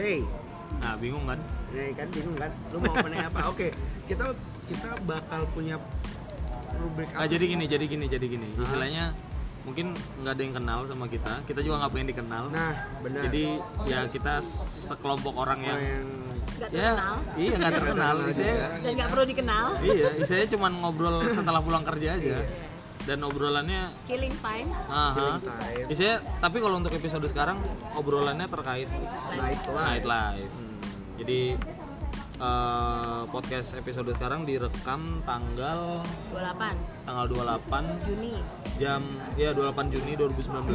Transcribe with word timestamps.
Hey, 0.00 0.24
Nah, 0.80 0.96
bingung 0.96 1.28
kan? 1.28 1.36
ini 1.76 1.92
kan 1.92 2.08
bingung 2.08 2.32
kan? 2.40 2.48
Lu 2.72 2.80
mau 2.80 2.94
menanya 3.04 3.28
apa? 3.28 3.40
Oke, 3.52 3.68
kita 4.08 4.32
kita 4.64 4.96
bakal 5.04 5.44
punya 5.52 5.76
rubrik 6.80 7.12
Ah, 7.12 7.28
jadi 7.28 7.44
gini, 7.44 7.68
jadi 7.68 7.84
gini, 7.84 8.08
jadi 8.08 8.24
gini. 8.24 8.48
Hah? 8.56 8.64
Istilahnya 8.64 9.04
mungkin 9.68 9.92
nggak 10.24 10.32
ada 10.32 10.40
yang 10.40 10.54
kenal 10.56 10.80
sama 10.88 11.04
kita. 11.04 11.44
Kita 11.44 11.60
juga 11.60 11.84
nggak 11.84 11.92
pengen 11.92 12.08
dikenal. 12.16 12.44
Nah, 12.48 12.74
benar. 13.04 13.22
Jadi 13.28 13.44
ya 13.84 14.00
kita 14.08 14.34
sekelompok 14.88 15.36
orang 15.36 15.60
yang, 15.60 15.78
yang 15.84 16.08
Nggak 16.60 16.70
ya 16.72 16.80
terkenal 16.80 17.14
iya 17.36 17.50
nggak 17.60 17.72
terkenal. 17.76 18.14
Saya 18.32 18.54
dan 18.80 18.92
nggak 18.96 19.08
perlu 19.12 19.24
dikenal. 19.28 19.66
iya, 19.84 20.08
saya 20.24 20.44
cuma 20.48 20.66
ngobrol 20.72 21.16
setelah 21.28 21.60
pulang 21.60 21.84
kerja 21.84 22.16
aja. 22.16 22.40
Dan 23.10 23.26
obrolannya 23.26 23.90
Killing 24.06 24.30
time. 24.38 24.70
Aha. 24.86 25.42
time. 25.42 25.90
Isinya, 25.90 26.22
tapi 26.38 26.62
kalau 26.62 26.78
untuk 26.78 26.94
episode 26.94 27.26
sekarang 27.26 27.58
obrolannya 27.98 28.46
terkait 28.46 28.86
night 28.86 29.66
life. 29.66 29.66
nightlife. 29.66 30.52
Jadi 31.18 31.58
eh, 32.38 33.22
podcast 33.34 33.74
episode 33.74 34.14
sekarang 34.14 34.46
direkam 34.46 35.26
tanggal 35.26 36.06
28 36.30 37.02
tanggal 37.02 37.26
28 37.26 38.06
Juni 38.06 38.32
jam 38.78 39.02
ya 39.34 39.50
28 39.52 39.90
Juni 39.90 40.12
2019 40.14 40.70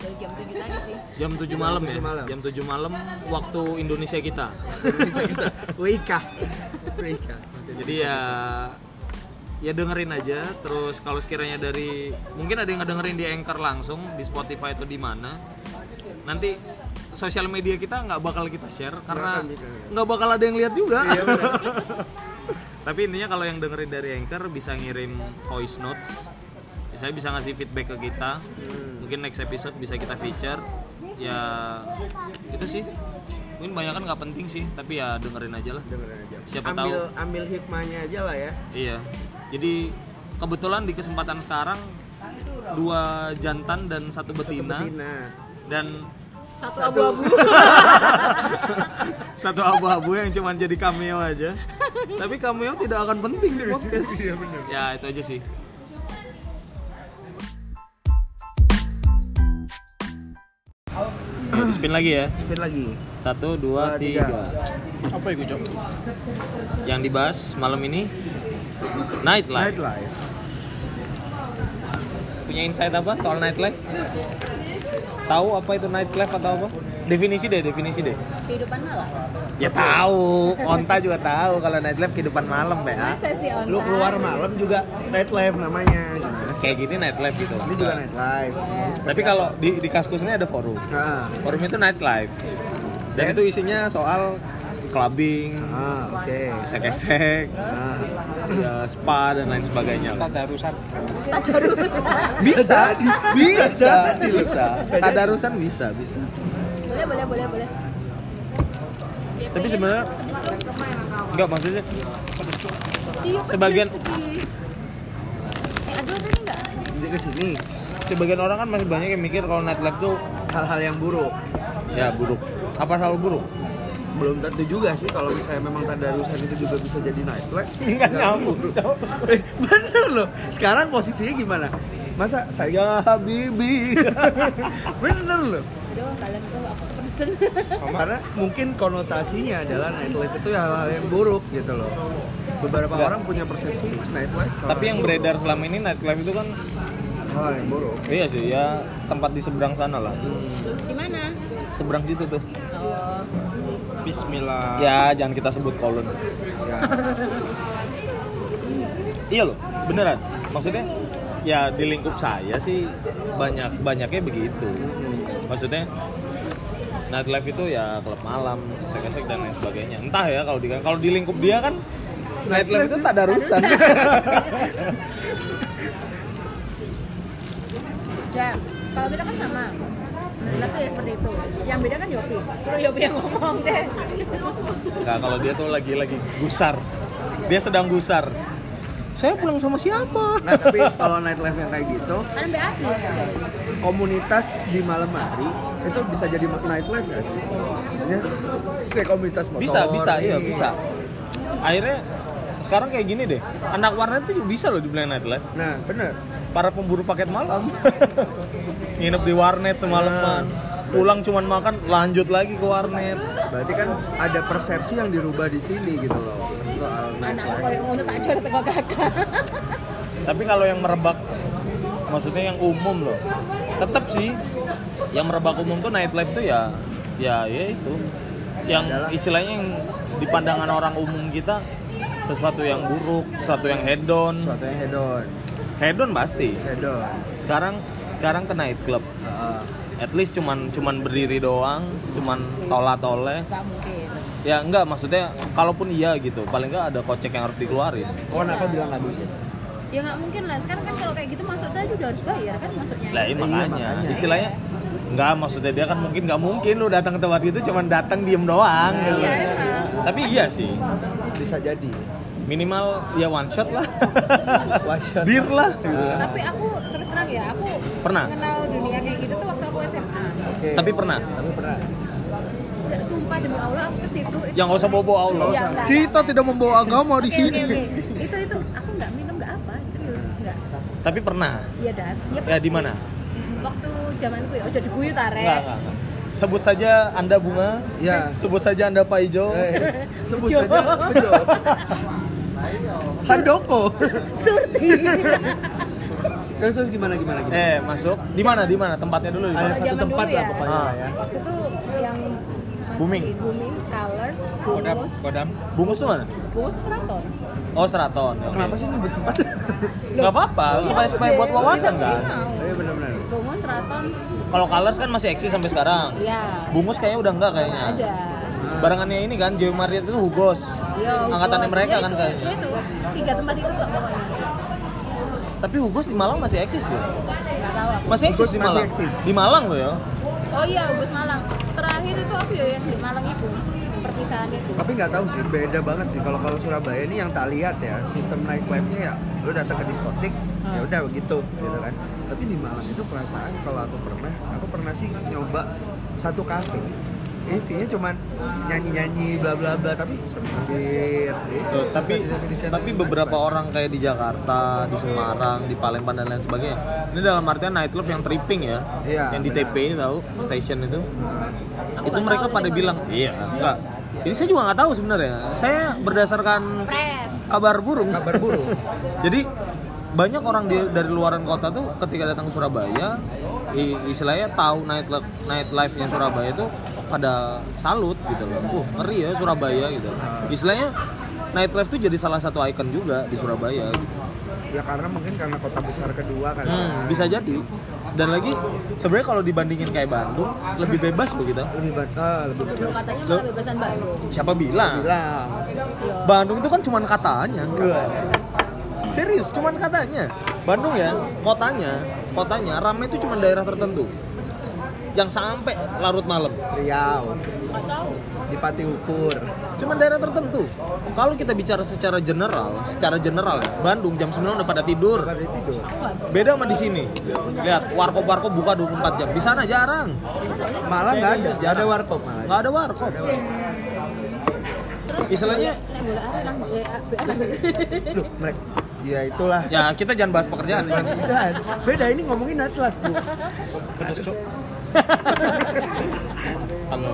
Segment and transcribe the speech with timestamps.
[0.00, 0.96] dari jam 7 tadi sih.
[1.20, 2.00] jam 7 malam ya.
[2.00, 2.24] 7 malam.
[2.24, 2.92] Jam 7 malam
[3.28, 4.46] waktu Indonesia kita.
[4.80, 5.46] Indonesia kita.
[5.76, 6.18] Wika.
[6.96, 7.36] Wika.
[7.76, 8.16] Jadi ya
[9.64, 14.20] ya dengerin aja terus kalau sekiranya dari mungkin ada yang ngedengerin di Anchor langsung di
[14.20, 15.40] Spotify atau di mana
[16.24, 16.52] nanti
[17.16, 19.40] sosial media kita nggak bakal kita share karena
[19.88, 21.24] nggak bakal ada yang lihat juga Iya
[22.86, 25.16] tapi intinya kalau yang dengerin dari Anchor bisa ngirim
[25.48, 26.28] voice notes
[26.92, 29.00] saya bisa ngasih feedback ke kita Hmm.
[29.00, 30.60] mungkin next episode bisa kita feature
[31.16, 31.38] ya
[32.48, 32.82] itu sih
[33.56, 36.36] mungkin banyak kan nggak penting sih tapi ya dengerin aja lah Dengerin aja.
[36.44, 36.92] Siapa ambil, tahu.
[37.16, 38.52] Ambil hikmahnya aja lah ya.
[38.72, 38.96] Iya.
[39.54, 39.86] Jadi
[40.42, 41.78] kebetulan di kesempatan sekarang
[42.74, 45.30] dua jantan dan satu betina, Betina.
[45.70, 45.86] dan
[46.58, 47.22] Satu abu-abu.
[49.44, 51.54] satu abu-abu yang cuma jadi cameo aja.
[52.18, 54.10] Tapi cameo tidak akan penting di podcast.
[54.18, 54.62] Benar.
[54.74, 55.38] Ya itu aja sih.
[61.54, 62.26] Ya, di spin lagi ya.
[62.34, 62.86] Spin lagi.
[63.22, 64.26] Satu, dua, Dua, tiga.
[64.26, 64.42] tiga.
[65.14, 65.60] Apa itu, Cok?
[66.84, 68.10] Yang dibahas malam ini
[69.24, 69.74] Nightlife.
[69.74, 70.12] Night life.
[72.44, 73.78] Punya insight apa soal nightlife?
[75.24, 76.68] Tahu apa itu nightlife atau apa?
[77.04, 78.16] Definisi deh, definisi deh.
[78.48, 79.08] Kehidupan malam.
[79.60, 83.16] Ya tahu, Onta juga tahu kalau nightlife kehidupan malam, ya.
[83.68, 86.16] Lu keluar malam juga night life namanya.
[86.54, 87.54] Kayak gini nightlife gitu.
[87.56, 88.56] Ini juga night life.
[89.04, 90.76] Tapi kalau di di kaskus ini ada forum.
[90.88, 92.32] Nah, Forum itu nightlife.
[93.14, 94.38] Dan itu isinya soal
[94.94, 96.40] clubbing, ah, oke.
[96.62, 97.98] esek-esek, Nah,
[98.54, 100.14] ya spa dan lain sebagainya.
[100.14, 100.74] Tadarusan.
[102.40, 102.94] bisa,
[103.34, 103.90] bisa,
[104.22, 104.64] bisa.
[104.94, 106.18] Tadarusan bisa, bisa.
[106.86, 107.68] Boleh, boleh, boleh, boleh.
[109.44, 110.04] Tapi sebenarnya
[111.28, 111.82] enggak maksudnya
[113.24, 114.02] Iya, sebagian- aduh
[116.14, 116.58] tadi enggak?
[116.94, 117.48] Jadi ke sini
[118.04, 120.14] sebagian orang kan masih banyak yang mikir kalau nightlife tuh
[120.50, 121.32] hal-hal yang buruk.
[121.90, 122.40] ya buruk.
[122.74, 123.44] Apa selalu buruk?
[124.24, 127.72] Belum tentu juga sih kalau misalnya memang tadarusan itu juga bisa jadi night life.
[128.00, 128.58] Nggak nyambung.
[129.28, 130.28] Eh, bener loh.
[130.48, 131.68] Sekarang posisinya gimana?
[132.16, 134.00] Masa saya Habibi?
[135.04, 135.64] bener loh.
[135.64, 137.28] Aduh, kalian tuh aku pesen.
[137.92, 141.92] Karena mungkin konotasinya adalah nightlife itu hal-hal yang buruk gitu loh.
[142.64, 143.08] Beberapa Enggak.
[143.12, 144.54] orang punya persepsi nightlife.
[144.64, 146.46] Tapi yang beredar selama ini nightlife itu kan
[147.34, 147.98] hal yang buruk.
[148.06, 148.78] iya sih ya
[149.10, 150.14] tempat di seberang sana lah.
[150.64, 151.34] Di mana?
[151.74, 152.38] Seberang situ tuh.
[152.78, 153.20] Oh,
[154.04, 154.78] Bismillah.
[154.78, 156.04] Ya jangan kita sebut kolon.
[156.68, 156.78] Ya.
[159.32, 159.56] Iya loh,
[159.88, 160.20] beneran.
[160.52, 160.84] Maksudnya
[161.42, 162.86] ya di lingkup saya sih
[163.40, 164.68] banyak banyaknya begitu.
[165.48, 165.88] Maksudnya
[167.08, 169.98] nightlife itu ya klub malam, esek-esek dan lain sebagainya.
[170.04, 171.74] Entah ya kalau di kalau di lingkup dia kan
[172.46, 173.58] nightlife itu tak ada urusan.
[178.38, 178.48] ya,
[178.92, 179.93] kalau kita kan sama.
[180.54, 181.30] Kita tuh ya seperti itu.
[181.66, 182.36] Yang beda kan Yopi.
[182.62, 183.82] Suruh Yopi yang ngomong deh.
[185.02, 186.74] Enggak, kalau dia tuh lagi lagi gusar.
[187.50, 188.30] Dia sedang gusar.
[189.14, 190.42] Saya pulang sama siapa?
[190.42, 192.50] Nah tapi kalau nightlife yang kayak gitu, Kan
[193.78, 195.46] komunitas di malam hari
[195.86, 197.34] itu bisa jadi nightlife nggak sih?
[197.94, 198.18] Maksudnya
[198.90, 199.62] kayak komunitas motor.
[199.62, 200.74] Bisa, bisa, iya bisa.
[201.62, 202.02] Akhirnya
[202.64, 203.40] sekarang kayak gini deh.
[203.68, 205.44] Anak warnet tuh juga bisa loh dibilang nightlife.
[205.52, 206.16] Nah bener.
[206.56, 207.68] Para pemburu paket malam.
[209.00, 210.48] Nginep di warnet semalaman.
[210.94, 213.18] Pulang cuman makan, lanjut lagi ke warnet.
[213.50, 217.82] Berarti kan ada persepsi yang dirubah di sini gitu loh soal Anak nightlife.
[220.28, 221.18] Tapi kalau yang merebak
[222.08, 223.18] maksudnya yang umum loh.
[223.82, 224.32] Tetap sih
[225.12, 226.72] yang merebak umum tuh nightlife tuh ya
[227.20, 227.94] ya ya itu.
[228.64, 229.66] Yang istilahnya yang
[230.16, 231.60] di pandangan orang umum kita
[232.26, 234.34] sesuatu yang buruk, sesuatu yang hedon.
[234.34, 235.24] Sesuatu yang hedon,
[235.74, 236.48] Hedon pasti.
[236.56, 237.02] hedon.
[237.38, 237.74] Sekarang
[238.12, 239.02] sekarang ke night club.
[239.20, 239.60] Heeh.
[239.94, 243.42] At least cuman cuman berdiri doang, cuman tola tole.
[243.42, 244.06] Enggak mungkin.
[244.42, 245.22] Ya enggak maksudnya
[245.54, 248.04] kalaupun iya gitu, paling enggak ada kocek yang harus dikeluarin.
[248.28, 249.28] Oh, kenapa bilang nggak mungkin?
[249.88, 250.58] Ya nggak mungkin lah.
[250.60, 253.08] Sekarang kan kalau kayak gitu masuk tadi udah harus bayar kan masuknya.
[253.08, 253.68] Lah iya, Iya, makanya.
[253.70, 254.10] makanya.
[254.10, 254.50] Istilahnya
[255.14, 258.42] Enggak, maksudnya dia kan mungkin nggak mungkin lu datang ke tempat itu cuma datang diem
[258.42, 259.22] doang gitu.
[259.22, 260.04] Iya, emang.
[260.04, 260.70] Tapi iya sih,
[261.34, 261.90] Bisa jadi.
[262.44, 263.86] minimal ya one shot lah.
[264.90, 265.24] Wasyat.
[265.24, 265.70] Bir lah.
[265.80, 267.64] Tapi aku terus terang ya, aku
[268.02, 268.24] Pernah?
[268.28, 270.22] kenal dunia kayak gitu tuh waktu aku SMA.
[270.50, 270.68] Oke.
[270.74, 271.18] Tapi pernah.
[271.22, 271.76] Tapi pernah.
[273.04, 274.28] Sumpah demi Allah aku ke situ.
[274.28, 275.46] itu- Yang nggak usah bobo Allah.
[275.48, 276.24] Iya, enggak, Kita enggak.
[276.28, 277.62] tidak membawa agama di Oke, sini.
[277.62, 277.80] oke, oke.
[278.20, 280.56] Itu itu aku nggak minum nggak apa, serius nggak.
[281.00, 281.52] Tapi pernah.
[281.78, 282.14] Iya dan.
[282.28, 282.40] Iya.
[282.44, 282.92] Ya di mana?
[283.64, 285.40] Waktu zamanku ya, udah diguyu tare.
[285.40, 285.96] Enggak, enggak, enggak.
[286.34, 287.70] Sebut saja Anda bunga.
[287.98, 288.28] Ya.
[288.40, 289.46] Sebut saja Anda Pak Ijo.
[289.50, 289.72] Eh,
[290.28, 290.60] sebut Bejo.
[290.60, 290.80] saja.
[291.08, 291.30] Bejo.
[293.24, 293.80] Handoko.
[294.36, 294.88] Surti.
[296.54, 297.52] Terus terus gimana gimana gimana?
[297.52, 298.16] Eh, masuk.
[298.30, 298.62] Di mana?
[298.64, 298.94] Di mana?
[298.94, 300.48] Tempatnya dulu di Ada satu Zaman tempat dulu lah ya.
[300.48, 300.90] pokoknya Ah.
[300.94, 301.08] ya.
[301.12, 301.54] Waktu itu
[301.98, 303.24] yang masih Booming.
[303.34, 305.12] booming, colors, Kodam, bungus.
[305.18, 305.48] kodam.
[305.74, 306.24] Bungus tuh mana?
[306.54, 307.22] Bungus seraton.
[307.74, 308.34] Oh, Seraton.
[308.38, 308.54] Oke.
[308.54, 309.34] Kenapa sih nyebut tempat?
[310.14, 312.20] Nggak apa-apa, Iya, supaya supaya buat wawasan kan.
[312.56, 313.03] Iya benar-benar.
[313.74, 314.04] Seraton,
[314.46, 316.14] Kalau Colors kan masih eksis sampai sekarang.
[316.16, 316.70] ya.
[316.70, 317.82] Bungus kayaknya udah enggak kayaknya.
[317.90, 318.12] Ada.
[318.76, 320.62] Barangannya ini kan Joy Mariet itu Hugos.
[320.96, 322.44] Yo, Angkatannya mereka Ya kan itu, kayaknya.
[322.44, 322.68] ya itu
[323.12, 324.22] tiga tempat itu tuh pokoknya.
[325.56, 327.00] Tapi Hugos di Malang masih eksis ya?
[327.00, 327.98] Nggak.
[328.06, 328.86] Masih eksis Hugos di masih Malang.
[328.86, 329.12] eksis.
[329.20, 329.92] Di Malang loh ya.
[330.54, 331.40] Oh iya, Ubus Malang.
[331.74, 333.48] Terakhir itu aku ya yang di Malang itu.
[334.34, 334.70] Itu.
[334.74, 338.02] Tapi nggak tahu sih, beda banget sih kalau kalau Surabaya ini yang tak lihat ya,
[338.02, 339.14] sistem nightlife-nya ya,
[339.46, 340.34] lu datang ke diskotik,
[340.66, 341.94] ya udah begitu, gitu kan.
[342.24, 345.78] Tapi di Malang itu perasaan kalau aku pernah, aku pernah sih nyoba
[346.18, 346.80] satu kafe.
[347.44, 348.16] Istinya cuman
[348.72, 350.64] nyanyi-nyanyi bla bla bla tapi sempit.
[351.28, 351.60] gitu.
[351.76, 353.48] Tuh, tapi Bisa didefinisikan tapi dengan beberapa nightlife.
[353.52, 356.78] orang kayak di Jakarta, di Semarang, di Palembang dan lain sebagainya.
[357.12, 358.78] Ini dalam artian nightlife yang tripping ya.
[359.04, 359.68] Iya, yang di benar.
[359.68, 360.16] TP ini tahu,
[360.48, 360.98] station itu.
[362.00, 363.76] Aku itu mereka pada bilang, iya, enggak.
[364.24, 365.34] Ini saya juga nggak tahu sebenarnya.
[365.52, 366.88] Saya berdasarkan
[367.46, 368.08] kabar burung.
[368.10, 368.68] kabar burung.
[369.24, 369.44] Jadi
[370.14, 373.20] banyak orang di, dari luaran kota tuh ketika datang ke Surabaya,
[373.72, 376.66] i- istilahnya tahu nightlife nightlife-nya Surabaya itu
[377.04, 377.32] pada
[377.76, 378.60] salut gitu loh.
[378.72, 380.08] Uh, ngeri ya Surabaya gitu.
[380.48, 380.88] Istilahnya
[381.52, 383.92] nightlife tuh jadi salah satu ikon juga di Surabaya.
[383.92, 384.08] Gitu.
[384.74, 386.66] ya karena mungkin karena kota besar kedua kan.
[386.66, 387.62] Hmm, bisa jadi.
[388.14, 388.54] Dan lagi
[388.94, 391.66] sebenarnya kalau dibandingin kayak Bandung lebih bebas loh kita.
[391.74, 392.94] lebih ah, lebih bebas.
[393.02, 393.40] katanya Loh.
[393.50, 394.16] bebasan Bandung.
[394.30, 394.94] Siapa bilang?
[395.02, 395.46] Bilang.
[395.66, 395.84] Iya.
[396.22, 397.62] Bandung itu kan cuman katanya.
[397.66, 398.06] Enggak.
[399.10, 400.30] Serius, cuman katanya.
[400.64, 401.12] Bandung ya,
[401.44, 401.92] kotanya,
[402.32, 404.08] kotanya ramai itu cuman daerah tertentu.
[405.14, 406.50] Yang sampai larut malam.
[406.74, 407.38] Riau,
[408.50, 409.38] di Pati Ukur.
[409.78, 410.66] Cuman daerah tertentu.
[411.14, 415.22] Kalau kita bicara secara general, secara general ya, Bandung jam 9 udah pada tidur.
[415.22, 415.82] Pada tidur.
[416.34, 417.04] Beda sama di sini.
[417.62, 419.28] Lihat, warkop-warkop buka 24 jam.
[419.30, 420.18] Di sana jarang.
[420.90, 421.86] Malah nggak ada, nggak ada jarang.
[421.90, 422.44] warkop malah.
[422.46, 423.10] Nggak ada warkop.
[425.30, 425.72] Istilahnya
[426.42, 426.96] nang BA.
[428.18, 428.60] Loh, mereka
[429.04, 429.62] ya itulah.
[429.68, 430.84] ya kita jangan bahas pekerjaan.
[431.84, 433.12] Beda ini ngomongin nightlife, Bu.
[436.90, 437.12] Kalau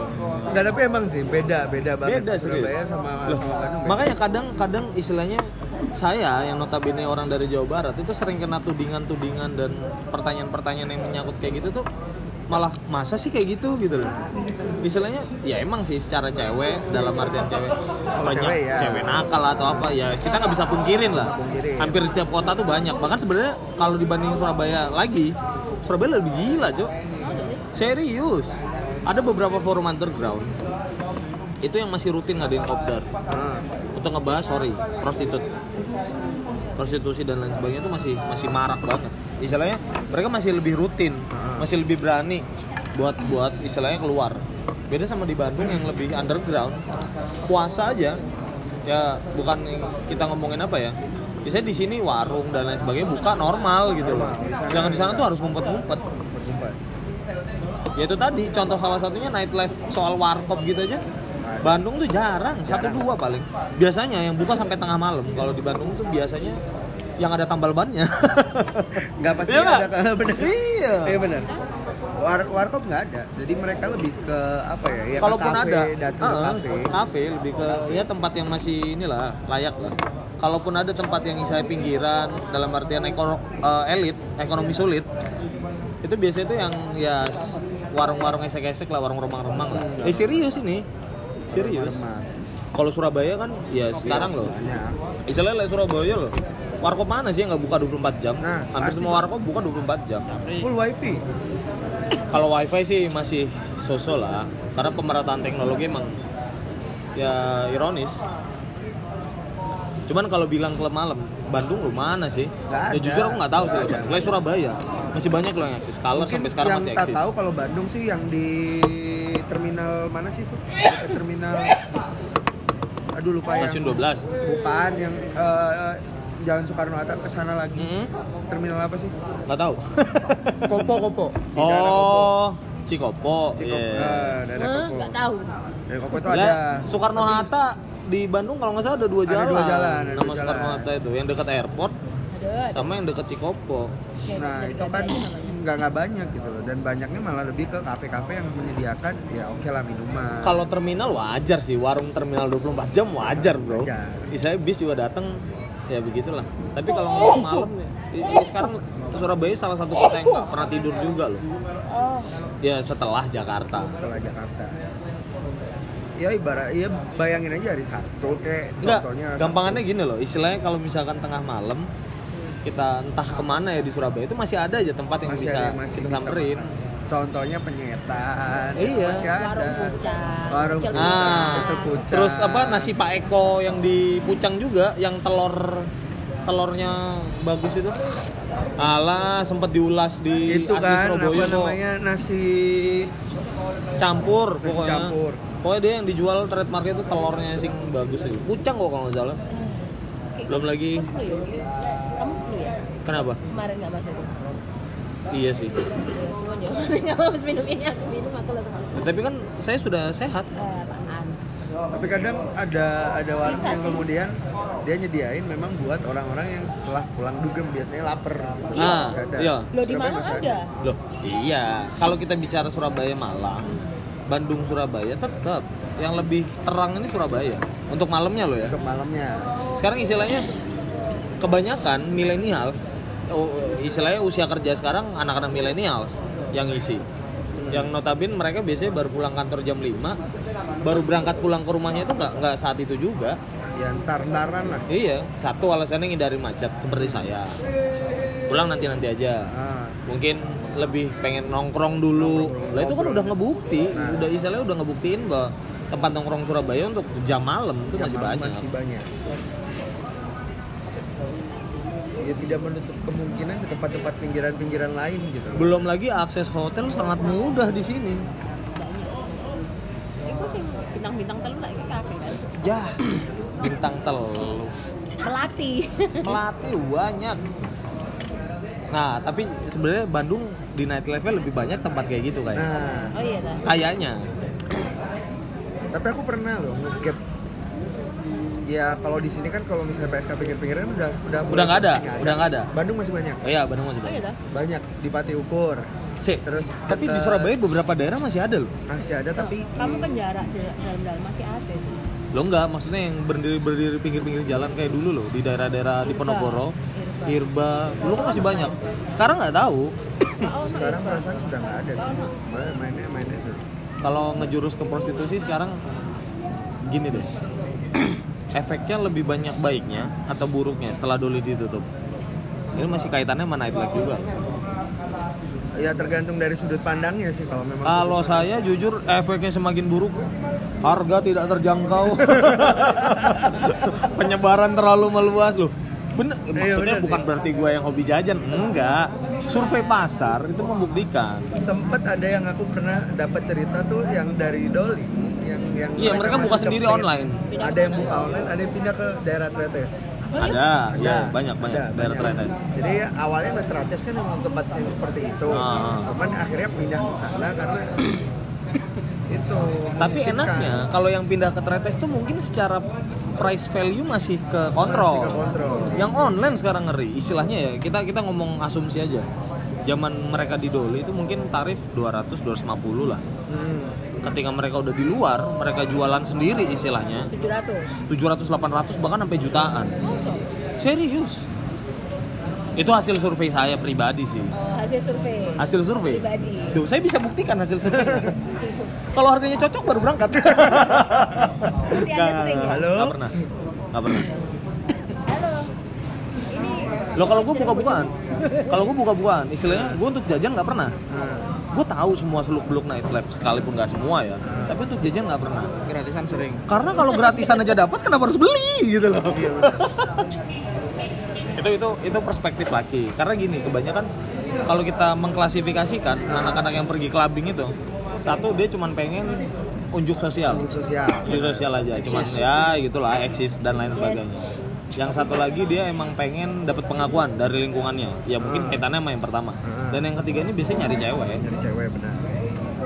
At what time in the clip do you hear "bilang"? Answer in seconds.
110.50-110.74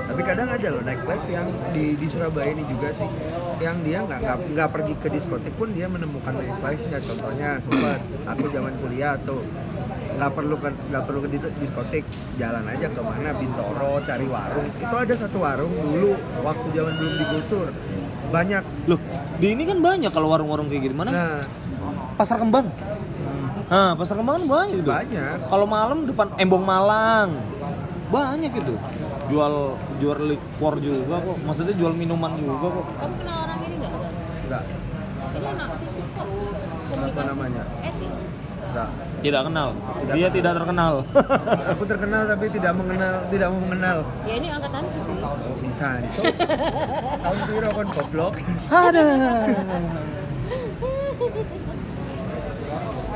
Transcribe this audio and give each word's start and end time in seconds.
Tapi 0.05 0.21
kadang 0.21 0.49
ada 0.49 0.67
loh 0.69 0.81
nightlife 0.81 1.25
yang 1.29 1.47
di 1.69 1.85
di 1.97 2.07
Surabaya 2.09 2.49
ini 2.49 2.63
juga 2.65 2.89
sih, 2.89 3.09
yang 3.57 3.77
dia 3.85 3.99
nggak 4.05 4.19
nggak 4.21 4.37
nggak 4.53 4.69
pergi 4.73 4.93
ke 5.01 5.07
diskotik 5.13 5.53
pun 5.53 5.69
dia 5.73 5.85
menemukan 5.85 6.33
nightlife 6.33 6.81
ya 6.89 6.97
contohnya 7.01 7.49
sempat 7.61 7.99
aku 8.25 8.45
zaman 8.49 8.73
kuliah 8.81 9.17
tuh 9.21 9.41
nggak 10.15 10.31
perlu 10.31 10.55
ke 10.55 10.69
nggak 10.71 11.03
perlu 11.03 11.19
ke 11.21 11.29
di- 11.29 11.55
diskotik 11.59 12.03
jalan 12.35 12.63
aja 12.65 12.87
ke 12.87 13.01
mana 13.01 13.31
Bintoro 13.35 13.99
cari 14.01 14.25
warung. 14.25 14.67
Itu 14.75 14.95
ada 14.95 15.13
satu 15.13 15.37
warung 15.39 15.73
dulu 15.75 16.15
waktu 16.41 16.67
zaman 16.71 16.93
belum 16.95 17.13
digusur. 17.19 17.67
Banyak. 18.31 18.63
Loh 18.87 18.99
di 19.37 19.47
ini 19.51 19.63
kan 19.63 19.79
banyak 19.79 20.11
kalau 20.11 20.31
warung-warung 20.31 20.67
kayak 20.67 20.89
gitu 20.89 20.95
mana? 20.95 21.11
Nah. 21.11 21.41
Pasar 22.15 22.39
kembang. 22.39 22.71
Nah 23.65 23.91
pasar 23.93 24.15
kembang 24.15 24.39
kan 24.39 24.45
banyak 24.47 24.75
gitu 24.79 24.87
banyak. 24.87 25.37
Kalau 25.45 25.65
malam 25.67 26.07
depan 26.07 26.27
Embong 26.39 26.63
Malang. 26.63 27.35
Banyak 28.07 28.51
itu. 28.55 28.73
Jual 29.27 29.73
jual 29.97 30.17
liquor 30.29 30.73
juga 30.79 31.19
kok. 31.19 31.37
Maksudnya 31.43 31.73
jual 31.75 31.91
minuman 31.91 32.31
juga 32.37 32.71
kok. 32.71 32.85
Kamu 32.95 33.15
kenal 33.19 33.37
orang 33.43 33.59
ini 33.67 33.75
nggak? 33.77 33.91
nggak. 34.47 34.63
Ini 35.35 35.47
anak 35.51 35.67
fisik 35.83 36.07
kok. 36.13 36.27
apa 36.85 36.93
Komunikasi. 36.95 37.27
namanya 37.27 37.63
Tidak 39.17 39.41
kenal 39.41 39.69
dia 40.11 40.27
tidak 40.29 40.51
terkenal 40.53 40.93
aku 41.73 41.83
terkenal 41.83 42.21
tapi 42.25 42.45
tidak 42.47 42.73
mengenal 42.73 43.13
tidak 43.27 43.47
mau 43.49 43.59
mengenal 43.59 43.97
Ya 44.21 44.33
ini 44.35 44.47
angkatanku 44.49 44.97
sih. 45.01 45.15
Cancok. 45.75 46.23
Tahun 47.19 47.39
piro 47.45 47.69
kon 47.69 47.87
goblok. 47.89 48.33
ada 48.69 49.05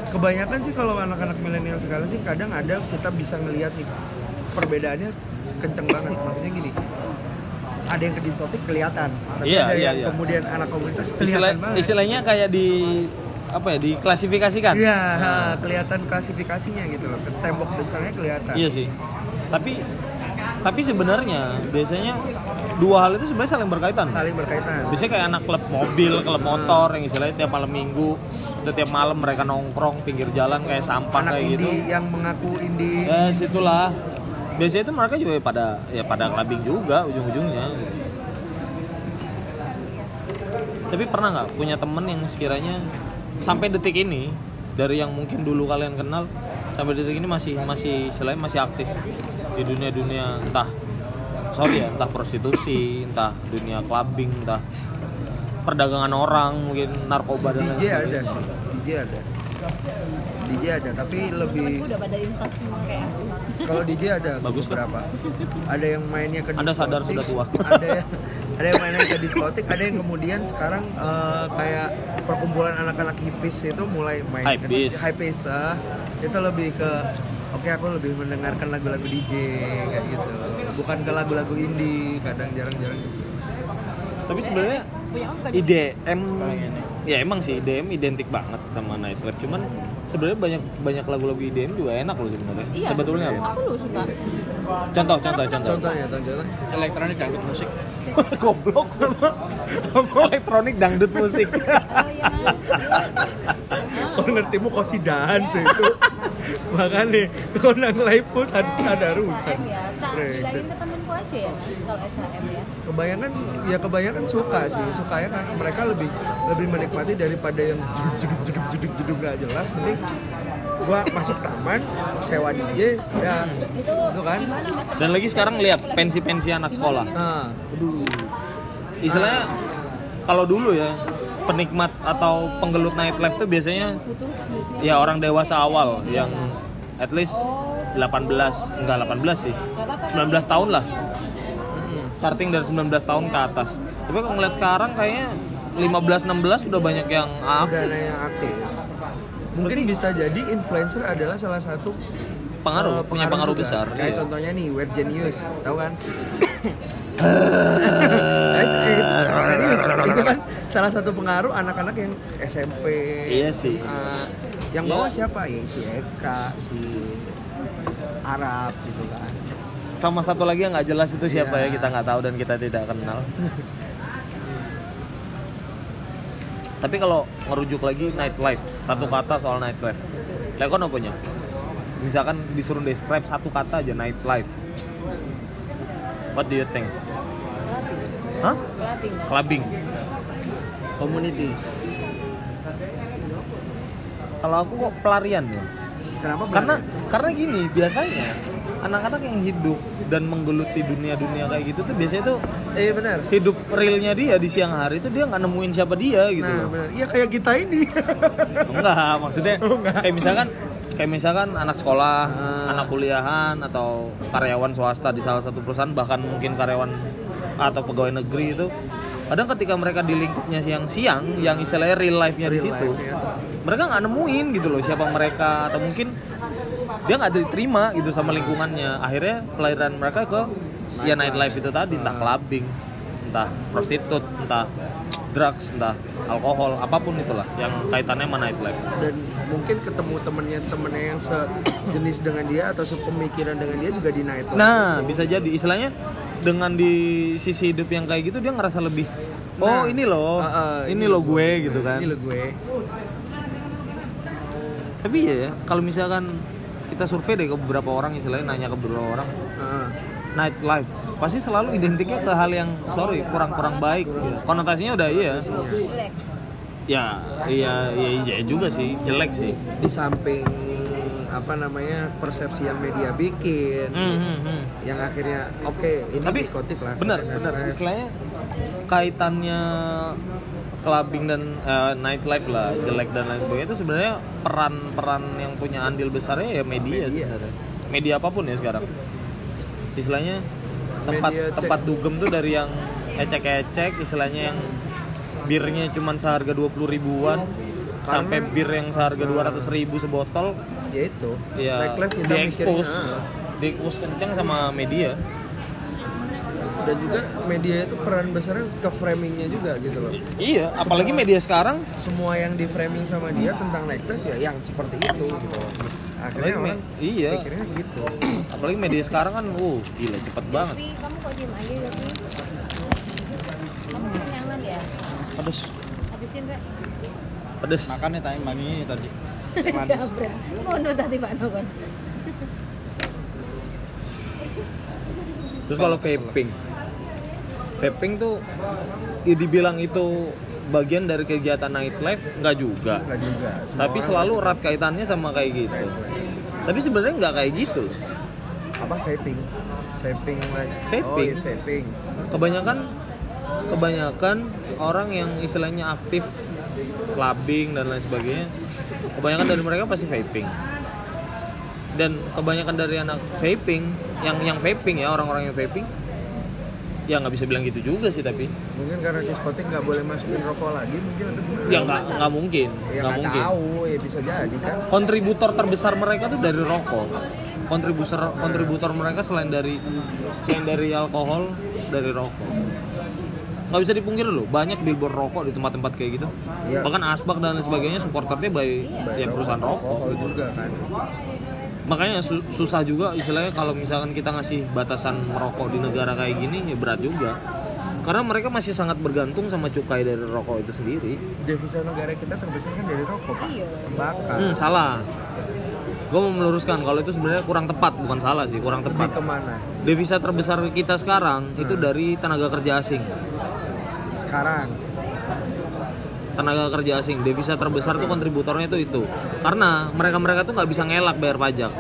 Kebanyakan 0.09 0.59
sih 0.59 0.73
kalau 0.73 0.97
anak-anak 0.97 1.37
milenial 1.37 1.77
sekarang 1.77 2.09
sih 2.09 2.17
kadang 2.25 2.49
ada 2.49 2.81
kita 2.89 3.09
bisa 3.13 3.37
ngelihat 3.37 3.69
nih 3.77 3.85
perbedaannya 4.51 5.09
kenceng 5.61 5.85
banget. 5.85 6.11
Maksudnya 6.17 6.51
gini. 6.51 6.71
Ada 7.89 8.01
yang 8.05 8.13
ke 8.13 8.21
diskotik 8.21 8.61
kelihatan, 8.69 9.09
tapi 9.09 9.49
Iya, 9.49 9.61
ada 9.65 9.73
iya, 9.73 9.85
yang 9.89 9.97
iya. 9.97 10.05
kemudian 10.13 10.43
anak 10.45 10.69
komunitas 10.69 11.09
Istilah, 11.09 11.25
kelihatan 11.25 11.57
banget. 11.57 11.77
istilahnya 11.81 12.17
kayak 12.21 12.49
di 12.53 12.67
apa 13.49 13.67
ya 13.69 13.77
diklasifikasikan 13.79 14.73
Iya, 14.73 14.93
Nah, 14.93 15.15
ha, 15.17 15.31
kelihatan 15.57 15.99
klasifikasinya 16.05 16.83
gitu 16.87 17.05
loh. 17.05 17.19
Ke 17.19 17.29
Tembok 17.39 17.69
besarnya 17.73 18.11
kelihatan. 18.11 18.53
iya 18.53 18.69
sih 18.69 18.85
tapi 19.49 19.81
tapi 20.59 20.79
sebenarnya 20.79 21.57
biasanya 21.65 22.13
dua 22.77 22.97
hal 23.01 23.15
itu 23.15 23.27
sebenarnya 23.27 23.51
saling 23.51 23.67
berkaitan 23.67 24.05
Saling 24.07 24.35
berkaitan. 24.35 24.85
biasanya 24.87 25.09
kayak 25.09 25.25
anak 25.27 25.41
klub 25.43 25.63
mobil 25.67 26.13
klub 26.21 26.41
motor 26.41 26.87
yang 26.93 27.03
istilahnya 27.03 27.35
tiap 27.37 27.51
malam 27.51 27.67
minggu 27.67 28.13
atau 28.59 28.71
tiap 28.71 28.89
malam 28.89 29.17
mereka 29.17 29.41
nongkrong 29.43 30.03
pinggir 30.03 30.29
jalan 30.29 30.61
kayak 30.63 30.83
sampah 30.83 31.21
Anak 31.21 31.31
kayak 31.33 31.45
gitu 31.49 31.63
indie 31.65 31.79
yang 31.87 32.05
mengaku 32.05 32.51
indie. 32.59 33.03
ya 33.03 33.31
situlah 33.31 33.89
biasanya 34.55 34.83
itu 34.83 34.93
mereka 34.93 35.15
juga 35.15 35.31
pada 35.41 35.65
ya 35.89 36.03
pada 36.03 36.29
clubbing 36.29 36.61
juga 36.61 36.97
ujung-ujungnya 37.03 37.65
tapi 40.89 41.03
pernah 41.05 41.29
nggak 41.31 41.47
punya 41.53 41.75
temen 41.75 42.03
yang 42.05 42.21
sekiranya 42.25 42.75
sampai 43.39 43.71
detik 43.71 43.95
ini 43.95 44.31
dari 44.75 44.99
yang 44.99 45.11
mungkin 45.11 45.43
dulu 45.43 45.67
kalian 45.67 45.95
kenal 45.99 46.27
sampai 46.75 46.95
detik 46.95 47.19
ini 47.19 47.27
masih 47.27 47.59
masih 47.63 48.11
selain 48.15 48.39
masih 48.39 48.63
aktif 48.63 48.87
di 49.57 49.63
dunia 49.67 49.89
dunia 49.91 50.39
entah 50.39 50.67
sorry 51.51 51.83
ya 51.83 51.91
entah 51.91 52.07
prostitusi 52.07 53.03
entah 53.03 53.35
dunia 53.51 53.83
clubbing 53.83 54.31
entah 54.45 54.61
perdagangan 55.69 56.13
orang 56.15 56.51
mungkin 56.65 56.89
narkoba 57.05 57.53
dan 57.53 57.75
lain 57.75 57.77
DJ 57.77 57.83
ada 57.93 58.19
sih. 58.25 58.43
DJ 58.79 58.89
ada. 59.05 59.19
DJ 60.49 60.65
ada, 60.81 60.89
tapi 60.97 61.29
lebih 61.29 61.61
Temenku 61.61 61.85
udah 61.85 61.99
pada 62.01 62.17
insaf 62.17 62.51
semua 62.57 62.79
kayak 62.89 63.05
aku. 63.05 63.21
Kalau 63.69 63.83
DJ 63.85 64.03
ada 64.17 64.31
Bagus 64.41 64.65
kan? 64.65 64.71
beberapa. 64.73 64.99
Ada 65.69 65.85
yang 65.85 66.03
mainnya 66.09 66.41
ke 66.41 66.51
Anda 66.57 66.73
sadar 66.73 67.01
sudah 67.05 67.23
tua. 67.27 67.45
Ada 67.69 67.87
yang 68.01 68.07
ada 68.59 68.67
yang 68.75 68.79
mainnya 68.83 69.07
ke 69.07 69.17
diskotik, 69.23 69.65
ada 69.71 69.81
yang 69.87 69.97
kemudian 70.03 70.39
sekarang 70.43 70.83
eh, 70.99 71.45
kayak 71.55 71.89
perkumpulan 72.27 72.75
anak-anak 72.75 73.15
hippies 73.23 73.57
itu 73.71 73.83
mulai 73.87 74.19
main 74.35 74.59
Hypebeast. 74.59 74.99
hypebeast, 74.99 75.43
ah. 75.47 75.79
itu 76.19 76.37
lebih 76.37 76.75
ke 76.75 76.91
Oke 77.49 77.65
aku 77.73 77.97
lebih 77.97 78.13
mendengarkan 78.13 78.69
lagu-lagu 78.69 79.01
DJ 79.09 79.33
kayak 79.89 80.05
gitu, 80.05 80.29
bukan 80.77 81.01
ke 81.01 81.11
lagu-lagu 81.11 81.53
indie, 81.57 82.21
kadang 82.21 82.53
jarang-jarang 82.53 82.99
gitu. 83.01 83.25
tapi 84.29 84.39
sebenarnya? 84.45 84.81
IDM 85.49 86.21
ya 87.09 87.17
emang 87.25 87.41
sih 87.41 87.57
IDM 87.57 87.89
identik 87.89 88.29
banget 88.29 88.61
sama 88.69 88.93
nightlife 89.01 89.41
cuman 89.41 89.65
sebenarnya 90.09 90.37
banyak 90.37 90.61
banyak 90.81 91.05
lagu-lagu 91.05 91.37
IDM 91.39 91.71
juga 91.73 91.91
enak 91.95 92.15
loh 92.17 92.29
sebenarnya 92.29 92.67
Iya, 92.73 92.87
sebetulnya 92.89 93.27
loh 93.29 93.41
Aku 93.45 93.61
lu 93.63 93.75
suka. 93.77 94.01
contoh 94.91 95.17
contoh 95.17 95.45
kan 95.45 95.49
contoh 95.49 95.73
Contohnya, 95.77 96.05
contohnya. 96.09 96.45
Elektronik 96.71 97.15
dangdut 97.15 97.43
musik. 97.43 97.69
goblok 98.41 98.87
elektronik 100.27 100.75
dangdut 100.75 101.11
musik 101.13 101.47
Oh 101.49 102.09
iya. 102.09 102.25
Kau 104.09 104.25
ngertimu 104.27 104.67
kau 104.67 104.83
si 104.83 104.97
dance 104.99 105.55
itu. 105.55 105.85
Makanya 106.69 107.29
kau 107.55 107.71
nang 107.71 107.95
live 107.95 108.27
pun 108.29 108.45
ada, 108.49 108.67
ada 108.67 109.07
rusak. 109.13 109.55
Ya. 109.63 109.93
Tak 109.95 110.11
Brengsek. 110.15 110.41
bilangin 110.41 110.65
ke 110.65 110.75
temenku 110.75 111.11
aja 111.11 111.37
ya 111.37 111.51
kalau 111.85 111.99
SHM 112.01 112.45
ya. 112.49 112.63
kebanyakan 112.81 113.31
ya 113.67 113.77
kebanyakan 113.77 114.23
suka 114.25 114.59
sih 114.65 114.85
suka 114.91 115.15
ya 115.19 115.27
kan 115.27 115.43
mereka 115.53 115.81
lebih 115.85 116.09
lebih 116.49 116.65
menikmati 116.67 117.13
daripada 117.13 117.61
yang 117.61 117.79
jeduk 117.93 118.15
jeduk 118.19 118.39
jeduk 118.47 118.58
jeduk 118.73 118.91
jeduk 118.97 119.17
nggak 119.19 119.35
jelas 119.41 119.67
mending 119.75 119.99
gua 120.79 121.03
masuk 121.11 121.37
taman 121.43 121.79
sewa 122.23 122.49
DJ 122.55 122.97
ya. 123.19 123.45
Itu, 123.75 123.93
Itu 123.93 124.21
kan? 124.23 124.39
dan 124.95 125.09
lagi 125.11 125.27
sekarang 125.27 125.59
lihat 125.59 125.83
pensi-pensi 125.93 126.49
anak 126.55 126.71
sekolah. 126.71 127.05
Nah 127.09 127.51
aduh. 127.51 128.01
Istilahnya 128.99 129.47
kalau 130.23 130.43
dulu 130.43 130.75
ya 130.75 130.95
penikmat 131.47 131.91
atau 132.03 132.47
penggelut 132.61 132.93
nightlife 132.93 133.35
tuh 133.39 133.47
biasanya 133.49 133.97
ya 134.83 135.01
orang 135.01 135.17
dewasa 135.17 135.57
awal 135.59 136.03
yang 136.07 136.29
at 136.99 137.09
least 137.09 137.33
18 137.97 138.05
enggak 138.79 138.97
18 139.03 139.45
sih 139.49 139.55
19 140.13 140.29
tahun 140.45 140.67
lah. 140.69 140.85
Mm-mm. 140.85 142.05
starting 142.19 142.49
dari 142.51 142.65
19 142.67 142.91
tahun 142.91 143.25
ke 143.31 143.39
atas. 143.51 143.69
Tapi 143.79 144.17
kalau 144.19 144.35
ngeliat 144.35 144.53
sekarang 144.55 144.91
kayaknya 144.93 145.27
15 145.79 146.27
16 146.27 146.69
udah 146.69 146.81
banyak 146.81 147.07
yang 147.07 147.29
udah 147.39 147.63
aktif 147.63 147.79
ada 147.81 147.97
yang 147.97 148.19
aktif 148.21 148.53
mungkin 149.55 149.77
bisa 149.85 150.07
jadi 150.11 150.41
influencer 150.47 151.01
adalah 151.03 151.35
salah 151.35 151.59
satu 151.59 151.91
pengaruh 152.59 153.01
eh, 153.01 153.05
punya 153.07 153.25
pengaruh 153.27 153.55
juga. 153.55 153.63
besar 153.63 153.85
kayak 153.91 154.11
iya. 154.11 154.17
contohnya 154.19 154.49
nih 154.51 154.67
Web 154.69 154.89
Genius 154.91 155.37
tahu 155.63 155.75
kan 155.75 155.91
serius 159.39 159.81
itu 159.83 160.21
kan 160.23 160.37
salah 160.67 160.91
satu 160.91 161.09
pengaruh 161.11 161.51
anak-anak 161.51 161.95
yang 161.97 162.11
SMP 162.39 162.85
Iya 163.27 163.49
sih. 163.51 163.75
eh, 163.75 164.23
yang 164.71 164.85
bawa 164.85 165.09
siapa 165.09 165.49
ya 165.49 165.61
si 165.65 165.81
Eka 165.83 166.53
si 166.55 166.79
Arab 168.21 168.71
gitu 168.85 169.03
kan 169.09 169.31
sama 169.99 170.21
satu 170.23 170.47
lagi 170.47 170.63
yang 170.63 170.71
nggak 170.71 170.87
jelas 170.87 171.11
itu 171.11 171.25
siapa 171.27 171.59
Iya. 171.59 171.67
ya 171.67 171.75
kita 171.75 171.85
nggak 171.91 172.05
tahu 172.07 172.19
dan 172.21 172.33
kita 172.37 172.55
tidak 172.55 172.83
kenal 172.87 173.19
tapi 176.79 176.95
kalau 176.99 177.27
ngerujuk 177.51 177.83
lagi 177.83 178.11
nightlife. 178.15 178.63
Satu 178.83 179.05
kata 179.07 179.39
soal 179.39 179.59
nightlife. 179.59 179.99
Lekon 180.59 180.83
apa 180.83 180.91
punya 180.91 181.13
misalkan 181.99 182.39
disuruh 182.55 182.83
describe 182.83 183.27
satu 183.27 183.51
kata 183.51 183.83
aja 183.83 183.91
nightlife. 183.91 184.47
What 186.35 186.47
do 186.47 186.55
you 186.55 186.67
think? 186.71 186.87
Hah? 188.39 188.55
Clubbing. 188.55 189.15
clubbing. 189.27 189.63
Community. 190.95 191.49
Kalau 194.39 194.57
aku 194.63 194.73
kok 194.79 194.93
pelarian 195.03 195.45
ya? 195.51 195.63
Kenapa 196.19 196.43
karena 196.51 196.75
karena 197.11 197.29
gini 197.35 197.61
biasanya 197.71 198.35
anak-anak 198.79 199.21
yang 199.21 199.39
hidup 199.41 199.79
dan 200.07 200.23
menggeluti 200.23 200.79
dunia-dunia 200.81 201.45
kayak 201.45 201.63
gitu 201.67 201.81
tuh 201.81 201.93
biasanya 201.93 202.23
tuh 202.25 202.37
eh 202.73 202.89
benar 202.89 203.17
hidup 203.27 203.55
realnya 203.69 204.11
dia 204.13 204.35
di 204.35 204.47
siang 204.47 204.71
hari 204.71 204.97
itu 204.97 205.07
dia 205.07 205.23
nggak 205.23 205.41
nemuin 205.41 205.71
siapa 205.71 205.93
dia 205.93 206.27
gitu 206.29 206.45
nah 206.45 206.59
loh. 206.59 206.69
benar 206.69 206.87
iya 206.91 207.05
kayak 207.05 207.29
kita 207.29 207.51
ini 207.57 207.81
enggak 208.71 209.13
maksudnya 209.19 209.55
Oh, 209.59 209.75
enggak. 209.75 209.99
kayak 209.99 210.15
misalkan 210.15 210.47
kayak 210.91 211.09
misalkan 211.09 211.49
anak 211.53 211.75
sekolah 211.75 212.19
Ah. 212.29 212.71
anak 212.71 212.85
kuliahan 212.87 213.55
atau 213.61 214.09
karyawan 214.29 214.71
swasta 214.71 215.09
di 215.09 215.19
salah 215.19 215.39
satu 215.39 215.59
perusahaan 215.59 215.89
bahkan 215.89 216.19
mungkin 216.19 216.55
karyawan 216.55 216.91
atau 217.57 217.81
pegawai 217.81 218.15
negeri 218.15 218.45
itu 218.53 218.67
kadang 219.25 219.47
ketika 219.53 219.75
mereka 219.75 219.99
di 220.01 220.15
lingkupnya 220.15 220.59
siang-siang 220.59 221.37
yang 221.37 221.55
istilahnya 221.57 221.95
real 221.95 222.17
life-nya 222.17 222.47
di 222.47 222.57
Real 222.57 222.65
situ 222.65 222.87
life, 222.89 223.03
ya. 223.03 223.15
mereka 223.61 223.83
nggak 223.85 224.01
nemuin 224.01 224.45
gitu 224.53 224.67
loh 224.67 224.79
siapa 224.79 225.05
mereka 225.05 225.67
atau 225.67 225.79
mungkin 225.79 226.07
dia 227.07 227.15
nggak 227.15 227.33
diterima 227.35 227.95
gitu 227.95 228.09
sama 228.11 228.35
lingkungannya. 228.35 228.99
Akhirnya 228.99 229.45
pelayaran 229.55 229.93
mereka 229.95 230.25
ke 230.27 230.41
ya 231.07 231.15
nightlife 231.15 231.55
itu 231.55 231.69
tadi 231.71 231.95
entah 231.95 232.15
clubbing 232.17 232.65
entah 233.29 233.47
prostitut 233.69 234.25
entah 234.41 234.65
drugs 235.29 235.69
entah 235.69 235.93
alkohol 236.25 236.81
apa 236.81 236.97
pun 236.97 237.13
itulah 237.21 237.45
yang 237.61 237.71
kaitannya 237.93 238.25
sama 238.25 238.37
nightlife. 238.41 238.79
Dan 238.99 239.15
mungkin 239.47 239.75
ketemu 239.79 240.15
temennya 240.25 240.59
temennya 240.67 241.03
yang 241.15 241.19
sejenis 241.21 242.17
dengan 242.25 242.43
dia 242.49 242.63
atau 242.73 242.83
sepemikiran 242.83 243.55
dengan 243.55 243.77
dia 243.77 243.91
juga 243.93 244.09
di 244.09 244.21
night 244.25 244.47
life. 244.49 244.57
Nah, 244.57 245.05
bisa 245.05 245.23
jadi. 245.23 245.45
Istilahnya 245.45 245.93
dengan 246.39 246.71
di 246.73 247.35
sisi 247.35 247.75
hidup 247.75 247.91
yang 247.91 248.07
kayak 248.07 248.31
gitu 248.31 248.39
dia 248.39 248.55
ngerasa 248.55 248.79
lebih 248.79 249.03
oh 249.59 249.83
Nah, 249.83 249.91
ini 249.91 250.03
loh, 250.07 250.39
uh, 250.39 250.47
uh, 250.47 250.79
ini 250.87 251.05
loh 251.05 251.19
gue 251.19 251.67
gitu 251.67 251.79
kan. 251.83 251.99
ini 251.99 252.07
lo 252.07 252.17
gue. 252.17 252.41
Tapi 254.99 255.17
iya 255.19 255.35
ya, 255.47 255.51
kalau 255.63 255.83
misalkan 255.83 256.39
kita 256.99 257.07
survei 257.07 257.39
deh 257.39 257.47
ke 257.47 257.55
beberapa 257.55 257.95
orang 257.95 258.11
istilahnya 258.19 258.51
nanya 258.51 258.67
ke 258.67 258.75
beberapa 258.75 259.15
orang. 259.15 259.27
Heeh. 259.55 259.87
nightlife. 260.29 260.91
Pasti 261.15 261.39
selalu 261.39 261.79
identiknya 261.79 262.19
ke 262.19 262.27
hal 262.27 262.51
yang 262.51 262.67
sorry 262.91 263.23
kurang-kurang 263.31 263.79
baik. 263.79 264.03
Konotasinya 264.43 264.99
udah 264.99 265.07
iya. 265.07 265.39
Ya 266.91 267.23
iya 267.47 267.73
iya 267.95 268.09
iya 268.19 268.35
juga 268.43 268.67
sih. 268.67 268.99
Jelek 269.07 269.31
sih. 269.31 269.55
Di 269.79 269.87
samping 269.87 270.43
apa 271.31 271.55
namanya 271.55 272.11
persepsi 272.19 272.67
yang 272.67 272.81
media 272.83 273.15
bikin 273.15 273.93
Hmm, 273.93 274.43
hmm, 274.43 274.61
yang 274.81 274.97
akhirnya 274.97 275.53
oke 275.61 276.09
ini 276.09 276.25
Tapi 276.25 276.41
diskotik 276.41 276.81
lah. 276.81 276.97
bener 276.97 277.21
bener 277.21 277.69
istilahnya 277.69 278.09
kaitannya 278.89 279.61
clubbing 280.79 281.25
dan 281.25 281.41
eh, 281.59 281.93
nightlife 281.95 282.47
lah 282.47 282.71
jelek 282.77 283.11
dan 283.11 283.27
lain 283.27 283.41
sebagainya 283.41 283.67
itu 283.67 283.77
sebenarnya 283.77 284.13
peran-peran 284.41 285.23
yang 285.37 285.53
punya 285.53 285.79
andil 285.83 286.07
besarnya 286.07 286.49
ya 286.51 286.63
media, 286.63 287.05
Media. 287.05 287.27
sebenarnya. 287.27 287.53
Media 287.89 288.13
apa 288.15 288.29
pun 288.29 288.43
ya 288.43 288.55
sekarang. 288.55 288.83
Istilahnya 289.93 290.39
tempat 291.03 291.31
Media 291.31 291.45
cek- 291.49 291.57
tempat 291.57 291.79
dugem 291.83 292.13
tuh 292.17 292.29
dari 292.29 292.51
yang 292.53 292.69
ecek-ecek 293.15 293.99
istilahnya 293.99 294.53
yang 294.53 294.57
birnya 295.45 295.89
cuma 295.89 296.13
seharga 296.15 296.51
20 296.51 296.71
ribuan 296.85 297.43
Karena- 297.43 298.05
sampai 298.05 298.37
bir 298.45 298.69
yang 298.69 298.89
seharga 298.89 299.23
200 299.25 299.65
ribu 299.67 299.97
sebotol. 299.97 300.55
Ya 300.89 301.01
itu. 301.05 301.31
Ya 301.55 301.75
kita 301.93 302.07
diekspos. 302.25 302.87
mikirnya, 302.87 303.11
ah. 303.11 303.21
diekspos 303.59 303.95
kenceng 303.99 304.31
sama 304.33 304.71
media 304.71 305.19
dan 306.85 306.95
juga 306.99 307.19
media 307.45 307.77
itu 307.85 307.95
peran 307.99 308.27
besarnya 308.31 308.65
ke 308.79 308.89
framingnya 308.95 309.47
juga 309.51 309.71
gitu 309.81 309.97
loh. 309.99 310.11
Iya 310.39 310.71
apalagi 310.75 311.11
media 311.11 311.39
sekarang. 311.39 311.81
Semua 311.99 312.39
yang 312.39 312.55
di 312.55 312.65
framing 312.65 313.03
sama 313.03 313.31
dia 313.35 313.51
tentang 313.55 313.83
nightlife 313.85 314.23
ya 314.23 314.35
yang 314.39 314.55
seperti 314.63 314.95
itu 314.99 315.25
gitu 315.27 315.55
loh. 315.55 315.71
akhirnya 316.19 316.51
Apalagi 316.51 316.59
me- 316.59 316.71
orang 316.75 316.81
iya. 316.99 317.31
pikirnya 317.39 317.65
gitu. 317.79 318.01
Apalagi 318.55 318.77
media 318.79 319.01
sekarang 319.03 319.33
kan 319.35 319.45
uh 319.47 319.77
gila 319.95 320.17
cepet 320.19 320.45
banget. 320.51 320.75
kamu 320.75 321.17
kok 321.23 321.33
diem 321.35 321.51
aja 321.55 321.73
Yopi 321.79 322.07
kamu 323.89 324.07
kenyangan 324.13 324.59
ya? 324.63 324.79
Pedes. 325.39 325.59
Habisin 326.11 326.43
Rek. 326.47 326.61
Pedes. 327.59 327.83
Makannya 327.87 328.19
tanya 328.23 328.39
mami 328.43 328.83
tadi. 328.83 329.09
Jabra. 329.89 330.31
Ngono 330.63 330.89
tadi 330.93 331.15
Pak 331.17 331.31
Nokon 331.39 331.65
terus 335.69 335.77
kalau 335.77 335.97
vaping 336.01 336.49
vaping 337.79 338.19
tuh 338.19 338.43
ya 339.23 339.35
dibilang 339.35 339.79
itu 339.79 340.29
bagian 340.69 341.09
dari 341.09 341.25
kegiatan 341.25 341.71
nightlife 341.71 342.21
nggak 342.39 342.55
juga. 342.59 343.01
Enggak 343.03 343.19
juga. 343.25 343.51
Semua 343.65 343.79
tapi 343.87 343.99
selalu 344.03 344.33
erat 344.37 344.59
kaitannya 344.61 345.05
sama 345.07 345.33
kayak 345.33 345.51
gitu. 345.65 345.73
Nightlife. 345.73 346.27
tapi 346.59 346.79
sebenarnya 346.85 347.15
nggak 347.17 347.33
kayak 347.33 347.51
gitu. 347.57 347.85
Apa 348.79 348.95
vaping? 349.01 349.39
Vaping 349.99 350.39
like 350.53 350.73
Vaping? 350.87 351.05
oh 351.09 351.17
iya, 351.19 351.35
vaping. 351.41 351.85
Kebanyakan 352.29 352.77
kebanyakan 353.49 354.37
orang 354.77 355.09
yang 355.09 355.29
istilahnya 355.41 355.97
aktif 355.97 356.21
clubbing 357.17 357.73
dan 357.73 357.89
lain 357.89 358.03
sebagainya 358.05 358.45
kebanyakan 359.17 359.45
dari 359.49 359.61
mereka 359.65 359.83
pasti 359.89 360.05
vaping. 360.05 360.47
Dan 361.97 362.15
kebanyakan 362.31 362.75
dari 362.79 362.95
anak 363.01 363.19
vaping 363.41 363.83
yang 364.23 364.37
yang 364.45 364.57
vaping 364.61 365.03
ya 365.03 365.11
orang-orang 365.11 365.51
yang 365.51 365.55
vaping 365.57 365.83
ya 367.09 367.17
nggak 367.17 367.33
bisa 367.33 367.45
bilang 367.49 367.65
gitu 367.65 367.81
juga 367.81 368.13
sih 368.13 368.21
tapi 368.21 368.45
mungkin 368.77 369.01
karena 369.01 369.25
diskotik 369.25 369.65
nggak 369.65 369.81
boleh 369.81 370.05
masukin 370.05 370.45
rokok 370.45 370.71
lagi 370.77 370.97
mungkin 371.01 371.25
ada 371.33 371.41
ya 371.73 371.79
nggak 371.81 372.01
nggak 372.05 372.31
mungkin 372.31 372.69
ya 372.93 373.01
nggak 373.01 373.17
mungkin. 373.17 373.41
tahu 373.41 373.65
ya 373.89 373.97
bisa 373.97 374.19
jadi 374.21 374.57
kan? 374.61 374.75
Kontributor 374.93 375.49
terbesar 375.57 375.93
mereka 375.97 376.29
tuh 376.29 376.37
dari 376.37 376.61
rokok. 376.61 377.07
Kontributor 377.65 378.21
kontributor 378.37 378.89
mereka 378.93 379.21
selain 379.25 379.49
dari 379.49 379.81
selain 380.45 380.63
dari 380.69 380.93
alkohol 380.93 381.49
dari 381.89 382.09
rokok. 382.13 382.49
Nggak 383.69 383.81
bisa 383.85 383.93
dipungkiri 383.97 384.29
loh 384.29 384.45
banyak 384.45 384.77
billboard 384.81 385.13
rokok 385.17 385.43
di 385.49 385.51
tempat-tempat 385.53 385.91
kayak 385.97 386.11
gitu. 386.21 386.27
Iya. 386.69 386.85
bahkan 386.85 387.01
asbak 387.09 387.41
dan 387.41 387.57
lain 387.57 387.65
sebagainya 387.65 387.99
supporternya 388.05 388.49
by 388.53 388.69
ya 389.17 389.25
perusahaan 389.33 389.61
rokok 389.61 390.13
gitu. 390.13 390.25
juga 390.29 390.45
kan 390.53 390.69
makanya 391.89 392.21
su- 392.21 392.45
susah 392.53 392.85
juga 392.85 393.17
istilahnya 393.17 393.49
kalau 393.51 393.73
misalkan 393.73 394.13
kita 394.13 394.29
ngasih 394.29 394.69
batasan 394.71 395.25
merokok 395.25 395.73
di 395.73 395.81
negara 395.81 396.13
kayak 396.13 396.37
gini 396.37 396.61
ya 396.69 396.77
berat 396.77 397.01
juga. 397.01 397.33
Karena 397.99 398.23
mereka 398.23 398.47
masih 398.47 398.71
sangat 398.71 398.95
bergantung 399.01 399.51
sama 399.51 399.67
cukai 399.67 400.05
dari 400.05 400.23
rokok 400.23 400.63
itu 400.63 400.71
sendiri. 400.71 401.13
Devisa 401.43 401.83
negara 401.83 402.13
kita 402.15 402.37
terbesar 402.37 402.71
kan 402.77 402.85
dari 402.87 403.03
rokok 403.03 403.33
pak. 403.35 403.49
Iya. 403.51 403.67
Tembakau 403.89 404.37
hmm, 404.39 404.53
salah. 404.55 404.93
Gue 406.09 406.19
mau 406.25 406.33
meluruskan 406.33 406.81
kalau 406.81 407.05
itu 407.05 407.13
sebenarnya 407.13 407.45
kurang 407.45 407.69
tepat 407.69 407.93
bukan 407.93 408.17
salah 408.17 408.49
sih 408.49 408.57
kurang 408.57 408.81
lebih 408.81 408.97
tepat. 408.97 409.09
ke 409.13 409.21
mana? 409.21 409.55
Devisa 409.85 410.17
terbesar 410.17 410.57
kita 410.73 410.97
sekarang 410.97 411.53
itu 411.59 411.77
dari 411.77 412.17
tenaga 412.17 412.49
kerja 412.49 412.81
asing. 412.81 413.03
Sekarang 414.17 414.73
tenaga 416.39 416.71
kerja 416.79 417.03
asing. 417.03 417.19
Devisa 417.27 417.59
terbesar 417.59 417.99
tuh 417.99 418.07
kontributornya 418.07 418.71
itu 418.71 418.87
itu. 418.87 419.01
Karena 419.43 419.91
mereka 419.91 420.17
mereka 420.23 420.47
tuh 420.47 420.55
nggak 420.55 420.69
bisa 420.71 420.87
ngelak 420.87 421.19
bayar 421.19 421.35
pajak. 421.35 421.71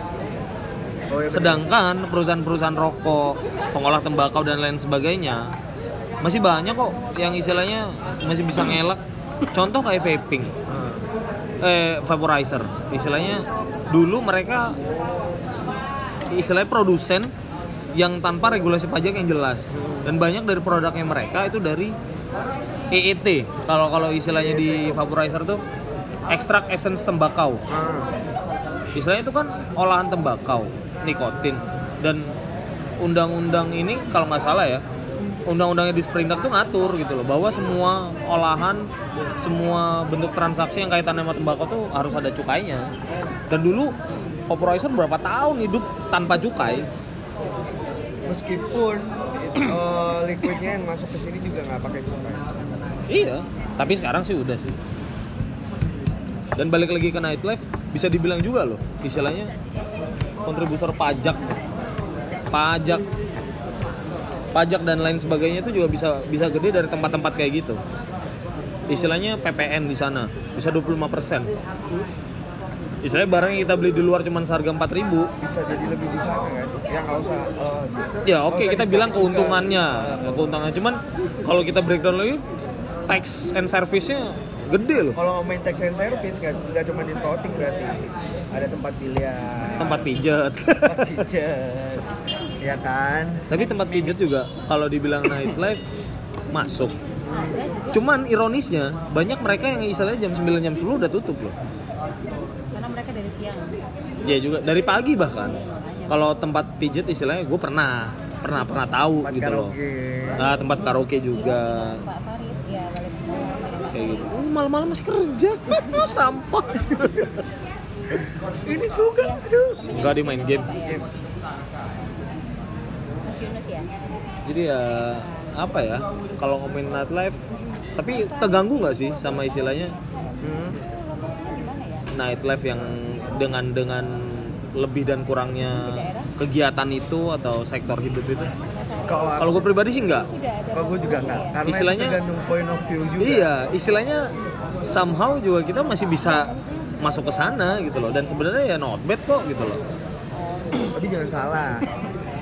Oh 1.09 1.25
ya 1.25 1.33
benar. 1.33 1.33
sedangkan 1.33 1.95
perusahaan-perusahahan 2.13 2.77
rokok 2.77 3.41
pengolah 3.73 3.97
tembakau 3.97 4.45
dan 4.45 4.61
lain 4.61 4.77
sebagainya 4.77 5.49
masih 6.21 6.37
banyak 6.37 6.77
kok 6.77 6.93
yang 7.17 7.33
istilahnya 7.33 7.89
masih 8.27 8.43
bisa 8.43 8.61
ngelak. 8.67 8.99
Contoh 9.55 9.79
kayak 9.79 10.03
vaping. 10.03 10.43
Ah. 10.67 10.91
eh 11.65 11.93
vaporizer. 12.03 12.61
Istilahnya 12.91 13.41
dulu 13.89 14.19
mereka 14.19 14.75
istilahnya 16.35 16.69
produsen 16.69 17.31
yang 17.97 18.21
tanpa 18.21 18.53
regulasi 18.53 18.85
pajak 18.85 19.15
yang 19.15 19.25
jelas. 19.31 19.63
Dan 20.05 20.21
banyak 20.21 20.45
dari 20.45 20.61
produknya 20.61 21.05
mereka 21.07 21.47
itu 21.47 21.57
dari 21.57 21.89
EET 22.89 23.45
kalau 23.69 23.93
kalau 23.93 24.09
istilahnya 24.09 24.53
di 24.57 24.89
vaporizer 24.89 25.45
tuh 25.45 25.61
ekstrak 26.29 26.69
essence 26.69 27.05
tembakau. 27.05 27.57
Ah. 27.69 28.01
istilahnya 28.97 29.29
itu 29.29 29.33
kan 29.33 29.47
olahan 29.77 30.09
tembakau 30.09 30.65
nikotin. 31.05 31.53
Dan 32.01 32.25
undang-undang 32.97 33.69
ini 33.71 33.95
kalau 34.09 34.25
nggak 34.27 34.43
salah 34.43 34.65
ya 34.65 34.79
undang-undangnya 35.49 35.95
di 35.95 36.03
Sprindak 36.03 36.43
tuh 36.43 36.51
ngatur 36.51 36.93
gitu 36.99 37.15
loh 37.15 37.25
bahwa 37.25 37.49
semua 37.49 38.11
olahan 38.27 38.85
semua 39.39 40.03
bentuk 40.05 40.35
transaksi 40.35 40.83
yang 40.83 40.91
kaitannya 40.91 41.25
sama 41.25 41.33
tembakau 41.33 41.65
tuh 41.69 41.83
harus 41.93 42.13
ada 42.13 42.29
cukainya. 42.33 42.79
Dan 43.49 43.65
dulu 43.65 43.93
vaporizer 44.49 44.89
berapa 44.89 45.17
tahun 45.21 45.63
hidup 45.65 45.83
tanpa 46.09 46.37
cukai? 46.37 46.81
Meskipun 48.29 48.95
eh, 49.57 50.17
liquidnya 50.29 50.69
yang 50.77 50.85
masuk 50.85 51.09
ke 51.13 51.17
sini 51.17 51.37
juga 51.41 51.65
nggak 51.65 51.81
pakai 51.81 52.01
cukai 52.05 52.58
iya. 53.09 53.37
Tapi 53.75 53.93
sekarang 53.97 54.21
sih 54.23 54.37
udah 54.37 54.55
sih. 54.55 54.71
Dan 56.55 56.69
balik 56.69 56.93
lagi 56.93 57.09
ke 57.09 57.19
nightlife 57.19 57.63
bisa 57.89 58.05
dibilang 58.11 58.43
juga 58.43 58.67
loh 58.67 58.79
istilahnya 59.01 59.49
kontributor 60.45 60.93
pajak. 60.93 61.35
Pajak. 62.49 63.01
Pajak 64.49 64.81
dan 64.81 64.97
lain 65.01 65.21
sebagainya 65.21 65.61
itu 65.61 65.81
juga 65.81 65.87
bisa 65.89 66.21
bisa 66.25 66.49
gede 66.49 66.73
dari 66.73 66.87
tempat-tempat 66.89 67.33
kayak 67.37 67.65
gitu. 67.65 67.75
Istilahnya 68.89 69.37
PPN 69.37 69.85
di 69.85 69.93
sana 69.93 70.25
bisa 70.57 70.73
25% 70.73 72.29
istilahnya 72.99 73.31
barang 73.31 73.49
yang 73.55 73.61
kita 73.63 73.75
beli 73.79 73.91
di 73.95 74.03
luar 74.03 74.19
cuma 74.27 74.43
seharga 74.43 74.75
4000 74.75 75.07
bisa 75.39 75.59
jadi 75.63 75.85
lebih 75.87 76.07
di 76.11 76.19
sana 76.19 76.51
kan? 76.51 76.67
Ya 76.83 76.99
nggak 76.99 77.17
usah 77.23 77.35
eh, 77.39 77.81
sih. 77.87 78.01
ya 78.27 78.37
oke 78.43 78.59
usah 78.59 78.71
kita 78.75 78.83
bilang 78.91 79.09
keuntungannya 79.15 79.85
Eh, 80.27 80.31
keuntungan 80.35 80.71
cuman 80.75 80.93
kalau 81.47 81.61
kita 81.63 81.79
breakdown 81.79 82.17
lagi 82.19 82.35
tax 83.09 83.23
and 83.51 83.65
service-nya 83.65 84.31
gede 84.69 84.97
loh 85.01 85.13
kalau 85.17 85.41
ngomongin 85.41 85.65
tax 85.65 85.81
and 85.81 85.97
service 85.97 86.37
nggak 86.37 86.53
nggak 86.53 86.83
cuma 86.85 87.01
diskotik 87.01 87.51
berarti 87.57 87.83
ada 88.49 88.65
tempat 88.65 88.93
biliar 88.95 89.67
tempat 89.75 89.99
pijat 89.99 90.51
tempat 90.53 90.97
pijet 91.09 91.99
ya 92.59 92.75
kan 92.77 93.23
Tapi 93.49 93.63
tempat 93.65 93.87
pijat 93.89 94.13
juga 94.13 94.45
kalau 94.65 94.85
dibilang 94.85 95.25
nightlife 95.25 95.81
masuk. 96.49 96.89
Cuman 97.93 98.25
ironisnya 98.25 98.89
banyak 99.13 99.37
mereka 99.37 99.69
yang 99.69 99.85
istilahnya 99.85 100.27
jam 100.27 100.33
9 100.33 100.65
jam 100.65 100.73
10 100.73 100.81
udah 100.81 101.09
tutup 101.09 101.37
loh. 101.39 101.53
Karena 102.73 102.87
mereka 102.89 103.09
dari 103.13 103.29
siang. 103.37 103.57
Ya 104.25 104.37
juga 104.41 104.57
dari 104.59 104.81
pagi 104.81 105.13
bahkan. 105.13 105.53
Kalau 106.09 106.33
tempat 106.35 106.65
pijet 106.77 107.05
istilahnya 107.05 107.45
gue 107.45 107.59
pernah 107.61 108.09
pernah 108.41 108.65
pernah 108.65 108.87
tahu 108.89 109.15
Tempat 109.23 109.33
gitu 109.37 109.49
loh. 109.51 109.69
karaoke. 109.69 110.35
Nah, 110.35 110.53
tempat 110.57 110.77
karaoke 110.81 111.17
juga 111.21 111.59
Pak 112.01 112.19
Farid, 112.25 112.55
kayak 113.91 114.05
gitu. 114.15 114.23
Oh, 114.29 114.45
malam-malam 114.45 114.87
masih 114.93 115.05
kerja. 115.05 115.51
Sampah. 116.17 116.65
Ini 118.65 118.87
juga, 118.89 119.23
aduh. 119.37 119.69
Enggak 119.85 120.11
dia 120.17 120.25
main 120.25 120.41
game. 120.45 120.65
Jadi 124.49 124.61
ya 124.65 124.81
apa 125.53 125.79
ya? 125.85 125.97
Kalau 126.41 126.55
ngomongin 126.65 126.89
nightlife 126.89 127.37
tapi 127.99 128.23
keganggu 128.39 128.79
nggak 128.79 128.95
sih 128.95 129.11
sama 129.19 129.43
istilahnya 129.43 129.91
Hmm. 130.39 130.71
Di 132.07 132.15
nightlife 132.15 132.63
yang 132.63 132.79
dengan 133.35 133.75
dengan 133.75 134.05
lebih 134.71 135.03
dan 135.03 135.27
kurangnya 135.27 135.91
kegiatan 136.39 136.87
itu 136.95 137.35
atau 137.35 137.67
sektor 137.67 137.99
hidup 137.99 138.23
itu? 138.23 138.45
Kalau 139.09 139.25
Kalau 139.41 139.51
gue 139.57 139.63
pribadi 139.65 139.89
sih 139.89 140.01
enggak. 140.05 140.25
Kalau 140.69 140.85
gue 140.85 140.99
juga 141.01 141.17
enggak, 141.25 141.41
karena 141.49 141.69
Istilahnya- 141.73 142.05
itu 142.05 142.13
tergantung 142.13 142.39
point 142.45 142.69
of 142.69 142.79
view 142.85 143.01
juga. 143.09 143.21
Iya, 143.25 143.53
istilahnya 143.73 144.17
somehow 144.85 145.31
juga 145.41 145.59
kita 145.65 145.81
masih 145.81 146.05
bisa 146.05 146.53
masuk 146.99 147.25
ke 147.25 147.33
sana 147.33 147.79
gitu 147.81 147.97
loh 147.97 148.11
dan 148.11 148.27
sebenarnya 148.27 148.75
ya 148.75 148.77
not 148.77 148.99
bad 149.07 149.17
kok 149.25 149.41
gitu 149.49 149.63
loh. 149.65 149.79
Tapi 150.69 151.05
jangan 151.07 151.29
salah, 151.31 151.71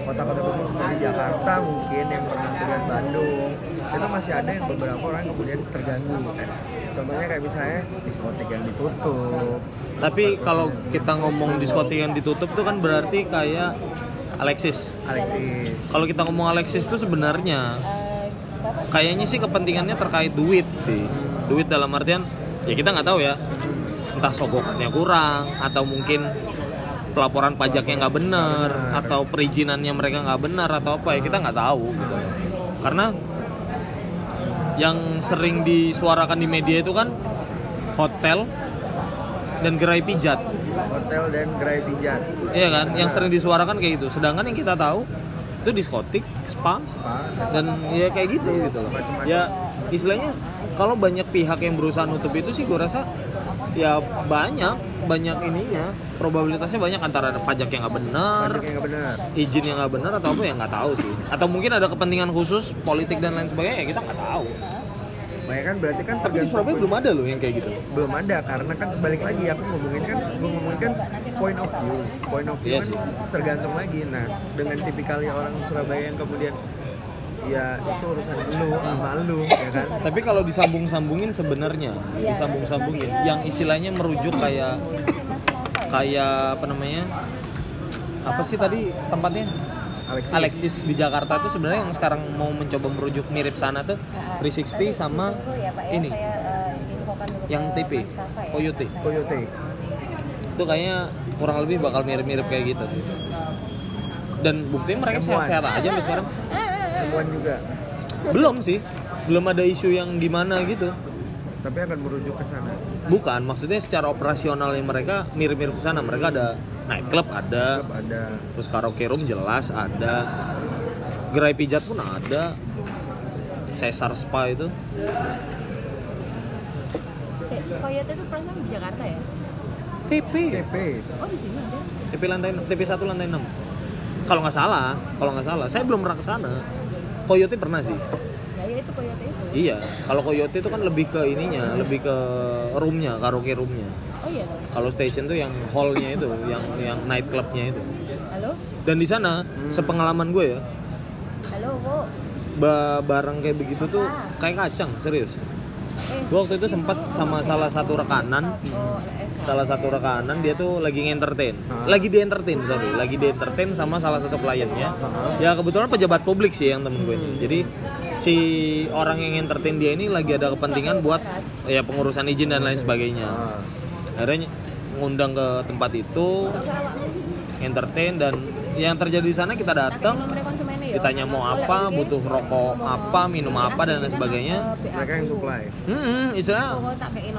kota-kota 0.03 0.39
besar 0.43 0.63
seperti 0.65 0.95
Jakarta 0.99 1.51
mungkin 1.62 2.06
yang 2.10 2.23
pernah 2.25 2.51
dengan 2.58 2.82
Bandung 2.89 3.49
itu 3.88 4.08
masih 4.12 4.34
ada 4.36 4.49
yang 4.51 4.65
beberapa 4.67 5.03
orang 5.08 5.21
yang 5.23 5.32
kemudian 5.32 5.60
terganggu. 5.71 6.15
Contohnya 6.91 7.25
kayak 7.30 7.43
misalnya 7.45 7.80
diskotik 8.03 8.47
yang 8.49 8.63
ditutup. 8.65 9.60
Tapi 10.01 10.25
kalau 10.41 10.65
kita 10.89 11.12
ngomong 11.15 11.62
diskotik 11.62 11.97
yang 12.01 12.12
ditutup 12.12 12.49
tuh 12.51 12.65
kan 12.65 12.82
berarti 12.82 13.30
kayak 13.30 13.77
Alexis. 14.38 14.93
Alexis. 15.10 15.73
Kalau 15.89 16.06
kita 16.06 16.21
ngomong 16.26 16.47
Alexis 16.54 16.86
tuh 16.86 17.02
sebenarnya 17.02 17.78
kayaknya 18.93 19.26
sih 19.26 19.41
kepentingannya 19.41 19.97
terkait 19.97 20.34
duit 20.34 20.65
sih. 20.78 21.06
Duit 21.50 21.65
dalam 21.65 21.89
artian 21.97 22.26
ya 22.69 22.73
kita 22.78 22.93
nggak 22.93 23.08
tahu 23.08 23.19
ya. 23.21 23.34
Entah 24.17 24.34
sogokannya 24.34 24.89
kurang 24.89 25.62
atau 25.62 25.84
mungkin 25.86 26.26
pelaporan 27.17 27.58
pajaknya 27.58 28.06
nggak 28.06 28.13
bener 28.13 28.69
atau 28.93 29.26
perizinannya 29.26 29.93
mereka 29.93 30.21
nggak 30.21 30.41
benar 30.41 30.69
atau 30.69 31.02
apa 31.02 31.17
ya 31.17 31.19
kita 31.26 31.38
nggak 31.41 31.58
tahu 31.58 31.86
gitu. 31.97 32.15
Karena 32.86 33.06
yang 34.78 35.26
sering 35.26 35.65
disuarakan 35.65 36.38
di 36.38 36.45
media 36.45 36.86
itu 36.86 36.93
kan 36.93 37.10
hotel 37.97 38.45
dan 39.65 39.73
gerai 39.82 40.06
pijat. 40.06 40.38
Hotel 40.85 41.23
dan 41.33 41.47
gerai 41.57 41.79
pijat. 41.81 42.21
Iya 42.53 42.67
kan? 42.69 42.85
Yang 42.93 43.09
sering 43.17 43.31
disuarakan 43.33 43.75
kayak 43.81 43.93
gitu. 43.97 44.07
Sedangkan 44.13 44.43
yang 44.45 44.57
kita 44.57 44.73
tahu 44.77 45.07
itu 45.65 45.71
diskotik, 45.75 46.23
spa, 46.47 46.79
Spa. 46.79 47.27
dan 47.51 47.75
ya 47.91 48.07
kayak 48.07 48.39
gitu 48.39 48.51
gitu 48.69 48.79
loh. 48.87 48.91
Ya 49.27 49.51
istilahnya 49.91 50.31
kalau 50.79 50.95
banyak 50.95 51.27
pihak 51.33 51.59
yang 51.59 51.75
berusaha 51.75 52.07
nutup 52.07 52.31
itu 52.37 52.53
sih 52.55 52.63
gue 52.63 52.77
rasa 52.77 53.03
ya 53.73 53.99
banyak 54.29 54.77
banyak 55.05 55.37
ininya 55.47 55.93
probabilitasnya 56.17 56.79
banyak 56.81 57.01
antara 57.01 57.29
ada 57.29 57.41
pajak 57.41 57.69
yang 57.69 57.85
nggak 57.85 57.95
benar 58.01 58.49
yang 58.59 58.83
izin 59.37 59.63
yang 59.63 59.77
nggak 59.77 59.93
benar 59.93 60.11
atau 60.17 60.33
apa 60.33 60.41
ya 60.43 60.53
nggak 60.57 60.73
tahu 60.73 60.91
sih 60.97 61.13
atau 61.29 61.47
mungkin 61.47 61.71
ada 61.77 61.87
kepentingan 61.87 62.29
khusus 62.33 62.73
politik 62.81 63.21
dan 63.21 63.37
lain 63.37 63.47
sebagainya 63.47 63.77
ya 63.83 63.85
kita 63.95 63.99
nggak 64.01 64.19
tahu 64.19 64.45
Banyak 65.47 65.63
kan 65.63 65.75
berarti 65.79 66.01
kan 66.03 66.15
tapi 66.19 66.36
di 66.43 66.47
Surabaya 66.51 66.75
belum 66.75 66.93
ada 66.93 67.10
loh 67.15 67.23
yang 67.23 67.39
kayak 67.39 67.63
gitu 67.63 67.71
belum 67.95 68.12
ada 68.12 68.38
karena 68.43 68.73
kan 68.75 68.89
balik 68.99 69.21
lagi 69.23 69.43
aku 69.47 69.63
ngomongin 69.63 70.03
kan 70.03 70.17
gue 70.36 70.49
ngomongin 70.51 70.79
kan 70.83 70.93
point 71.39 71.57
of 71.57 71.69
view 71.71 71.97
point 72.27 72.47
of 72.51 72.57
view 72.60 72.71
Iya 72.75 72.79
kan 72.83 72.88
sih. 72.91 72.97
tergantung 73.31 73.73
lagi 73.73 73.99
nah 74.12 74.25
dengan 74.60 74.75
tipikalnya 74.83 75.31
orang 75.31 75.53
Surabaya 75.63 76.03
yang 76.12 76.17
kemudian 76.19 76.53
ya 77.47 77.79
itu 77.79 78.05
urusan 78.12 78.36
lu 78.60 78.69
sama 78.75 79.10
lu 79.23 79.39
ya 79.47 79.69
kan 79.71 79.88
Tapi 80.03 80.19
kalau 80.19 80.41
disambung-sambungin 80.43 81.31
sebenarnya, 81.31 81.95
disambung-sambungin 82.19 83.07
yang 83.23 83.39
istilahnya 83.47 83.95
merujuk 83.95 84.36
kayak 84.36 84.75
kayak 85.88 86.60
apa 86.60 86.65
namanya? 86.67 87.07
Apa 88.27 88.43
sih 88.43 88.60
tadi 88.60 88.91
tempatnya? 89.07 89.47
Alexis, 90.08 90.32
Alexis 90.32 90.76
di 90.88 90.96
Jakarta 90.96 91.43
tuh 91.43 91.52
sebenarnya 91.52 91.84
yang 91.84 91.91
sekarang 91.91 92.22
mau 92.39 92.48
mencoba 92.56 92.88
merujuk 92.88 93.28
mirip 93.28 93.60
sana 93.60 93.84
tuh 93.84 94.00
360 94.39 94.96
sama 94.96 95.36
ya 95.52 95.67
ya, 95.67 95.72
ini 95.91 96.08
saya 96.08 96.32
eh, 96.72 96.96
infokan 96.96 97.28
dulu 97.28 97.46
yang 97.52 97.63
TP 97.76 97.91
ya. 98.02 98.06
Coyote. 98.56 98.86
Coyote 99.04 99.39
Itu 100.56 100.63
kayaknya 100.63 101.12
kurang 101.38 101.58
lebih 101.67 101.78
bakal 101.84 102.02
mirip-mirip 102.08 102.48
kayak 102.48 102.63
gitu. 102.74 102.86
Dan 104.41 104.56
buktinya 104.72 105.10
mereka 105.10 105.20
sehat-sehat 105.20 105.63
aja 105.65 105.88
sampai 105.91 106.04
sekarang. 106.04 106.26
temuan 106.98 107.28
juga 107.30 107.56
Belum 108.32 108.56
sih. 108.63 108.80
Belum 109.28 109.43
ada 109.43 109.63
isu 109.67 109.91
yang 109.91 110.17
gimana 110.24 110.63
gitu. 110.63 110.96
Tapi 111.67 111.84
akan 111.84 111.99
merujuk 111.99 112.36
ke 112.39 112.45
sana 112.47 112.71
Bukan, 113.12 113.39
maksudnya 113.43 113.80
secara 113.84 114.08
operasionalnya 114.08 114.80
mereka 114.80 115.27
mirip-mirip 115.36 115.75
ke 115.75 115.84
sana. 115.84 115.99
Mereka 115.99 116.32
ada 116.32 116.56
nightclub 116.88 117.27
ada, 117.27 117.84
Tetap 117.84 117.91
ada 117.91 118.23
terus 118.56 118.67
karaoke 118.67 119.03
room 119.08 119.23
jelas 119.23 119.67
ada, 119.71 120.15
gerai 121.32 121.51
pijat 121.51 121.84
pun 121.84 121.99
ada, 121.99 122.56
Caesar 123.71 124.12
Spa 124.15 124.47
itu. 124.47 124.67
Si- 127.47 127.63
Coyote 127.67 128.12
itu 128.12 128.23
perasaan 128.27 128.58
di 128.63 128.69
Jakarta 128.71 129.03
ya? 129.03 129.19
TP, 130.08 130.34
TP 130.56 130.75
Oh 131.19 131.27
di 131.27 131.38
sini 131.39 131.60
ada. 131.60 131.80
TP 132.15 132.23
lantai 132.27 132.51
TP 132.63 132.82
1 132.84 133.03
lantai 133.03 133.27
6. 133.27 133.43
Kalau 134.23 134.39
nggak 134.43 134.56
salah, 134.56 134.95
kalau 135.19 135.32
nggak 135.36 135.47
salah, 135.47 135.67
saya 135.67 135.84
belum 135.84 135.99
pernah 136.03 136.17
ke 136.19 136.23
sana. 136.23 136.51
Coyote 137.27 137.56
pernah 137.60 137.84
sih. 137.84 137.95
Itu 138.77 138.91
Coyote 138.93 139.25
itu. 139.25 139.43
Iya, 139.57 139.77
kalau 140.05 140.21
Coyote 140.21 140.57
itu 140.61 140.69
kan 140.69 140.81
lebih 140.85 141.05
ke 141.09 141.21
ininya, 141.25 141.73
lebih 141.73 142.05
ke 142.05 142.15
roomnya, 142.77 143.17
karaoke 143.17 143.57
roomnya. 143.57 143.89
Oh 144.21 144.29
iya. 144.29 144.45
Kalau 144.69 144.89
station 144.93 145.25
tuh 145.25 145.37
yang 145.37 145.49
hallnya 145.73 146.13
itu, 146.13 146.29
yang 146.45 146.61
yang 146.77 146.99
nightclubnya 147.09 147.73
itu. 147.73 147.81
Halo? 148.29 148.53
Dan 148.85 149.01
di 149.01 149.07
sana, 149.09 149.41
sepengalaman 149.73 150.29
gue 150.29 150.45
ya, 150.45 150.59
Halo, 151.49 151.69
Bu. 151.81 151.97
ba 152.61 153.01
barang 153.01 153.41
kayak 153.41 153.57
begitu 153.57 153.89
tuh 153.89 154.05
kayak 154.37 154.69
kacang 154.69 154.93
serius. 155.01 155.33
Eh, 155.97 156.21
gue 156.29 156.37
waktu 156.37 156.61
itu 156.61 156.69
sempat 156.69 156.93
sama 157.17 157.41
salah 157.41 157.73
satu 157.73 157.97
rekanan. 157.97 158.61
Oh, 158.69 159.01
eh, 159.17 159.25
salah 159.41 159.65
satu 159.65 159.89
rekanan 159.89 160.45
dia 160.45 160.53
tuh 160.53 160.77
lagi 160.77 161.01
nge-entertain. 161.01 161.57
Lagi 161.89 162.07
di 162.13 162.21
entertain 162.21 162.61
sorry. 162.69 162.93
Lagi 162.93 163.17
di 163.17 163.25
entertain 163.33 163.73
sama 163.73 163.97
salah 163.97 164.21
satu 164.21 164.37
kliennya. 164.37 164.93
Ya 165.41 165.57
kebetulan 165.57 165.89
pejabat 165.89 166.21
publik 166.21 166.53
sih 166.53 166.69
yang 166.69 166.85
temen 166.85 167.01
gue 167.01 167.17
ini. 167.17 167.29
Jadi 167.41 167.59
si 168.17 168.36
orang 168.91 169.17
yang 169.21 169.45
entertain 169.45 169.77
dia 169.77 169.93
ini 169.93 170.10
lagi 170.10 170.36
ada 170.36 170.53
kepentingan 170.53 171.06
buat 171.06 171.21
ya 171.69 171.82
pengurusan 171.86 172.27
izin 172.30 172.53
dan 172.53 172.65
lain 172.65 172.80
sebagainya 172.80 173.30
akhirnya 174.17 174.49
ngundang 174.97 175.38
ke 175.38 175.47
tempat 175.69 175.91
itu 175.93 176.49
entertain 177.62 178.17
dan 178.17 178.34
yang 178.77 178.93
terjadi 178.93 179.25
di 179.25 179.34
sana 179.34 179.58
kita 179.58 179.73
datang 179.73 180.21
ya. 180.86 181.01
ditanya 181.01 181.25
mau 181.25 181.41
apa, 181.43 181.89
butuh 181.89 182.21
rokok 182.21 182.77
apa, 182.77 183.25
minum 183.25 183.58
apa 183.58 183.82
dan 183.89 184.06
lain 184.06 184.13
sebagainya. 184.13 184.77
mereka 184.77 185.12
yang 185.17 185.27
supply 185.27 185.62
Hmm, 185.89 186.27
istilah 186.38 186.77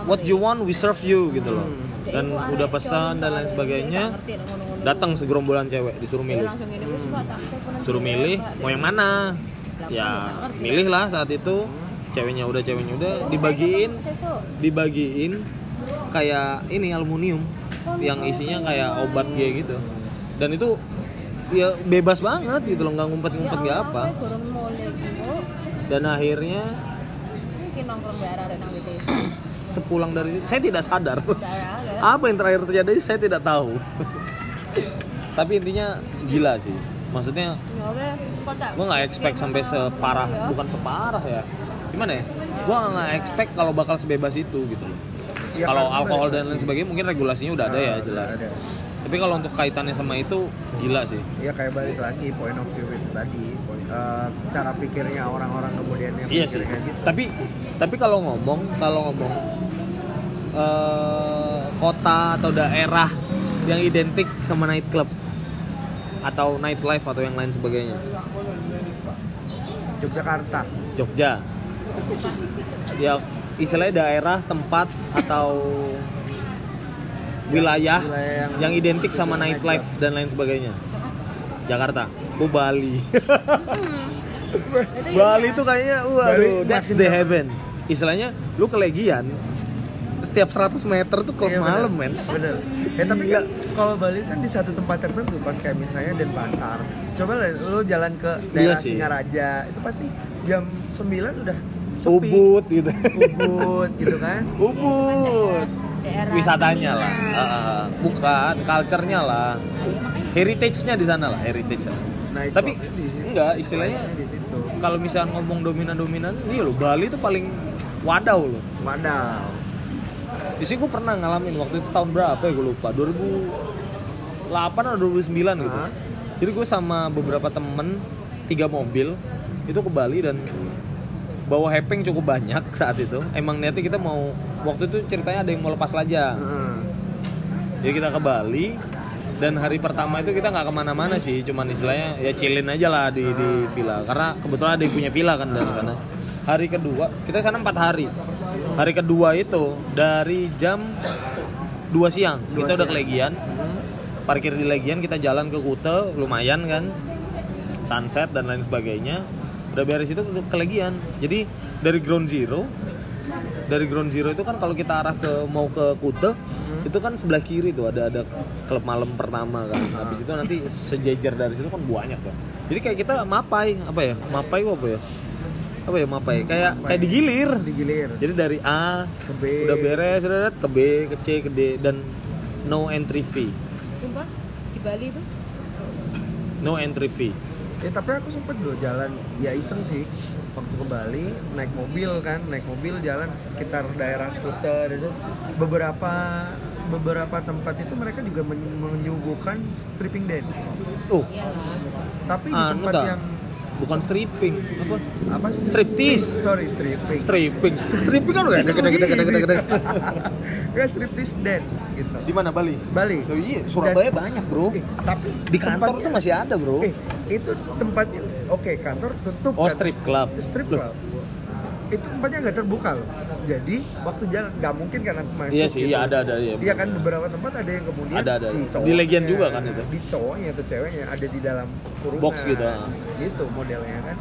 what 0.04 0.26
you 0.26 0.34
want 0.34 0.58
we 0.66 0.74
serve 0.74 0.98
you 1.06 1.30
gitu 1.30 1.50
loh. 1.54 1.66
Dan 2.08 2.34
udah 2.34 2.66
pesan 2.66 3.22
dan 3.22 3.38
lain 3.38 3.48
sebagainya. 3.48 4.18
Datang 4.82 5.14
segerombolan 5.14 5.70
cewek 5.70 6.02
disuruh 6.02 6.26
milih. 6.26 6.50
Suruh 7.86 8.02
milih 8.02 8.42
mau 8.58 8.68
yang 8.68 8.82
mana. 8.82 9.38
Ya, 9.88 10.32
milih 10.60 10.88
lah 10.88 11.08
saat 11.08 11.28
itu. 11.32 11.64
Ceweknya 12.08 12.48
udah, 12.48 12.64
ceweknya 12.64 12.96
udah 12.96 13.14
dibagiin 13.28 14.00
Sesuk. 14.00 14.40
dibagiin 14.64 15.44
kayak 16.08 16.64
ini 16.72 16.96
aluminium 16.96 17.44
yang 18.00 18.24
isinya 18.24 18.64
kayak 18.64 19.04
obat 19.04 19.28
kayak 19.36 19.64
gitu. 19.64 19.76
Dan 20.40 20.56
itu 20.56 20.80
ya 21.52 21.76
bebas 21.84 22.24
banget 22.24 22.64
gitu 22.64 22.88
loh, 22.88 22.96
nggak 22.96 23.08
ngumpet-ngumpet 23.12 23.58
nggak 23.60 23.78
apa. 23.92 24.02
Ya, 24.08 24.12
Gurun 24.16 24.42
mulai 24.50 24.88
gitu. 24.88 25.32
Dan 25.92 26.02
akhirnya 26.08 26.64
sepulang 29.68 30.10
dari 30.16 30.40
situ 30.40 30.44
saya 30.48 30.60
tidak 30.64 30.82
sadar 30.82 31.18
apa 32.02 32.24
yang 32.26 32.36
terakhir 32.40 32.60
terjadi 32.66 32.90
saya 32.98 33.18
tidak 33.20 33.42
tahu 33.44 33.78
tapi 35.38 35.52
intinya 35.62 36.02
gila 36.26 36.58
sih 36.58 36.74
maksudnya 37.08 37.56
Ya 37.56 38.12
gue 38.74 38.84
nggak 38.84 39.02
expect 39.04 39.36
sampai 39.36 39.60
separah 39.62 40.28
bukan 40.48 40.66
separah 40.68 41.22
ya. 41.22 41.42
Gimana 41.88 42.12
ya? 42.16 42.22
Gue 42.64 42.76
nggak 42.76 43.10
expect 43.16 43.50
kalau 43.52 43.72
bakal 43.72 43.96
sebebas 43.96 44.34
itu 44.34 44.60
gitu 44.66 44.84
loh. 44.84 44.98
Iya, 45.52 45.66
kalau 45.66 45.90
kan, 45.90 45.98
alkohol 45.98 46.28
dan 46.30 46.46
lain 46.46 46.60
sebagainya 46.60 46.86
mungkin 46.86 47.06
regulasinya 47.06 47.52
udah 47.52 47.66
ada 47.66 47.78
ya 47.78 47.92
Ah, 47.92 47.98
jelas. 48.04 48.30
ada. 48.36 48.48
tapi 48.98 49.16
kalau 49.16 49.40
untuk 49.40 49.52
kaitannya 49.56 49.94
sama 49.96 50.14
itu 50.14 50.46
gila 50.78 51.02
sih. 51.02 51.18
Ya 51.40 51.50
kayak 51.50 51.72
balik 51.72 51.96
lagi 51.96 52.28
point 52.34 52.54
of 52.54 52.66
view 52.70 52.86
itu 52.88 53.08
tadi. 53.10 53.56
Eh, 53.88 54.26
cara 54.52 54.70
pikirnya 54.76 55.24
orang-orang 55.24 55.72
kemudian 55.74 56.12
yang 56.14 56.28
iya 56.28 56.44
sih. 56.44 56.60
gitu. 56.60 56.92
Tapi 57.02 57.32
tapi 57.74 57.94
kalau 57.96 58.20
ngomong 58.20 58.68
kalau 58.76 59.08
ngomong 59.08 59.32
eh, 60.54 61.60
kota 61.80 62.36
atau 62.36 62.50
daerah 62.52 63.08
yang 63.64 63.80
identik 63.80 64.28
sama 64.40 64.66
nightclub 64.66 65.08
atau 66.20 66.56
nightlife 66.56 67.02
atau 67.02 67.20
yang 67.20 67.32
lain 67.32 67.50
sebagainya? 67.50 67.96
Yogyakarta. 69.98 70.60
Jogja. 70.94 71.42
Ya 72.96 73.18
istilahnya 73.56 73.98
daerah 73.98 74.38
tempat 74.40 74.86
atau 75.12 75.48
wilayah, 77.48 78.00
Wilayah 78.00 78.32
yang- 78.44 78.52
yang, 78.60 78.72
identik 78.72 79.10
sama 79.10 79.34
nightlife 79.34 79.84
dan 79.98 80.14
lain 80.14 80.28
sebagainya. 80.28 80.72
Jakarta. 81.66 82.06
Oh 82.38 82.46
Bali. 82.46 83.02
Itu 83.02 83.18
Bali 85.18 85.48
tuh 85.52 85.62
kayaknya 85.62 85.96
waduh 86.04 86.28
Bali 86.28 86.48
that's 86.64 86.90
the 86.90 87.04
heaven. 87.04 87.46
Istilahnya 87.86 88.32
lu 88.56 88.66
ke 88.66 88.76
Legian 88.76 89.24
setiap 90.20 90.50
100 90.50 90.82
meter 90.84 91.18
tuh 91.22 91.32
klub 91.32 91.48
Iya, 91.48 91.60
malam 91.60 91.90
men. 91.90 92.12
Bener. 92.14 92.54
Ya 92.94 93.04
tapi 93.04 93.24
kan 93.26 93.42
kalau 93.78 93.94
Bali 93.94 94.18
kan 94.26 94.38
di 94.42 94.50
satu 94.50 94.74
tempat 94.74 94.98
tertentu 94.98 95.38
kan 95.46 95.54
kayak 95.62 95.78
misalnya 95.78 96.12
Denpasar. 96.18 96.82
Coba 97.14 97.32
lah 97.38 97.48
lu 97.54 97.80
jalan 97.86 98.12
ke 98.18 98.30
daerah 98.50 98.74
Iya. 98.74 98.82
Singaraja 98.82 99.48
itu 99.70 99.78
pasti 99.78 100.06
jam 100.50 100.66
9 100.90 101.46
udah 101.46 101.58
sepi. 101.94 102.10
Ubud 102.10 102.64
gitu. 102.66 102.90
Ubud 102.90 103.90
gitu 104.02 104.16
kan? 104.18 104.42
Ubud. 104.66 105.66
Daerah 106.02 106.32
wisatanya 106.34 106.92
lah. 106.98 107.12
Ah, 107.14 107.40
ah. 107.42 107.82
bukan 108.02 108.54
culture-nya 108.66 109.20
lah. 109.22 109.54
Iya, 109.58 110.18
heritage-nya 110.34 110.94
di 110.98 111.06
sana 111.08 111.26
lah 111.32 111.40
heritage 111.40 111.88
nah 112.28 112.44
itu 112.44 112.54
tapi 112.54 112.76
enggak 113.24 113.56
istilahnya 113.56 113.98
di 114.14 114.24
situ. 114.28 114.58
kalau 114.78 115.00
misalnya 115.00 115.32
ngomong 115.40 115.64
dominan-dominan 115.64 116.36
iya 116.52 116.62
loh 116.62 116.76
Bali 116.76 117.08
itu 117.08 117.18
paling 117.18 117.48
wadaw 118.04 118.46
loh. 118.46 118.62
Wadaw 118.86 119.57
di 120.58 120.64
sini 120.66 120.82
gue 120.82 120.90
pernah 120.90 121.14
ngalamin 121.14 121.54
waktu 121.62 121.78
itu 121.78 121.88
tahun 121.94 122.10
berapa 122.10 122.42
ya 122.42 122.50
gue 122.50 122.66
lupa 122.74 122.90
2008 122.90 124.50
atau 124.50 124.98
2009 124.98 125.30
gitu. 125.30 125.78
Hah? 125.78 125.90
jadi 126.38 126.50
gue 126.54 126.66
sama 126.66 127.10
beberapa 127.10 127.46
temen 127.50 127.98
tiga 128.50 128.66
mobil 128.66 129.14
itu 129.70 129.78
ke 129.78 129.90
Bali 129.90 130.18
dan 130.22 130.38
bawa 131.46 131.70
hepeng 131.70 132.02
cukup 132.02 132.34
banyak 132.34 132.62
saat 132.78 132.98
itu. 132.98 133.22
Emang 133.38 133.62
niatnya 133.62 133.86
kita 133.86 133.98
mau 134.02 134.34
waktu 134.66 134.90
itu 134.90 135.06
ceritanya 135.06 135.46
ada 135.46 135.50
yang 135.54 135.62
mau 135.62 135.70
lepas 135.70 135.94
lajang. 135.94 136.36
Heeh. 136.38 136.76
jadi 137.86 137.92
kita 138.02 138.08
ke 138.10 138.20
Bali 138.20 138.66
dan 139.38 139.54
hari 139.54 139.78
pertama 139.78 140.18
itu 140.18 140.34
kita 140.34 140.50
nggak 140.50 140.66
ke 140.66 140.72
mana-mana 140.74 141.14
sih 141.22 141.46
cuman 141.46 141.70
istilahnya 141.70 142.18
ya 142.18 142.34
chillin 142.34 142.66
aja 142.66 142.90
lah 142.90 143.14
di 143.14 143.22
di 143.30 143.50
villa. 143.78 144.02
Karena 144.02 144.34
kebetulan 144.34 144.72
ada 144.74 144.82
yang 144.82 144.94
punya 144.94 145.10
villa 145.14 145.38
kan 145.38 145.54
dari 145.54 145.70
sana 145.70 145.94
hari 146.48 146.64
kedua 146.64 147.12
kita 147.28 147.44
sana 147.44 147.60
empat 147.60 147.76
hari 147.76 148.08
hari 148.76 148.92
kedua 148.94 149.34
itu 149.34 149.74
dari 149.92 150.48
jam 150.58 150.82
2 151.90 152.08
siang. 152.12 152.38
Dua 152.52 152.64
kita 152.64 152.72
udah 152.78 152.86
siang. 152.86 152.90
ke 152.90 152.94
Legian 152.94 153.32
Hmm. 153.34 153.80
parkir 154.28 154.52
di 154.52 154.64
Legian 154.68 155.00
kita 155.00 155.16
jalan 155.16 155.48
ke 155.48 155.58
Kute 155.58 156.12
lumayan 156.14 156.64
kan. 156.68 156.92
Sunset 157.88 158.30
dan 158.36 158.44
lain 158.46 158.60
sebagainya. 158.60 159.24
Udah 159.72 159.84
beres 159.88 160.10
itu 160.12 160.20
ke, 160.20 160.56
Legian 160.58 160.98
jadi 161.22 161.48
dari 161.80 161.98
ground 162.02 162.28
zero 162.28 162.66
dari 163.68 163.84
ground 163.84 164.08
zero 164.12 164.32
itu 164.32 164.40
kan 164.42 164.56
kalau 164.56 164.72
kita 164.72 165.04
arah 165.04 165.14
ke 165.16 165.46
mau 165.48 165.68
ke 165.68 165.96
Kute 166.00 166.32
itu 166.84 166.98
kan 167.00 167.16
sebelah 167.16 167.40
kiri 167.44 167.72
tuh 167.72 167.88
ada 167.88 168.08
ada 168.08 168.24
klub 168.68 168.84
malam 168.84 169.08
pertama 169.16 169.68
kan. 169.68 169.80
Habis 169.92 170.24
itu 170.24 170.32
nanti 170.32 170.56
sejajar 170.68 171.32
dari 171.36 171.56
situ 171.56 171.68
kan 171.68 171.80
banyak 171.80 172.20
kan 172.20 172.34
jadi 172.68 172.80
kayak 172.84 172.98
kita 173.00 173.14
mapai 173.24 173.80
apa 173.80 174.00
ya 174.04 174.14
mapai 174.28 174.60
apa 174.62 174.86
ya 174.86 174.98
apa 175.88 175.96
ya 175.96 176.06
mapai 176.06 176.36
kayak 176.44 176.72
kayak 176.84 177.00
digilir. 177.00 177.50
Digilir. 177.64 178.08
Jadi 178.20 178.32
dari 178.36 178.58
A 178.60 179.08
ke 179.08 179.32
B. 179.40 179.42
udah 179.64 179.76
beres 179.80 180.22
udah 180.28 180.52
ke 180.52 180.68
B 180.68 180.78
ke 181.08 181.16
C 181.24 181.26
ke 181.40 181.48
D 181.48 181.80
dan 181.80 182.04
no 182.68 182.92
entry 182.92 183.24
fee. 183.24 183.48
Sumpah 184.04 184.28
di 184.76 184.78
Bali 184.84 185.06
tuh 185.08 185.24
no 186.60 186.76
entry 186.76 187.08
fee. 187.08 187.32
Ya 187.80 187.88
tapi 187.94 188.10
aku 188.20 188.28
sempet 188.28 188.60
loh 188.60 188.76
jalan 188.84 189.16
ya 189.40 189.56
iseng 189.56 189.80
sih. 189.80 190.04
Waktu 190.52 190.74
ke 190.76 190.84
Bali 190.84 191.26
naik 191.56 191.72
mobil 191.72 192.10
kan 192.20 192.44
naik 192.52 192.68
mobil 192.68 193.00
jalan 193.00 193.32
sekitar 193.40 193.88
daerah 193.96 194.28
Kuta 194.44 194.92
dan 194.92 194.98
itu 195.00 195.10
beberapa 195.56 196.12
beberapa 196.88 197.36
tempat 197.40 197.74
itu 197.80 197.94
mereka 197.96 198.20
juga 198.24 198.44
men- 198.44 198.76
menyuguhkan 198.76 199.56
stripping 199.72 200.28
dance. 200.28 200.68
Oh. 201.08 201.24
Iyalah 201.32 202.08
tapi 202.28 202.52
di 202.52 202.60
anu 202.60 202.84
tempat 202.84 202.94
yang 203.08 203.20
bukan 203.78 203.98
stripping 204.00 204.54
apa 204.78 204.96
apa 205.30 205.46
Striptease. 205.50 206.42
sorry 206.42 206.66
stripping 206.66 207.18
stripping 207.18 207.74
stripping 208.02 208.34
kan 208.34 208.44
udah 208.44 208.58
gede 208.60 208.72
gede 208.90 209.06
gede 209.06 209.22
gede 209.24 209.40
gede 209.40 209.56
ya 210.74 210.84
striptease 210.92 211.34
dance 211.38 211.86
gitu 211.92 212.16
di 212.18 212.32
mana 212.32 212.50
Bali 212.50 212.74
Bali 212.90 213.22
Oh 213.24 213.36
iya, 213.36 213.62
Surabaya 213.64 214.10
banyak 214.10 214.44
bro. 214.44 214.70
Eh, 214.70 214.82
tapi 214.98 215.28
Di 215.44 215.58
kantor 215.58 215.78
tempatnya- 215.94 216.04
tuh 216.04 216.12
masih 216.12 216.32
ada 216.32 216.54
bro. 216.54 216.78
eh 216.80 216.92
itu 217.28 217.50
tempatnya 217.76 218.20
oke 218.48 218.72
kantor 218.78 219.10
tutup 219.20 219.52
Oh 219.54 219.64
kan. 219.64 219.74
strip 219.74 219.96
club. 220.02 220.28
strip 220.40 220.66
Loh, 220.66 220.78
club 220.80 220.92
itu 221.88 222.04
tempatnya 222.04 222.38
nggak 222.44 222.56
terbuka 222.60 222.90
loh 223.00 223.06
jadi 223.48 223.76
waktu 224.04 224.24
jalan 224.28 224.50
nggak 224.60 224.74
mungkin 224.76 225.00
karena 225.00 225.22
masuk 225.24 225.56
Iya 225.56 225.66
sih, 225.66 225.80
gitu. 225.80 225.88
iya 225.88 225.98
ada 226.04 226.16
ada 226.20 226.34
iya. 226.36 226.54
Iya 226.60 226.74
kan 226.76 226.88
beberapa 226.92 227.26
tempat 227.32 227.52
ada 227.64 227.70
yang 227.72 227.84
kemudian 227.88 228.18
Ada, 228.20 228.32
ada. 228.36 228.48
si 228.52 228.56
Di 228.60 228.68
cowoknya 228.68 228.94
Legian 229.00 229.24
juga 229.24 229.46
kan 229.48 229.62
itu? 229.64 229.82
di 229.88 229.98
cowoknya 230.04 230.48
atau 230.52 230.64
ceweknya 230.68 231.04
ada 231.08 231.26
di 231.26 231.38
dalam 231.40 231.68
kurungan 232.04 232.20
Box 232.20 232.34
gitu, 232.44 232.64
ah. 232.64 232.88
gitu 233.16 233.44
modelnya 233.56 233.98
kan 234.04 234.16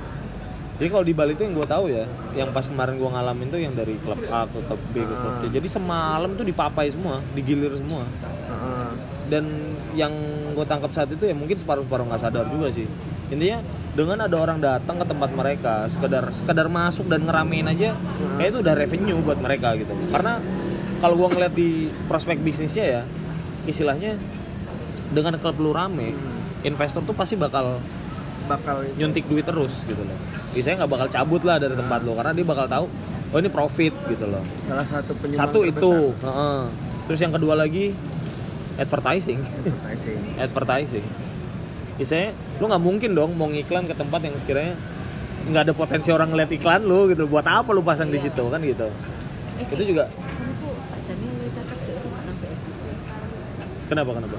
Jadi 0.78 0.90
kalau 0.94 1.06
di 1.10 1.14
Bali 1.18 1.34
tuh 1.34 1.44
yang 1.50 1.56
gue 1.58 1.66
tahu 1.66 1.86
ya, 1.90 2.06
yang 2.38 2.54
pas 2.54 2.62
kemarin 2.62 3.02
gue 3.02 3.10
ngalamin 3.10 3.48
tuh 3.50 3.58
yang 3.58 3.74
dari 3.74 3.98
klub 3.98 4.22
A 4.30 4.46
ke 4.46 4.62
klub 4.62 4.78
B 4.94 5.02
ke 5.02 5.10
klub 5.10 5.34
C. 5.42 5.44
Ah. 5.44 5.52
Jadi 5.58 5.68
semalam 5.68 6.30
tuh 6.38 6.46
dipapai 6.46 6.94
semua, 6.94 7.18
digilir 7.34 7.74
semua. 7.74 8.06
Heeh. 8.22 8.90
Dan 9.26 9.44
yang 9.98 10.14
gue 10.54 10.66
tangkap 10.70 10.94
saat 10.94 11.10
itu 11.10 11.26
ya 11.26 11.34
mungkin 11.34 11.58
separuh-separuh 11.58 12.06
nggak 12.06 12.22
sadar 12.22 12.46
juga 12.54 12.70
sih. 12.70 12.86
Intinya 13.28 13.60
dengan 13.92 14.24
ada 14.24 14.36
orang 14.38 14.62
datang 14.62 15.02
ke 15.02 15.06
tempat 15.10 15.30
mereka, 15.34 15.74
sekedar 15.92 16.30
sekedar 16.32 16.68
masuk 16.72 17.10
dan 17.12 17.26
ngeramein 17.26 17.68
aja, 17.68 17.98
kayak 18.40 18.50
itu 18.56 18.60
udah 18.64 18.74
revenue 18.78 19.20
buat 19.20 19.40
mereka 19.42 19.76
gitu. 19.76 19.92
Karena 20.14 20.40
kalau 20.98 21.20
gue 21.20 21.28
ngeliat 21.34 21.54
di 21.54 21.92
prospek 22.08 22.40
bisnisnya 22.40 22.86
ya, 22.86 23.02
istilahnya 23.66 24.16
dengan 25.12 25.36
klub 25.42 25.58
lu 25.60 25.76
rame, 25.76 26.16
investor 26.64 27.04
tuh 27.04 27.16
pasti 27.18 27.36
bakal 27.36 27.82
bakal 28.48 28.80
itu. 28.80 28.96
nyuntik 28.96 29.28
duit 29.28 29.44
terus 29.44 29.84
gitu 29.84 30.00
loh. 30.00 30.16
Biasanya 30.56 30.86
nggak 30.86 30.92
bakal 30.92 31.08
cabut 31.12 31.42
lah 31.44 31.60
dari 31.60 31.76
tempat 31.76 32.00
lo 32.08 32.16
karena 32.16 32.32
dia 32.32 32.46
bakal 32.48 32.66
tahu 32.66 32.86
oh 33.28 33.38
ini 33.44 33.52
profit 33.52 33.92
gitu 34.08 34.24
loh. 34.24 34.40
salah 34.64 34.88
satu 34.88 35.12
penyumbang 35.20 35.52
Satu 35.52 35.60
terbesar 35.68 35.84
itu, 35.84 35.94
heeh. 36.16 36.60
terus 37.12 37.20
yang 37.20 37.34
kedua 37.36 37.60
lagi 37.60 37.92
advertising, 38.80 39.44
advertising 39.44 40.20
advertising. 40.48 41.06
Biasanya 41.98 42.28
lu 42.58 42.66
nggak 42.70 42.84
mungkin 42.84 43.10
dong 43.14 43.32
mau 43.34 43.50
ngiklan 43.50 43.90
ke 43.90 43.96
tempat 43.98 44.22
yang 44.22 44.36
sekiranya 44.38 44.76
nggak 45.48 45.64
ada 45.66 45.74
potensi 45.74 46.10
orang 46.14 46.30
ngeliat 46.30 46.52
iklan 46.52 46.82
lu 46.86 47.10
gitu. 47.10 47.26
Buat 47.26 47.46
apa 47.46 47.70
lu 47.74 47.82
pasang 47.82 48.08
di 48.08 48.18
Iya. 48.18 48.30
situ 48.30 48.44
kan 48.48 48.62
gitu. 48.62 48.88
eh, 49.58 49.66
Itu 49.74 49.84
juga 49.84 50.06
kenapa 53.88 54.12
kenapa? 54.14 54.38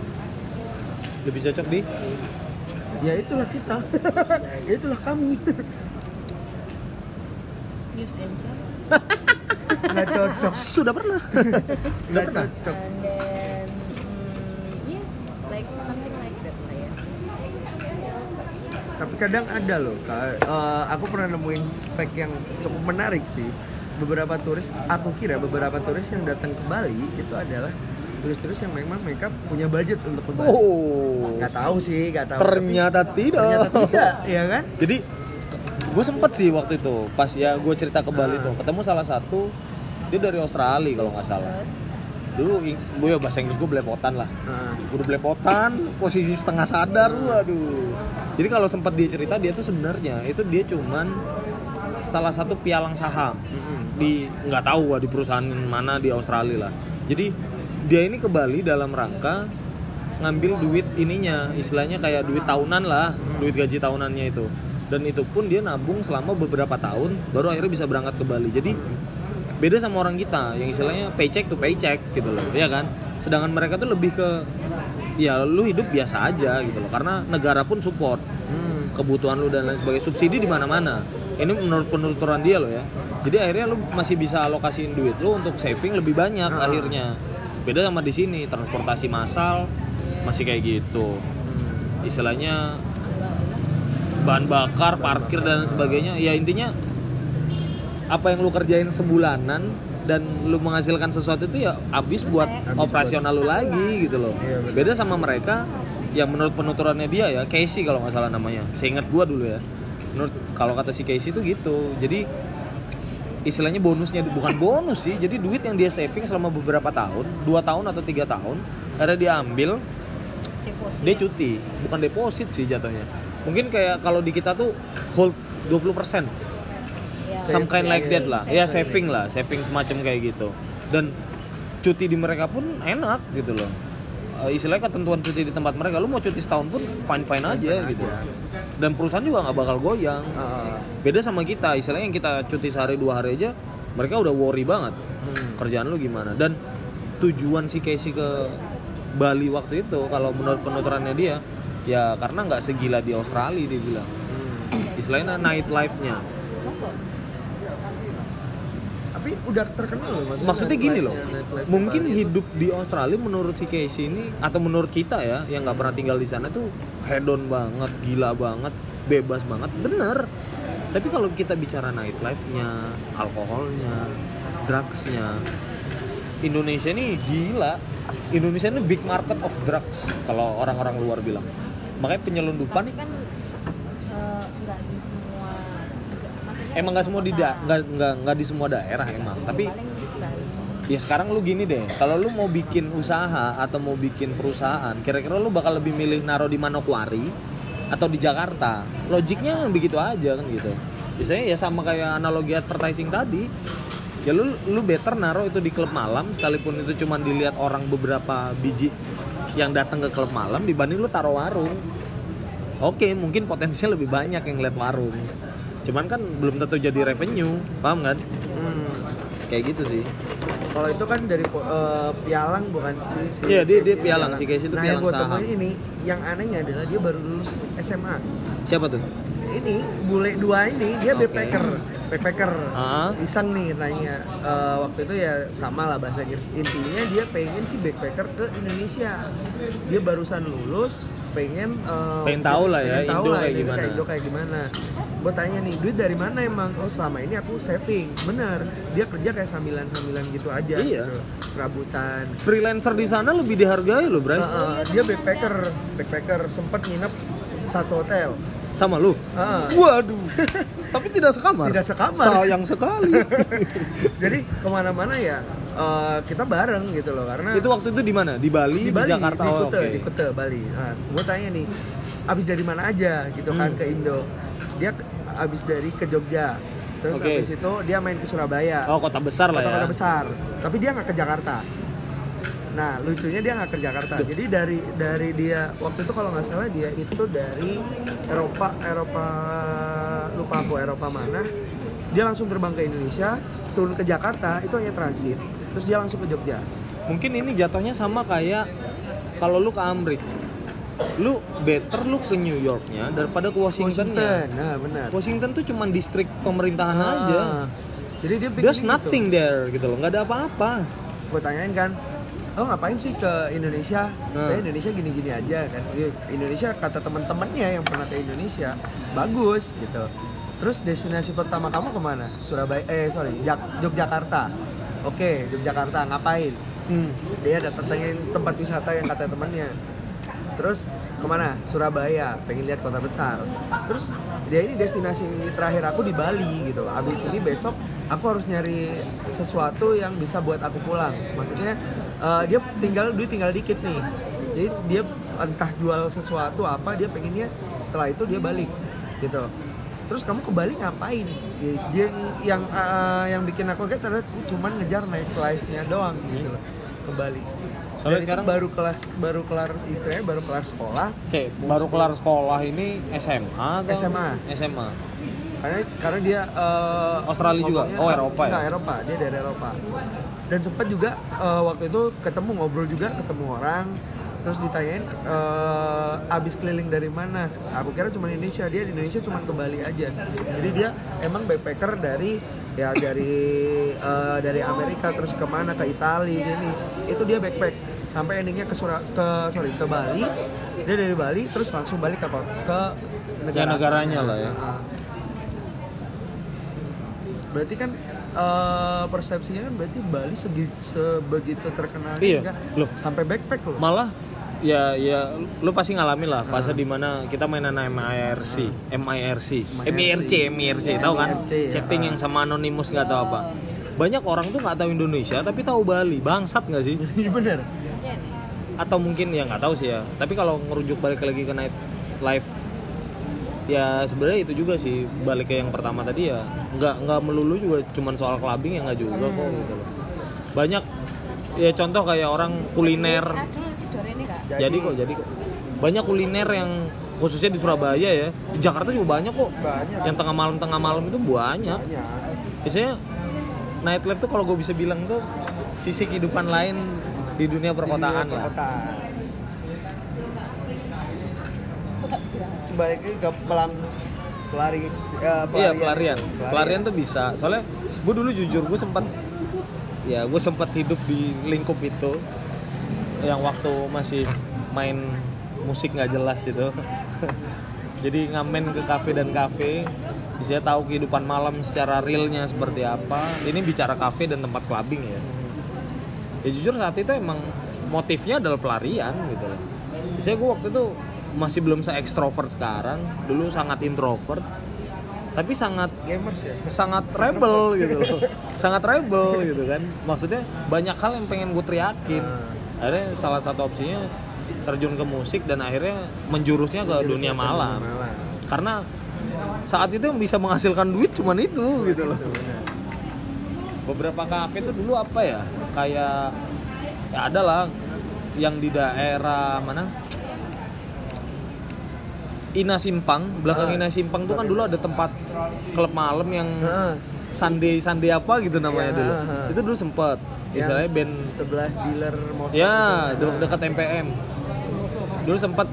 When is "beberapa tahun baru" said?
66.32-67.52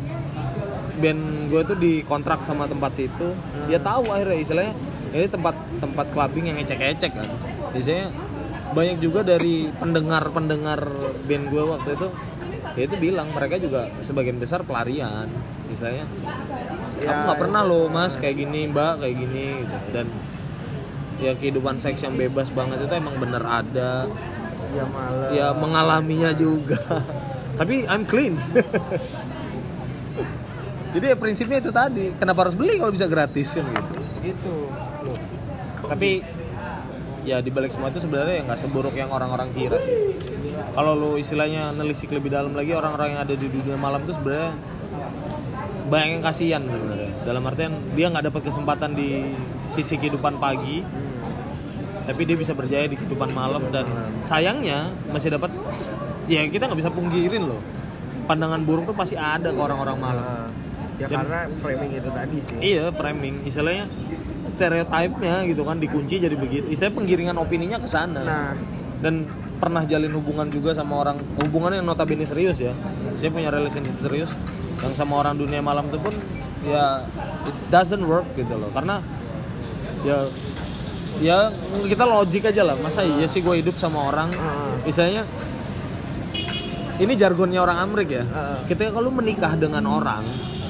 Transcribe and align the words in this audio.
band 0.95 1.21
gue 1.47 1.61
tuh 1.63 1.77
dikontrak 1.77 2.43
sama 2.43 2.67
tempat 2.67 2.91
situ. 2.91 3.27
Dia 3.65 3.79
tahu 3.79 4.03
akhirnya 4.09 4.35
istilahnya. 4.37 4.73
Ini 5.15 5.31
tempat 5.31 5.55
tempat 5.79 6.11
clubbing 6.11 6.45
yang 6.45 6.57
ecek-ecek 6.59 7.07
kan 7.09 7.23
biasanya 7.75 8.07
banyak 8.71 8.97
juga 9.03 9.27
dari 9.27 9.67
pendengar-pendengar 9.75 10.79
band 11.27 11.45
gue 11.51 11.63
waktu 11.63 11.89
itu 11.99 12.07
dia 12.75 12.83
itu 12.87 12.95
bilang 12.99 13.27
mereka 13.35 13.59
juga 13.59 13.91
sebagian 14.03 14.39
besar 14.39 14.63
pelarian 14.63 15.27
misalnya 15.67 16.07
Ya, 17.03 17.11
aku 17.11 17.19
nggak 17.27 17.39
pernah 17.43 17.61
loh 17.67 17.91
mas 17.91 18.15
kayak 18.15 18.39
gini 18.39 18.71
mbak 18.71 19.03
kayak 19.03 19.15
gini 19.19 19.67
gitu. 19.67 19.77
Dan 19.91 20.07
ya 21.19 21.35
kehidupan 21.35 21.75
seks 21.79 22.03
yang 22.03 22.15
bebas 22.15 22.51
banget 22.55 22.87
itu 22.87 22.95
emang 22.95 23.19
bener 23.19 23.43
ada. 23.43 24.07
Ya 24.71 24.85
malam. 24.87 25.29
Ya 25.35 25.47
mengalaminya 25.51 26.31
juga. 26.31 27.03
Tapi 27.59 27.83
I'm 27.87 28.07
clean. 28.07 28.39
Jadi 30.95 31.11
ya 31.11 31.15
prinsipnya 31.19 31.59
itu 31.59 31.75
tadi 31.75 32.15
kenapa 32.15 32.47
harus 32.47 32.55
beli 32.55 32.79
kalau 32.79 32.95
bisa 32.95 33.11
gratis 33.11 33.51
kan 33.51 33.67
gitu? 33.67 33.99
Gitu. 34.23 34.55
Loh, 35.03 35.19
tapi 35.91 36.23
ya 37.25 37.41
di 37.41 37.49
balik 37.49 37.73
semua 37.73 37.89
itu 37.89 37.99
sebenarnya 37.99 38.39
ya 38.39 38.43
nggak 38.45 38.59
seburuk 38.61 38.93
yang 38.93 39.09
orang-orang 39.09 39.49
kira 39.51 39.81
sih. 39.81 40.15
Kalau 40.77 40.93
lu 40.93 41.17
istilahnya 41.17 41.73
nelisik 41.73 42.13
lebih 42.13 42.29
dalam 42.29 42.53
lagi 42.53 42.71
orang-orang 42.77 43.17
yang 43.17 43.21
ada 43.25 43.35
di 43.35 43.47
dunia 43.49 43.75
malam 43.75 44.05
itu 44.05 44.13
sebenarnya 44.13 44.53
banyak 45.89 46.09
yang 46.17 46.23
kasihan 46.23 46.61
sebenarnya. 46.63 47.11
Dalam 47.25 47.43
artian 47.49 47.73
dia 47.97 48.07
nggak 48.13 48.25
dapat 48.29 48.41
kesempatan 48.45 48.93
di 48.93 49.33
sisi 49.73 49.97
kehidupan 49.97 50.37
pagi 50.37 50.85
tapi 52.05 52.21
dia 52.21 52.37
bisa 52.37 52.53
berjaya 52.53 52.85
di 52.85 52.93
kehidupan 52.93 53.33
malam 53.33 53.65
dan 53.73 53.89
sayangnya 54.21 54.93
masih 55.09 55.33
dapat 55.33 55.49
ya 56.29 56.45
kita 56.45 56.69
nggak 56.69 56.79
bisa 56.85 56.93
pungkirin 56.93 57.49
loh. 57.49 57.61
Pandangan 58.29 58.61
buruk 58.61 58.89
tuh 58.89 58.97
pasti 58.97 59.17
ada 59.17 59.49
ke 59.49 59.57
orang-orang 59.61 59.97
malam. 59.97 60.25
Nah, 60.25 60.49
ya 60.97 61.05
Dan- 61.09 61.25
karena 61.25 61.39
framing 61.61 61.91
itu 61.93 62.09
tadi 62.09 62.37
sih. 62.41 62.57
Iya 62.61 62.89
framing, 62.93 63.45
istilahnya 63.45 63.85
stereotipnya 64.55 65.43
gitu 65.45 65.61
kan 65.67 65.77
dikunci 65.77 66.17
jadi 66.17 66.33
begitu. 66.33 66.71
Istilahnya 66.71 66.95
penggiringan 66.95 67.37
opininya 67.37 67.77
ke 67.77 67.87
sana. 67.87 68.23
nah 68.23 68.55
Dan 69.03 69.27
pernah 69.59 69.83
jalin 69.83 70.11
hubungan 70.15 70.47
juga 70.49 70.71
sama 70.71 71.03
orang 71.03 71.19
hubungan 71.43 71.75
yang 71.75 71.85
notabene 71.85 72.23
serius 72.23 72.57
ya. 72.57 72.71
Saya 73.19 73.29
punya 73.29 73.51
relationship 73.51 73.95
serius 73.99 74.31
yang 74.81 74.95
sama 74.95 75.19
orang 75.19 75.35
dunia 75.35 75.59
malam 75.63 75.87
itu 75.91 75.99
pun 75.99 76.15
ya 76.65 77.03
it 77.45 77.55
doesn't 77.69 78.01
work 78.07 78.25
gitu 78.39 78.55
loh. 78.55 78.71
Karena 78.71 79.03
ya 80.07 80.31
ya 81.19 81.37
kita 81.85 82.03
logik 82.07 82.49
aja 82.49 82.63
lah. 82.63 82.75
Masa 82.79 83.03
iya 83.03 83.27
sih 83.27 83.43
gue 83.43 83.61
hidup 83.61 83.75
sama 83.75 84.09
orang 84.09 84.31
Heeh. 84.31 84.73
misalnya 84.87 85.23
ini 86.95 87.13
jargonnya 87.19 87.59
orang 87.59 87.77
Amrik 87.83 88.09
ya. 88.09 88.23
Heeh. 88.23 88.57
Ketika 88.71 88.95
kalau 88.95 89.11
menikah 89.11 89.53
dengan 89.59 89.83
orang, 89.85 90.23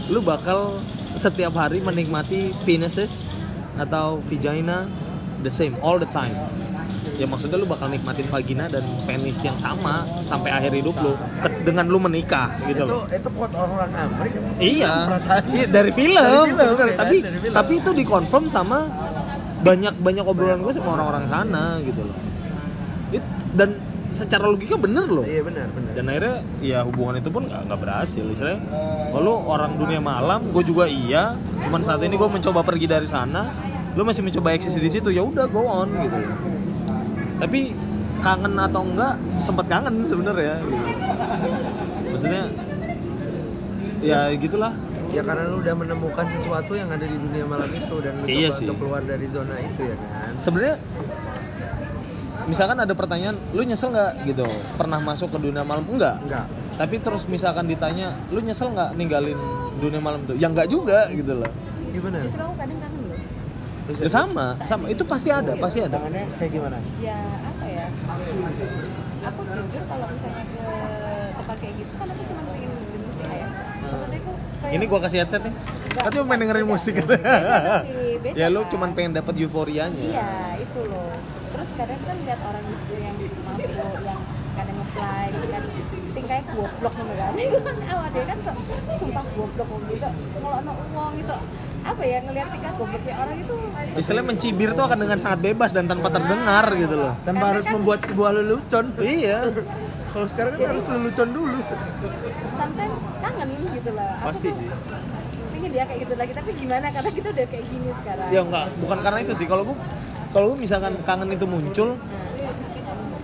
lu 0.09 0.21
bakal 0.25 0.81
setiap 1.15 1.55
hari 1.55 1.79
menikmati 1.79 2.51
penises 2.67 3.23
atau 3.75 4.19
vagina 4.23 4.87
the 5.39 5.49
same 5.49 5.75
all 5.79 5.95
the 5.95 6.07
time. 6.07 6.35
Ya 7.15 7.23
maksudnya 7.23 7.55
lu 7.55 7.63
bakal 7.63 7.87
nikmatin 7.87 8.27
vagina 8.27 8.67
dan 8.67 8.83
penis 9.07 9.39
yang 9.39 9.55
sama 9.55 10.03
sampai 10.21 10.51
akhir 10.51 10.75
hidup 10.75 10.95
lu 10.97 11.15
ke- 11.39 11.63
dengan 11.63 11.87
lu 11.87 11.95
menikah 11.97 12.51
gitu 12.61 12.75
itu 12.75 12.83
loh. 12.83 13.07
itu 13.07 13.29
quote 13.29 13.55
orang 13.55 13.87
Amerika 13.87 14.37
Iya, 14.59 14.91
iya 15.47 15.65
dari 15.65 15.91
film, 15.91 16.19
Dari 16.19 16.43
film, 16.45 16.59
bener. 16.59 16.67
ya 16.67 16.75
kan? 16.75 16.87
tapi 16.97 17.15
Dari 17.21 17.39
film. 17.39 17.55
tapi 17.55 17.73
itu 17.77 17.91
dikonfirm 17.95 18.45
sama 18.49 18.79
banyak 19.61 19.95
banyak 19.95 20.25
obrolan 20.25 20.59
gue 20.59 20.73
sama 20.73 20.89
orang-orang 20.93 21.23
sana 21.23 21.79
gitu 21.81 22.03
loh. 22.03 22.17
It- 23.11 23.31
dan 23.53 23.79
secara 24.15 24.47
logika 24.47 24.75
bener 24.75 25.05
loh. 25.05 25.21
iya 25.21 25.43
benar 25.43 25.67
benar 25.69 25.91
Dan 25.91 26.03
akhirnya 26.07 26.35
ya 26.59 26.79
hubungan 26.81 27.19
itu 27.19 27.27
pun 27.27 27.43
nggak 27.43 27.61
nggak 27.67 27.79
berhasil. 27.79 28.23
Istilahnya, 28.23 28.59
kalau 29.11 29.43
orang 29.43 29.75
dunia 29.75 29.99
malam, 29.99 30.49
gue 30.49 30.63
juga 30.63 30.87
iya. 30.87 31.35
Cuman 31.59 31.83
saat 31.83 31.99
ini 31.99 32.15
gue 32.15 32.25
mencoba 32.25 32.63
pergi 32.63 32.87
dari 32.87 33.05
sana, 33.05 33.51
lu 33.93 34.01
masih 34.01 34.23
mencoba 34.23 34.55
eksis 34.55 34.73
di 34.73 34.87
situ, 34.87 35.11
ya 35.11 35.21
udah 35.21 35.45
go 35.45 35.63
on 35.63 35.91
gitu. 35.99 36.17
Tapi 37.35 37.75
kangen 38.17 38.55
atau 38.55 38.81
enggak 38.81 39.13
sempet 39.37 39.65
kangen 39.67 40.01
sebenarnya 40.01 40.57
gitu. 40.57 40.87
maksudnya 42.09 42.43
ya 44.01 44.33
gitulah 44.33 44.73
ya 45.13 45.21
karena 45.21 45.45
lu 45.45 45.61
udah 45.61 45.75
menemukan 45.77 46.25
sesuatu 46.27 46.73
yang 46.73 46.89
ada 46.89 47.05
di 47.05 47.13
dunia 47.13 47.45
malam 47.45 47.69
itu 47.69 47.95
dan 48.01 48.17
lu 48.17 48.25
Iya 48.25 48.49
coba 48.49 48.57
sih. 48.57 48.65
untuk 48.65 48.77
keluar 48.81 49.01
dari 49.05 49.27
zona 49.29 49.55
itu 49.61 49.81
ya 49.85 49.95
kan 49.95 50.33
sebenarnya 50.41 50.75
misalkan 52.45 52.77
ada 52.77 52.93
pertanyaan 52.93 53.35
lu 53.51 53.61
nyesel 53.65 53.91
nggak? 53.91 54.11
Gitu. 54.29 54.45
Pernah 54.77 54.99
masuk 55.01 55.33
ke 55.33 55.37
dunia 55.41 55.65
malam? 55.65 55.85
Enggak. 55.89 56.21
Enggak. 56.25 56.45
Tapi 56.75 56.95
terus 56.99 57.23
misalkan 57.25 57.65
ditanya 57.69 58.15
lu 58.29 58.39
nyesel 58.41 58.71
nggak 58.71 58.93
ninggalin 58.97 59.39
dunia 59.81 59.99
malam 59.99 60.23
tuh? 60.23 60.35
Ya 60.37 60.47
enggak 60.49 60.69
juga 60.69 61.09
gitu 61.11 61.33
loh. 61.35 61.51
Gimana 61.95 62.19
justru 62.23 62.41
aku 62.43 62.55
kadang 62.59 62.79
kangen 62.79 63.03
loh. 63.07 63.21
Terus 63.85 63.97
ya 64.01 64.09
sama 64.09 64.57
sama. 64.65 64.85
Itu 64.91 65.03
pasti 65.05 65.29
ada 65.31 65.53
pasti 65.55 65.79
ada. 65.83 65.97
Tangannya 65.97 66.25
kayak 66.37 66.51
gimana? 66.51 66.77
Ya 66.99 67.19
apa 67.43 67.65
ya? 67.65 67.85
Aku 69.25 69.41
jujur 69.41 69.83
kalau 69.89 70.05
misalnya 70.13 70.43
ke 70.45 70.65
tempat 71.33 71.57
kayak 71.57 71.73
gitu 71.81 71.93
kan 71.97 72.07
aku 72.13 72.21
cuma 72.29 72.41
pengen 72.53 72.69
dengerin 72.77 73.01
musik 73.09 73.25
ya 73.25 73.47
maksudnya 73.85 74.19
aku 74.21 74.31
kayak 74.61 74.73
ini 74.77 74.85
gua 74.85 74.99
kasih 75.01 75.17
headset 75.21 75.41
nih. 75.41 75.53
Tapi 75.97 76.15
pengen 76.21 76.39
dengerin 76.45 76.67
musik. 76.69 76.93
Beda 77.01 77.17
beda. 77.85 78.29
Ya 78.37 78.47
lu 78.53 78.61
cuman 78.69 78.89
pengen 78.93 79.17
dapat 79.17 79.33
euforianya. 79.41 79.97
Iya 79.97 80.29
itu 80.61 80.79
loh 80.85 81.09
terus 81.55 81.69
kadang 81.73 81.99
kan 82.03 82.15
lihat 82.19 82.39
orang 82.41 82.63
justru 82.67 82.95
yang 82.99 83.15
mampu 83.41 83.71
yang 84.03 84.19
kadang 84.55 84.75
ngefly 84.77 85.23
gitu 85.31 85.47
kan. 85.47 85.63
Tingkahnya 86.11 86.43
goblok 86.51 86.93
ngono 86.93 87.13
kan. 87.15 87.31
Itu 87.33 87.59
kan 87.59 87.75
awak 87.87 88.09
dia 88.11 88.23
kan 88.25 88.37
sok 88.43 88.57
sumpah 88.95 89.23
goblok 89.33 89.67
ngono 89.67 89.85
bisa 89.87 90.07
ngelokno 90.35 90.71
uang 90.91 91.13
bisa 91.15 91.35
apa 91.85 92.01
ya 92.01 92.17
ngelihat 92.19 92.49
tingkah 92.49 92.71
gobloknya 92.75 93.13
orang 93.15 93.37
itu. 93.37 93.55
Istilahnya 93.95 94.27
mencibir 94.27 94.69
tuh 94.73 94.83
akan 94.83 94.97
dengan 94.99 95.17
sangat 95.17 95.39
bebas 95.41 95.69
dan 95.71 95.85
tanpa 95.85 96.07
terdengar 96.09 96.65
gitu 96.73 96.95
loh. 96.97 97.13
Tanpa 97.21 97.31
Karena 97.39 97.51
harus 97.51 97.63
kan- 97.63 97.73
membuat 97.73 97.99
sebuah 98.03 98.29
lelucon. 98.33 98.85
Iya. 98.97 99.37
Kalau 100.11 100.27
sekarang 100.27 100.51
kan 100.53 100.61
harus 100.71 100.83
lelucon 100.85 101.29
dulu. 101.31 101.59
Sometimes 102.55 102.95
kangen 103.19 103.49
gitu 103.69 103.91
lah 103.91 104.09
Aku 104.17 104.27
Pasti 104.31 104.47
tuh 104.47 104.59
sih. 104.59 104.67
pengen 105.51 105.71
dia 105.71 105.83
kayak 105.83 105.99
gitu 106.03 106.13
lagi 106.15 106.31
tapi 106.31 106.51
gimana? 106.51 106.87
Karena 106.89 107.11
kita 107.11 107.27
udah 107.31 107.45
kayak 107.47 107.65
gini 107.67 107.89
sekarang. 107.93 108.27
Ya 108.27 108.41
enggak. 108.41 108.65
Bukan 108.75 108.97
karena 108.99 109.19
itu 109.21 109.33
sih. 109.35 109.45
Kalau 109.45 109.63
gua 109.63 109.77
kalau 110.35 110.51
misalkan 110.59 110.99
kangen 111.07 111.31
itu 111.31 111.47
muncul 111.47 111.95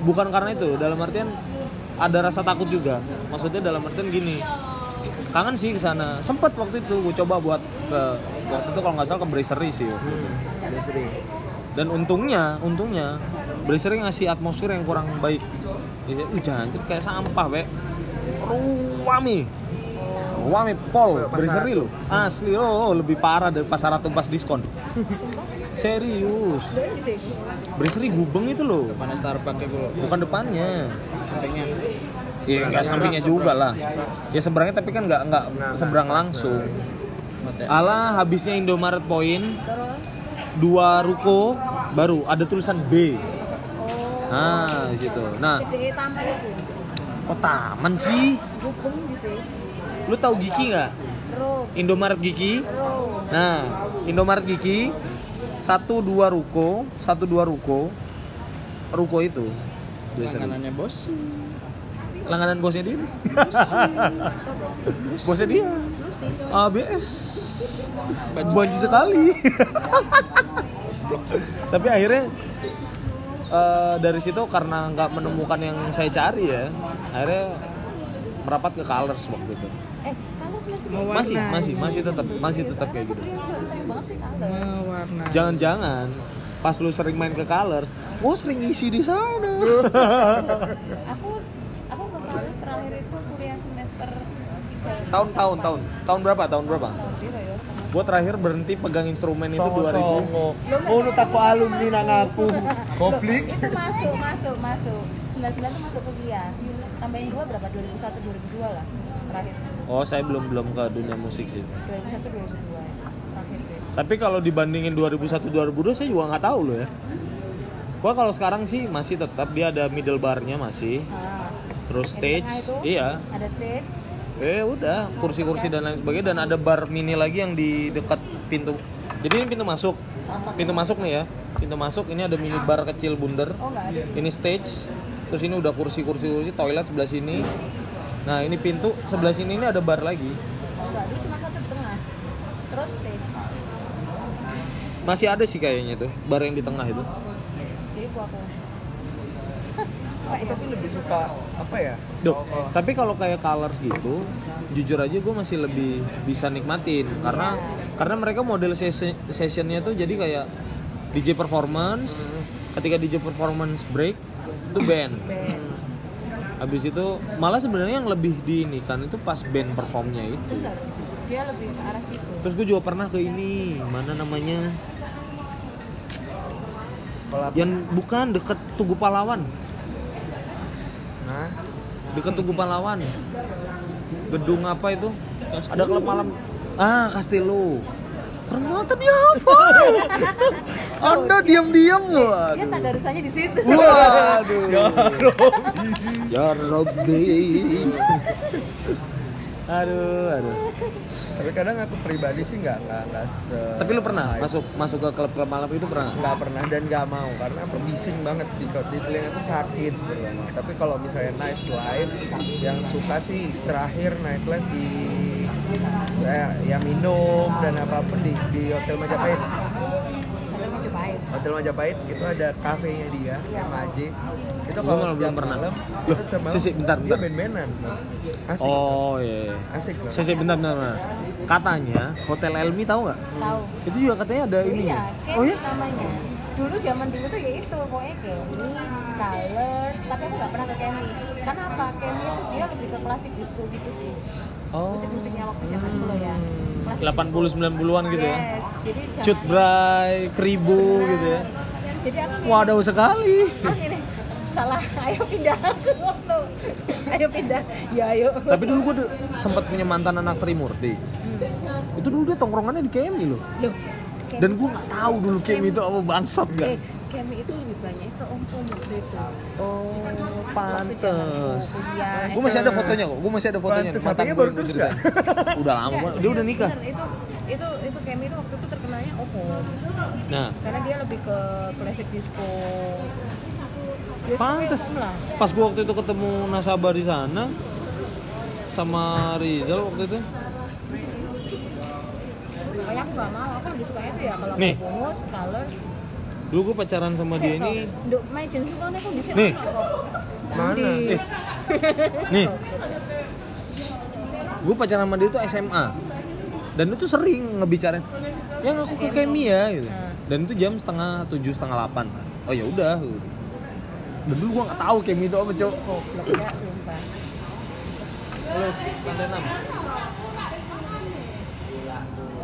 bukan 0.08 0.32
karena 0.32 0.56
itu 0.56 0.80
dalam 0.80 0.96
artian 1.04 1.28
ada 2.00 2.18
rasa 2.24 2.40
takut 2.40 2.72
juga. 2.72 3.04
Maksudnya 3.28 3.60
dalam 3.60 3.84
artian 3.84 4.08
gini 4.08 4.40
kangen 5.36 5.60
sih 5.60 5.76
ke 5.76 5.80
sana. 5.84 6.24
Sempet 6.24 6.56
waktu 6.56 6.80
itu 6.80 7.04
gue 7.04 7.14
coba 7.20 7.44
buat 7.44 7.60
ke 7.92 8.02
waktu 8.48 8.68
itu 8.72 8.80
kalau 8.80 8.96
nggak 8.96 9.08
salah 9.12 9.20
ke 9.20 9.28
Brasserie 9.28 9.74
sih. 9.76 9.92
Waktu 9.92 10.08
itu. 10.16 10.28
dan 11.72 11.88
untungnya 11.88 12.60
untungnya 12.64 13.20
Brasserie 13.68 14.00
ngasih 14.00 14.32
atmosfer 14.32 14.72
yang 14.72 14.88
kurang 14.88 15.12
baik. 15.20 15.44
Ya 16.08 16.24
uh 16.24 16.40
jangan 16.40 16.72
kayak 16.88 17.04
sampah 17.04 17.48
be. 17.52 17.68
Ruami 18.48 19.44
ruami 20.42 20.74
pol 20.90 21.30
Brasserie 21.30 21.78
lo 21.78 21.88
asli 22.10 22.58
oh 22.58 22.92
lebih 22.98 23.16
parah 23.22 23.54
dari 23.54 23.66
pasar 23.66 23.94
ratu 23.94 24.10
pas 24.10 24.26
diskon 24.26 24.66
serius 25.82 26.64
Doi 26.72 26.90
di 26.94 27.02
sini 27.02 27.34
Brasserie 27.76 28.14
gubeng 28.14 28.46
itu 28.54 28.62
loh 28.62 28.94
Mana 28.94 29.18
Starbucks 29.18 29.58
kayak 29.58 29.70
gue 29.74 29.86
bukan 30.06 30.20
depannya 30.22 30.70
Sampingnya 31.28 31.66
Iya 32.50 32.74
nggak 32.74 32.84
sampingnya 32.86 33.22
juga 33.22 33.54
lah. 33.54 33.74
Ya 34.34 34.42
seberangnya 34.42 34.82
tapi 34.82 34.90
kan 34.90 35.06
nggak 35.06 35.22
nggak 35.30 35.44
seberang 35.78 36.10
langsung. 36.10 36.66
Alah 37.70 38.18
habisnya 38.18 38.58
Indomaret 38.58 39.06
Point 39.06 39.62
dua 40.58 41.06
ruko 41.06 41.54
baru 41.94 42.26
ada 42.26 42.44
tulisan 42.50 42.82
B. 42.90 43.14
oh 43.14 44.34
Nah 44.34 44.90
di 44.90 44.98
situ. 44.98 45.24
Nah 45.38 45.62
itu 45.62 45.94
kok 47.22 47.38
taman 47.38 47.94
sih? 47.96 48.42
gubeng 48.60 48.98
di 49.06 49.16
sini 49.22 50.10
Lu 50.10 50.18
tahu 50.18 50.34
Giki 50.42 50.74
nggak? 50.74 50.90
Indomaret 51.78 52.20
Giki. 52.20 52.66
Nah 53.30 53.62
Indomaret 54.10 54.44
Giki 54.50 54.90
satu 55.62 56.02
dua 56.02 56.34
ruko 56.34 56.84
satu 57.02 57.24
dua 57.30 57.46
ruko. 57.46 57.94
Ruko 58.92 59.24
itu 59.24 59.48
biasanya. 60.20 60.48
Makanannya 60.50 60.72
bos. 60.76 60.96
Langganan 62.28 62.58
bosnya 62.62 62.84
dia. 62.86 62.98
Bosnya 65.26 65.48
dia. 65.48 65.66
ABS 66.52 67.08
banci 68.52 68.78
sekali. 68.78 69.26
Tapi 71.74 71.88
akhirnya 71.88 72.24
eh, 73.52 73.96
dari 74.00 74.20
situ 74.20 74.42
karena 74.48 74.92
nggak 74.92 75.10
menemukan 75.18 75.60
yang 75.60 75.78
saya 75.92 76.12
cari 76.12 76.52
ya 76.52 76.68
akhirnya 77.16 77.58
merapat 78.44 78.72
ke 78.76 78.84
colors 78.84 79.24
waktu 79.32 79.52
itu. 79.56 79.68
Eh 80.08 80.31
masih 80.52 80.76
masih 81.12 81.36
masih 81.48 81.74
masih 81.80 82.02
tetap 82.04 82.26
masih 82.28 82.64
tetap 82.68 82.88
kayak 82.92 83.06
gitu. 83.10 83.22
Jangan-jangan 85.32 86.08
pas 86.62 86.78
lu 86.78 86.94
sering 86.94 87.18
main 87.18 87.34
ke 87.34 87.42
colors 87.42 87.90
gua 88.22 88.38
sering 88.38 88.62
ngisi 88.62 88.94
di 88.94 89.02
sana. 89.02 89.50
Aku 91.18 91.42
aku 91.90 92.04
ke 92.06 92.20
kampus 92.22 92.56
terakhir 92.62 92.92
itu 93.02 93.18
kuliah 93.18 93.58
semester 93.58 94.10
tahun 95.10 95.30
tahun 95.34 95.58
tahun. 95.60 95.80
Tahun 96.06 96.20
berapa 96.22 96.44
tahun 96.46 96.64
berapa? 96.70 96.90
Ya 96.94 97.42
gua 97.92 98.04
terakhir 98.08 98.40
berhenti 98.40 98.74
pegang 98.80 99.08
instrumen 99.12 99.52
itu 99.52 99.60
2000 99.60 99.68
Songo-songo. 99.68 100.48
Oh, 100.88 100.98
lu 101.04 101.12
takut 101.12 101.44
alumni 101.44 101.88
nang 101.92 102.08
aku. 102.08 102.48
Koplik. 102.96 103.52
itu 103.52 103.68
masuk 103.68 104.14
masuk 104.16 104.56
masuk. 104.64 105.02
99 105.36 105.60
itu 105.60 105.80
masuk 105.84 106.02
kuliah. 106.08 106.50
Tambahin 107.04 107.28
dua 107.34 107.44
berapa 107.50 107.68
2001 107.68 108.22
2002 108.22 108.78
lah 108.78 108.86
terakhir 109.32 109.56
oh 109.92 110.04
saya 110.08 110.24
belum 110.24 110.48
belum 110.48 110.72
ke 110.72 110.84
dunia 110.96 111.20
musik 111.20 111.52
sih 111.52 111.60
2001 111.60 112.24
2002 112.24 113.12
terakhir 113.36 113.60
deh 113.68 113.80
Tapi 113.92 114.14
kalau 114.16 114.40
dibandingin 114.40 114.96
2001 114.96 115.52
2002 115.52 116.00
saya 116.00 116.08
juga 116.08 116.32
nggak 116.32 116.46
tahu 116.48 116.60
loh 116.64 116.78
ya. 116.80 116.88
Gua 118.00 118.16
kalau 118.16 118.32
sekarang 118.32 118.64
sih 118.64 118.88
masih 118.88 119.20
tetap 119.20 119.52
dia 119.52 119.68
ada 119.68 119.92
middle 119.92 120.18
barnya 120.18 120.56
masih, 120.56 121.04
Ah, 121.12 121.54
terus 121.92 122.16
stage, 122.16 122.50
itu 122.50 122.74
iya. 122.88 123.20
ada 123.30 123.46
stage 123.52 123.86
Eh 124.42 124.66
udah 124.66 125.12
kursi-kursi 125.22 125.70
dan 125.70 125.86
lain 125.86 126.02
sebagainya 126.02 126.34
dan 126.34 126.50
ada 126.50 126.58
bar 126.58 126.90
mini 126.90 127.14
lagi 127.14 127.46
yang 127.46 127.54
di 127.54 127.94
dekat 127.94 128.18
pintu. 128.50 128.74
Jadi 129.22 129.38
ini 129.38 129.46
pintu 129.46 129.62
masuk, 129.62 129.94
pintu 130.58 130.74
masuk 130.74 130.98
nih 130.98 131.22
ya. 131.22 131.24
Pintu 131.62 131.78
masuk 131.78 132.10
ini 132.10 132.26
ada 132.26 132.34
mini 132.42 132.58
bar 132.66 132.82
kecil 132.90 133.14
bundar. 133.14 133.54
oh 133.62 133.70
nggak 133.70 133.94
ada 133.94 134.18
Ini 134.18 134.30
stage, 134.34 134.90
terus 135.30 135.46
ini 135.46 135.62
udah 135.62 135.70
kursi-kursi 135.70 136.26
kursi 136.26 136.52
toilet 136.58 136.90
sebelah 136.90 137.06
sini. 137.06 137.46
Nah 138.22 138.46
ini 138.46 138.56
pintu 138.58 138.94
sebelah 139.10 139.34
sini 139.34 139.58
ini 139.58 139.66
ada 139.66 139.82
bar 139.82 140.02
lagi. 140.02 140.30
oh 140.78 140.90
cuma 140.94 141.38
satu 141.42 141.58
di 141.58 141.68
tengah. 141.68 141.96
Terus 142.72 142.92
stage. 142.94 143.26
Masih 145.02 145.28
ada 145.34 145.44
sih 145.50 145.58
kayaknya 145.58 145.98
tuh 145.98 146.12
bar 146.30 146.46
yang 146.46 146.54
di 146.54 146.62
tengah 146.62 146.86
itu. 146.86 147.02
jadi 147.98 148.08
gua 148.14 148.24
aku. 148.26 148.40
Aku 150.32 150.46
tapi 150.48 150.64
lebih 150.70 150.88
suka 150.88 151.28
apa 151.60 151.76
ya? 151.76 151.96
Duh, 152.24 152.46
Kalau- 152.48 152.72
tapi 152.72 152.92
kalau 152.96 153.14
kayak 153.20 153.44
colors 153.44 153.76
gitu, 153.84 154.24
jujur 154.72 154.96
aja 155.02 155.18
gue 155.20 155.34
masih 155.36 155.60
lebih 155.60 156.00
bisa 156.24 156.48
nikmatin. 156.48 157.04
Karena 157.20 157.60
karena 158.00 158.16
mereka 158.16 158.40
model 158.40 158.72
sesi- 158.72 159.18
sessionnya 159.28 159.84
tuh 159.84 159.92
jadi 159.92 160.14
kayak 160.16 160.46
DJ 161.12 161.36
performance, 161.36 162.16
ketika 162.80 162.96
DJ 162.96 163.20
performance 163.20 163.84
break 163.92 164.16
itu 164.72 164.80
band. 164.88 165.20
band 165.20 165.71
Habis 166.62 166.94
itu 166.94 167.06
malah 167.42 167.58
sebenarnya 167.58 167.98
yang 167.98 168.06
lebih 168.06 168.38
diini 168.46 168.86
kan 168.86 169.02
itu 169.02 169.18
pas 169.18 169.42
band 169.42 169.74
performnya 169.74 170.22
itu. 170.30 170.56
dia 171.26 171.48
lebih 171.48 171.74
ke 171.74 171.82
arah 171.82 172.04
situ 172.06 172.32
Terus 172.46 172.54
gue 172.60 172.66
juga 172.70 172.82
pernah 172.86 173.10
ke 173.10 173.18
ini, 173.18 173.82
mana 173.82 174.14
namanya? 174.14 174.70
Yang 177.56 177.72
bukan 177.96 178.36
deket 178.36 178.60
Tugu 178.76 178.94
Pahlawan, 178.94 179.48
Nah, 181.32 181.48
deket 182.12 182.34
Tugu 182.36 182.52
Pahlawan. 182.52 183.00
Gedung 184.28 184.68
apa 184.68 184.88
itu? 184.92 185.10
Ada 185.72 185.84
klub 185.88 186.04
malam. 186.04 186.28
Ah, 186.76 187.08
Castello. 187.08 187.80
Ternyata 188.52 188.94
dia 189.00 189.16
apa? 189.16 189.60
Anda 191.16 191.38
diam-diam 191.42 192.04
loh. 192.12 192.54
dia 192.54 192.68
tak 192.68 192.80
ada 192.84 192.90
rusanya 192.94 193.22
di 193.24 193.32
situ 193.32 193.60
Waduh. 193.64 194.64
Ya 196.30 196.46
Robbi. 196.54 197.26
Aduh, 199.72 200.36
aduh. 200.36 200.56
tapi 201.40 201.50
kadang 201.56 201.80
aku 201.80 201.96
pribadi 202.04 202.44
sih 202.44 202.60
nggak 202.60 202.92
nggak 202.92 203.04
nggak 203.08 203.26
se. 203.32 203.62
Tapi 203.80 203.92
lu 203.96 204.04
pernah 204.04 204.36
masuk 204.36 204.68
masuk 204.76 205.00
ke 205.00 205.10
klub-klub 205.16 205.48
malam 205.48 205.72
itu 205.72 205.88
pernah? 205.88 206.12
nggak 206.12 206.36
pernah 206.44 206.62
dan 206.68 206.82
nggak 206.92 207.06
mau 207.08 207.30
karena 207.40 207.60
apa 207.64 207.78
bising 207.88 208.18
banget 208.20 208.48
di 208.60 208.68
di 208.68 208.98
telinga 209.00 209.30
itu 209.32 209.42
sakit 209.48 209.94
pertama. 209.96 210.44
Tapi 210.52 210.72
kalau 210.76 210.96
misalnya 211.00 211.32
night 211.40 211.62
life 211.72 212.14
yang 212.60 212.84
suka 212.84 213.16
sih 213.24 213.48
terakhir 213.64 214.20
night 214.20 214.44
life 214.44 214.68
di 214.76 214.86
saya 216.14 216.54
ya 216.62 216.78
minum 216.78 217.50
dan 217.60 217.74
apa 217.76 218.04
pun 218.04 218.20
di 218.20 218.34
di 218.52 218.64
hotel 218.70 218.96
Majapahit. 218.96 219.40
Hotel 220.52 220.70
Majapahit 220.70 221.20
Hotel 221.32 221.52
Majapahit 221.54 221.98
itu 222.06 222.24
ada 222.24 222.48
kafenya 222.56 223.08
dia, 223.10 223.36
Iya. 223.44 223.64
MAJ. 223.66 223.98
Itu 224.62 224.80
kalau 224.80 225.12
belum 225.12 225.34
pernah. 225.34 225.58
malam, 225.58 225.74
Loh, 226.06 226.18
Sisi, 226.48 226.70
bentar, 226.72 226.98
dia 226.98 227.08
bentar. 227.08 227.20
band-bandan. 227.20 227.70
Asik. 228.48 228.68
Oh 228.68 229.16
iya. 229.18 229.58
Asik 229.72 229.96
banget. 229.98 230.14
Sisi 230.14 230.32
bentar 230.34 230.56
bentar. 230.56 230.74
bentar. 230.76 230.98
Katanya 231.44 232.04
Hotel 232.26 232.54
Elmi 232.54 232.84
tahu 232.84 233.00
nggak? 233.04 233.20
tahu 233.36 233.60
Itu 233.84 233.98
juga 234.00 234.14
katanya 234.22 234.42
ada 234.46 234.60
ini. 234.64 234.84
iya 234.86 235.02
Kemi 235.26 235.34
Oh 235.34 235.44
ya? 235.44 235.56
namanya 235.58 236.10
dulu 236.52 236.76
zaman 236.78 237.08
dulu 237.10 237.26
tuh 237.26 237.40
ya 237.40 237.52
itu 237.58 237.78
pokoknya 237.82 238.16
Kemi 238.22 238.70
Colors 239.16 240.00
tapi 240.04 240.22
aku 240.22 240.36
nggak 240.36 240.52
pernah 240.52 240.68
ke 240.68 240.76
Kemi 240.78 241.08
karena 241.42 241.64
apa 241.66 241.86
Kemi 241.98 242.22
itu 242.22 242.42
dia 242.52 242.66
lebih 242.68 242.88
ke 242.88 243.00
klasik 243.02 243.32
disco 243.34 243.62
gitu 243.66 243.90
sih 243.94 244.12
Oh. 244.72 244.96
musik-musiknya 244.96 245.44
waktu 245.46 245.64
zaman 245.68 245.90
dulu 245.94 246.16
ya 246.16 246.36
Klasik 246.82 247.04
80 247.04 247.28
disco. 247.46 247.58
90-an 247.60 248.04
gitu 248.10 248.26
ya. 248.26 248.38
yes 248.38 248.66
jadi 248.82 249.02
Cut 249.22 249.40
Bray, 249.46 250.14
Kribo 250.32 250.82
gitu 251.06 251.26
ya. 251.28 251.42
jadi 252.02 252.18
aku 252.24 252.36
Waduh 252.48 252.80
sekali. 252.82 253.38
ah, 253.62 253.76
ini 253.78 253.98
salah 254.50 254.82
ayo 255.02 255.22
pindah 255.24 255.56
ke 255.56 255.92
Solo 255.94 256.38
ayo 257.10 257.28
pindah 257.28 257.62
ya 257.92 258.06
ayo 258.12 258.30
Tapi 258.42 258.64
dulu 258.66 258.80
gue 258.86 258.96
sempat 259.36 259.64
punya 259.66 259.84
mantan 259.84 260.18
anak 260.18 260.40
Trimurti. 260.40 260.96
Hmm. 260.96 261.96
Itu 261.96 262.08
dulu 262.08 262.24
dia 262.26 262.36
tongkrongannya 262.36 262.82
di 262.82 262.92
Kemi 262.92 263.24
loh. 263.28 263.40
loh 263.60 263.74
Dan 264.34 264.56
gue 264.56 264.68
nggak 264.68 264.88
tahu 264.90 265.14
dulu 265.20 265.38
Kemi 265.42 265.68
itu 265.70 265.80
apa 265.80 266.00
bangsat 266.02 266.48
eh 266.50 266.56
gak? 266.58 266.70
Kemi 267.12 267.36
itu 267.38 267.52
lebih 267.52 267.76
banyak 267.78 268.10
ke 268.10 268.24
om 268.24 268.40
om 268.42 268.64
waktu 268.66 268.96
itu 268.98 269.20
Oh, 269.60 270.00
pantes. 270.52 271.66
kuliah, 271.70 272.32
Gue 272.32 272.42
masih 272.42 272.60
ada 272.60 272.72
fotonya 272.72 273.04
kok. 273.06 273.18
Gue 273.20 273.32
masih 273.32 273.48
ada 273.52 273.60
fotonya. 273.60 273.92
Pantes, 273.92 274.04
gue 274.08 274.32
baru 274.34 274.52
terus 274.54 274.72
gua 274.72 274.88
ceritain. 274.88 275.60
Udah 275.60 275.74
lama 275.76 275.96
banget. 276.02 276.14
Dia 276.18 276.30
udah 276.30 276.40
serius, 276.40 276.50
nikah. 276.50 276.70
bener. 276.72 276.88
itu 276.88 277.04
itu 277.52 277.68
itu 277.84 278.00
Kemi 278.02 278.26
itu 278.26 278.36
waktu 278.38 278.54
itu 278.54 278.66
terkenalnya 278.66 279.12
Oppo 279.18 279.42
Nah, 280.30 280.48
karena 280.58 280.80
dia 280.82 280.96
lebih 280.98 281.20
ke 281.20 281.38
classic 281.76 282.08
disco 282.10 282.50
Disco 284.24 284.40
pantes. 284.40 284.82
Pas 285.36 285.50
gue 285.50 285.64
waktu 285.66 285.82
itu 285.82 285.94
ketemu 285.94 286.32
nasabah 286.48 286.94
di 286.94 287.04
sana 287.04 287.44
sama 288.70 289.04
Rizal 289.36 289.84
waktu 289.86 290.04
itu. 290.08 290.20
makanya 292.72 293.02
aku 293.04 293.12
gak 293.14 293.32
mau 293.32 293.50
aku 293.54 293.68
lebih 293.70 293.86
suka 293.86 294.02
itu 294.02 294.22
ya 294.22 294.36
kalau 294.36 294.56
Nih. 294.56 294.74
mau 294.74 294.88
bonus 295.06 295.20
colors 295.28 295.76
Dulu 296.52 296.62
gue 296.72 296.76
pacaran 296.84 297.16
sama 297.16 297.40
dia 297.40 297.56
ini. 297.56 297.88
Nih. 299.32 299.52
Mana? 300.52 300.76
Eh. 300.84 301.22
Nih, 302.28 302.48
gue 304.62 304.76
pacaran 304.76 305.08
sama 305.08 305.16
dia 305.16 305.28
itu 305.32 305.40
SMA. 305.48 305.86
Dan 306.72 306.88
itu 306.92 307.04
sering 307.08 307.60
ngebicarain, 307.60 308.04
yang 308.64 308.80
aku 308.80 308.96
ke 308.96 309.08
Kemi 309.12 309.48
ya 309.48 309.72
gitu. 309.72 309.88
Hmm. 309.88 310.12
Dan 310.28 310.38
itu 310.48 310.54
jam 310.56 310.80
setengah 310.80 311.28
tujuh 311.28 311.52
setengah 311.52 311.76
delapan. 311.84 312.08
Oh 312.48 312.56
ya 312.56 312.64
udah. 312.64 312.96
Gitu. 313.00 313.28
Dan 314.28 314.36
dulu 314.40 314.50
gue 314.56 314.64
nggak 314.72 314.80
tahu 314.80 314.98
Kemi 315.04 315.28
itu 315.28 315.36
apa 315.36 315.52
cowok. 315.52 316.04
Ya. 316.32 316.52
Halo, 318.52 318.68
lantai 319.08 319.26
enam. 319.28 319.44
Ya 321.84 321.98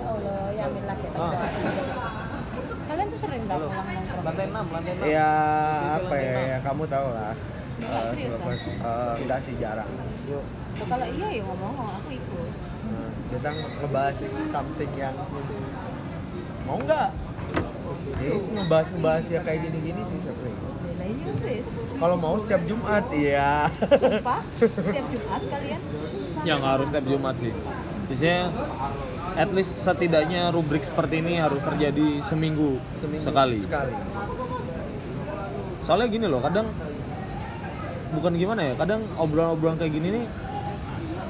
Allah, 0.08 0.48
ya 0.52 0.64
amin 0.68 0.84
lah 0.84 0.96
kita 0.96 1.16
Ah. 1.16 1.28
udah. 1.28 1.40
Kalian 2.88 3.07
tuh 3.07 3.07
sering 3.18 3.42
gak 3.50 3.58
pulang 3.60 3.86
nongkrong? 3.86 4.24
Lantai 4.26 4.46
enam, 4.48 4.66
lantai 4.72 4.92
enam. 4.94 5.06
Ya 5.06 5.32
Di 5.78 5.88
apa 5.98 6.16
ya, 6.16 6.36
ya 6.38 6.58
kamu 6.64 6.84
tahu 6.88 7.08
lah. 7.14 7.34
Eh, 7.78 8.12
selepas 8.18 8.60
eh, 8.66 9.14
enggak 9.22 9.40
sih 9.42 9.54
jarang. 9.62 9.90
Yuk, 10.26 10.44
kalau 10.90 11.08
iya 11.10 11.28
ya 11.30 11.44
ngomong, 11.46 11.76
aku 12.02 12.10
ikut. 12.14 12.52
eh, 12.88 13.10
kita 13.36 13.50
ngebahas 13.54 14.18
something 14.50 14.92
yang 14.98 15.16
mau 16.66 16.78
nggak? 16.82 17.10
Yes, 18.18 18.50
ngebahas 18.50 18.88
ngebahas 18.92 19.26
ya 19.30 19.40
kayak 19.46 19.60
gini-gini 19.70 20.02
sih 20.04 20.20
wis. 21.48 21.66
Kalau 21.98 22.16
mau 22.20 22.36
setiap 22.38 22.62
Jumat, 22.68 23.04
iya. 23.16 23.72
Sumpah, 23.96 24.42
setiap 24.60 25.06
Jumat 25.10 25.42
kalian 25.48 25.82
Ya 26.46 26.54
nggak 26.60 26.72
harus 26.80 26.88
setiap 26.92 27.06
Jumat 27.08 27.36
sih. 27.40 27.52
Biasanya 28.08 28.42
at 29.38 29.54
least 29.54 29.86
setidaknya 29.86 30.50
rubrik 30.50 30.82
seperti 30.82 31.22
ini 31.22 31.38
harus 31.38 31.62
terjadi 31.62 32.26
seminggu, 32.26 32.82
Seminggu 32.90 33.22
sekali. 33.30 33.58
Sekali. 33.62 33.94
Soalnya 35.86 36.08
gini 36.10 36.26
loh, 36.26 36.42
kadang 36.42 36.74
bukan 38.18 38.34
gimana 38.34 38.62
ya, 38.66 38.74
kadang 38.74 39.06
obrolan-obrolan 39.22 39.78
kayak 39.78 39.94
gini 39.94 40.08
nih 40.20 40.26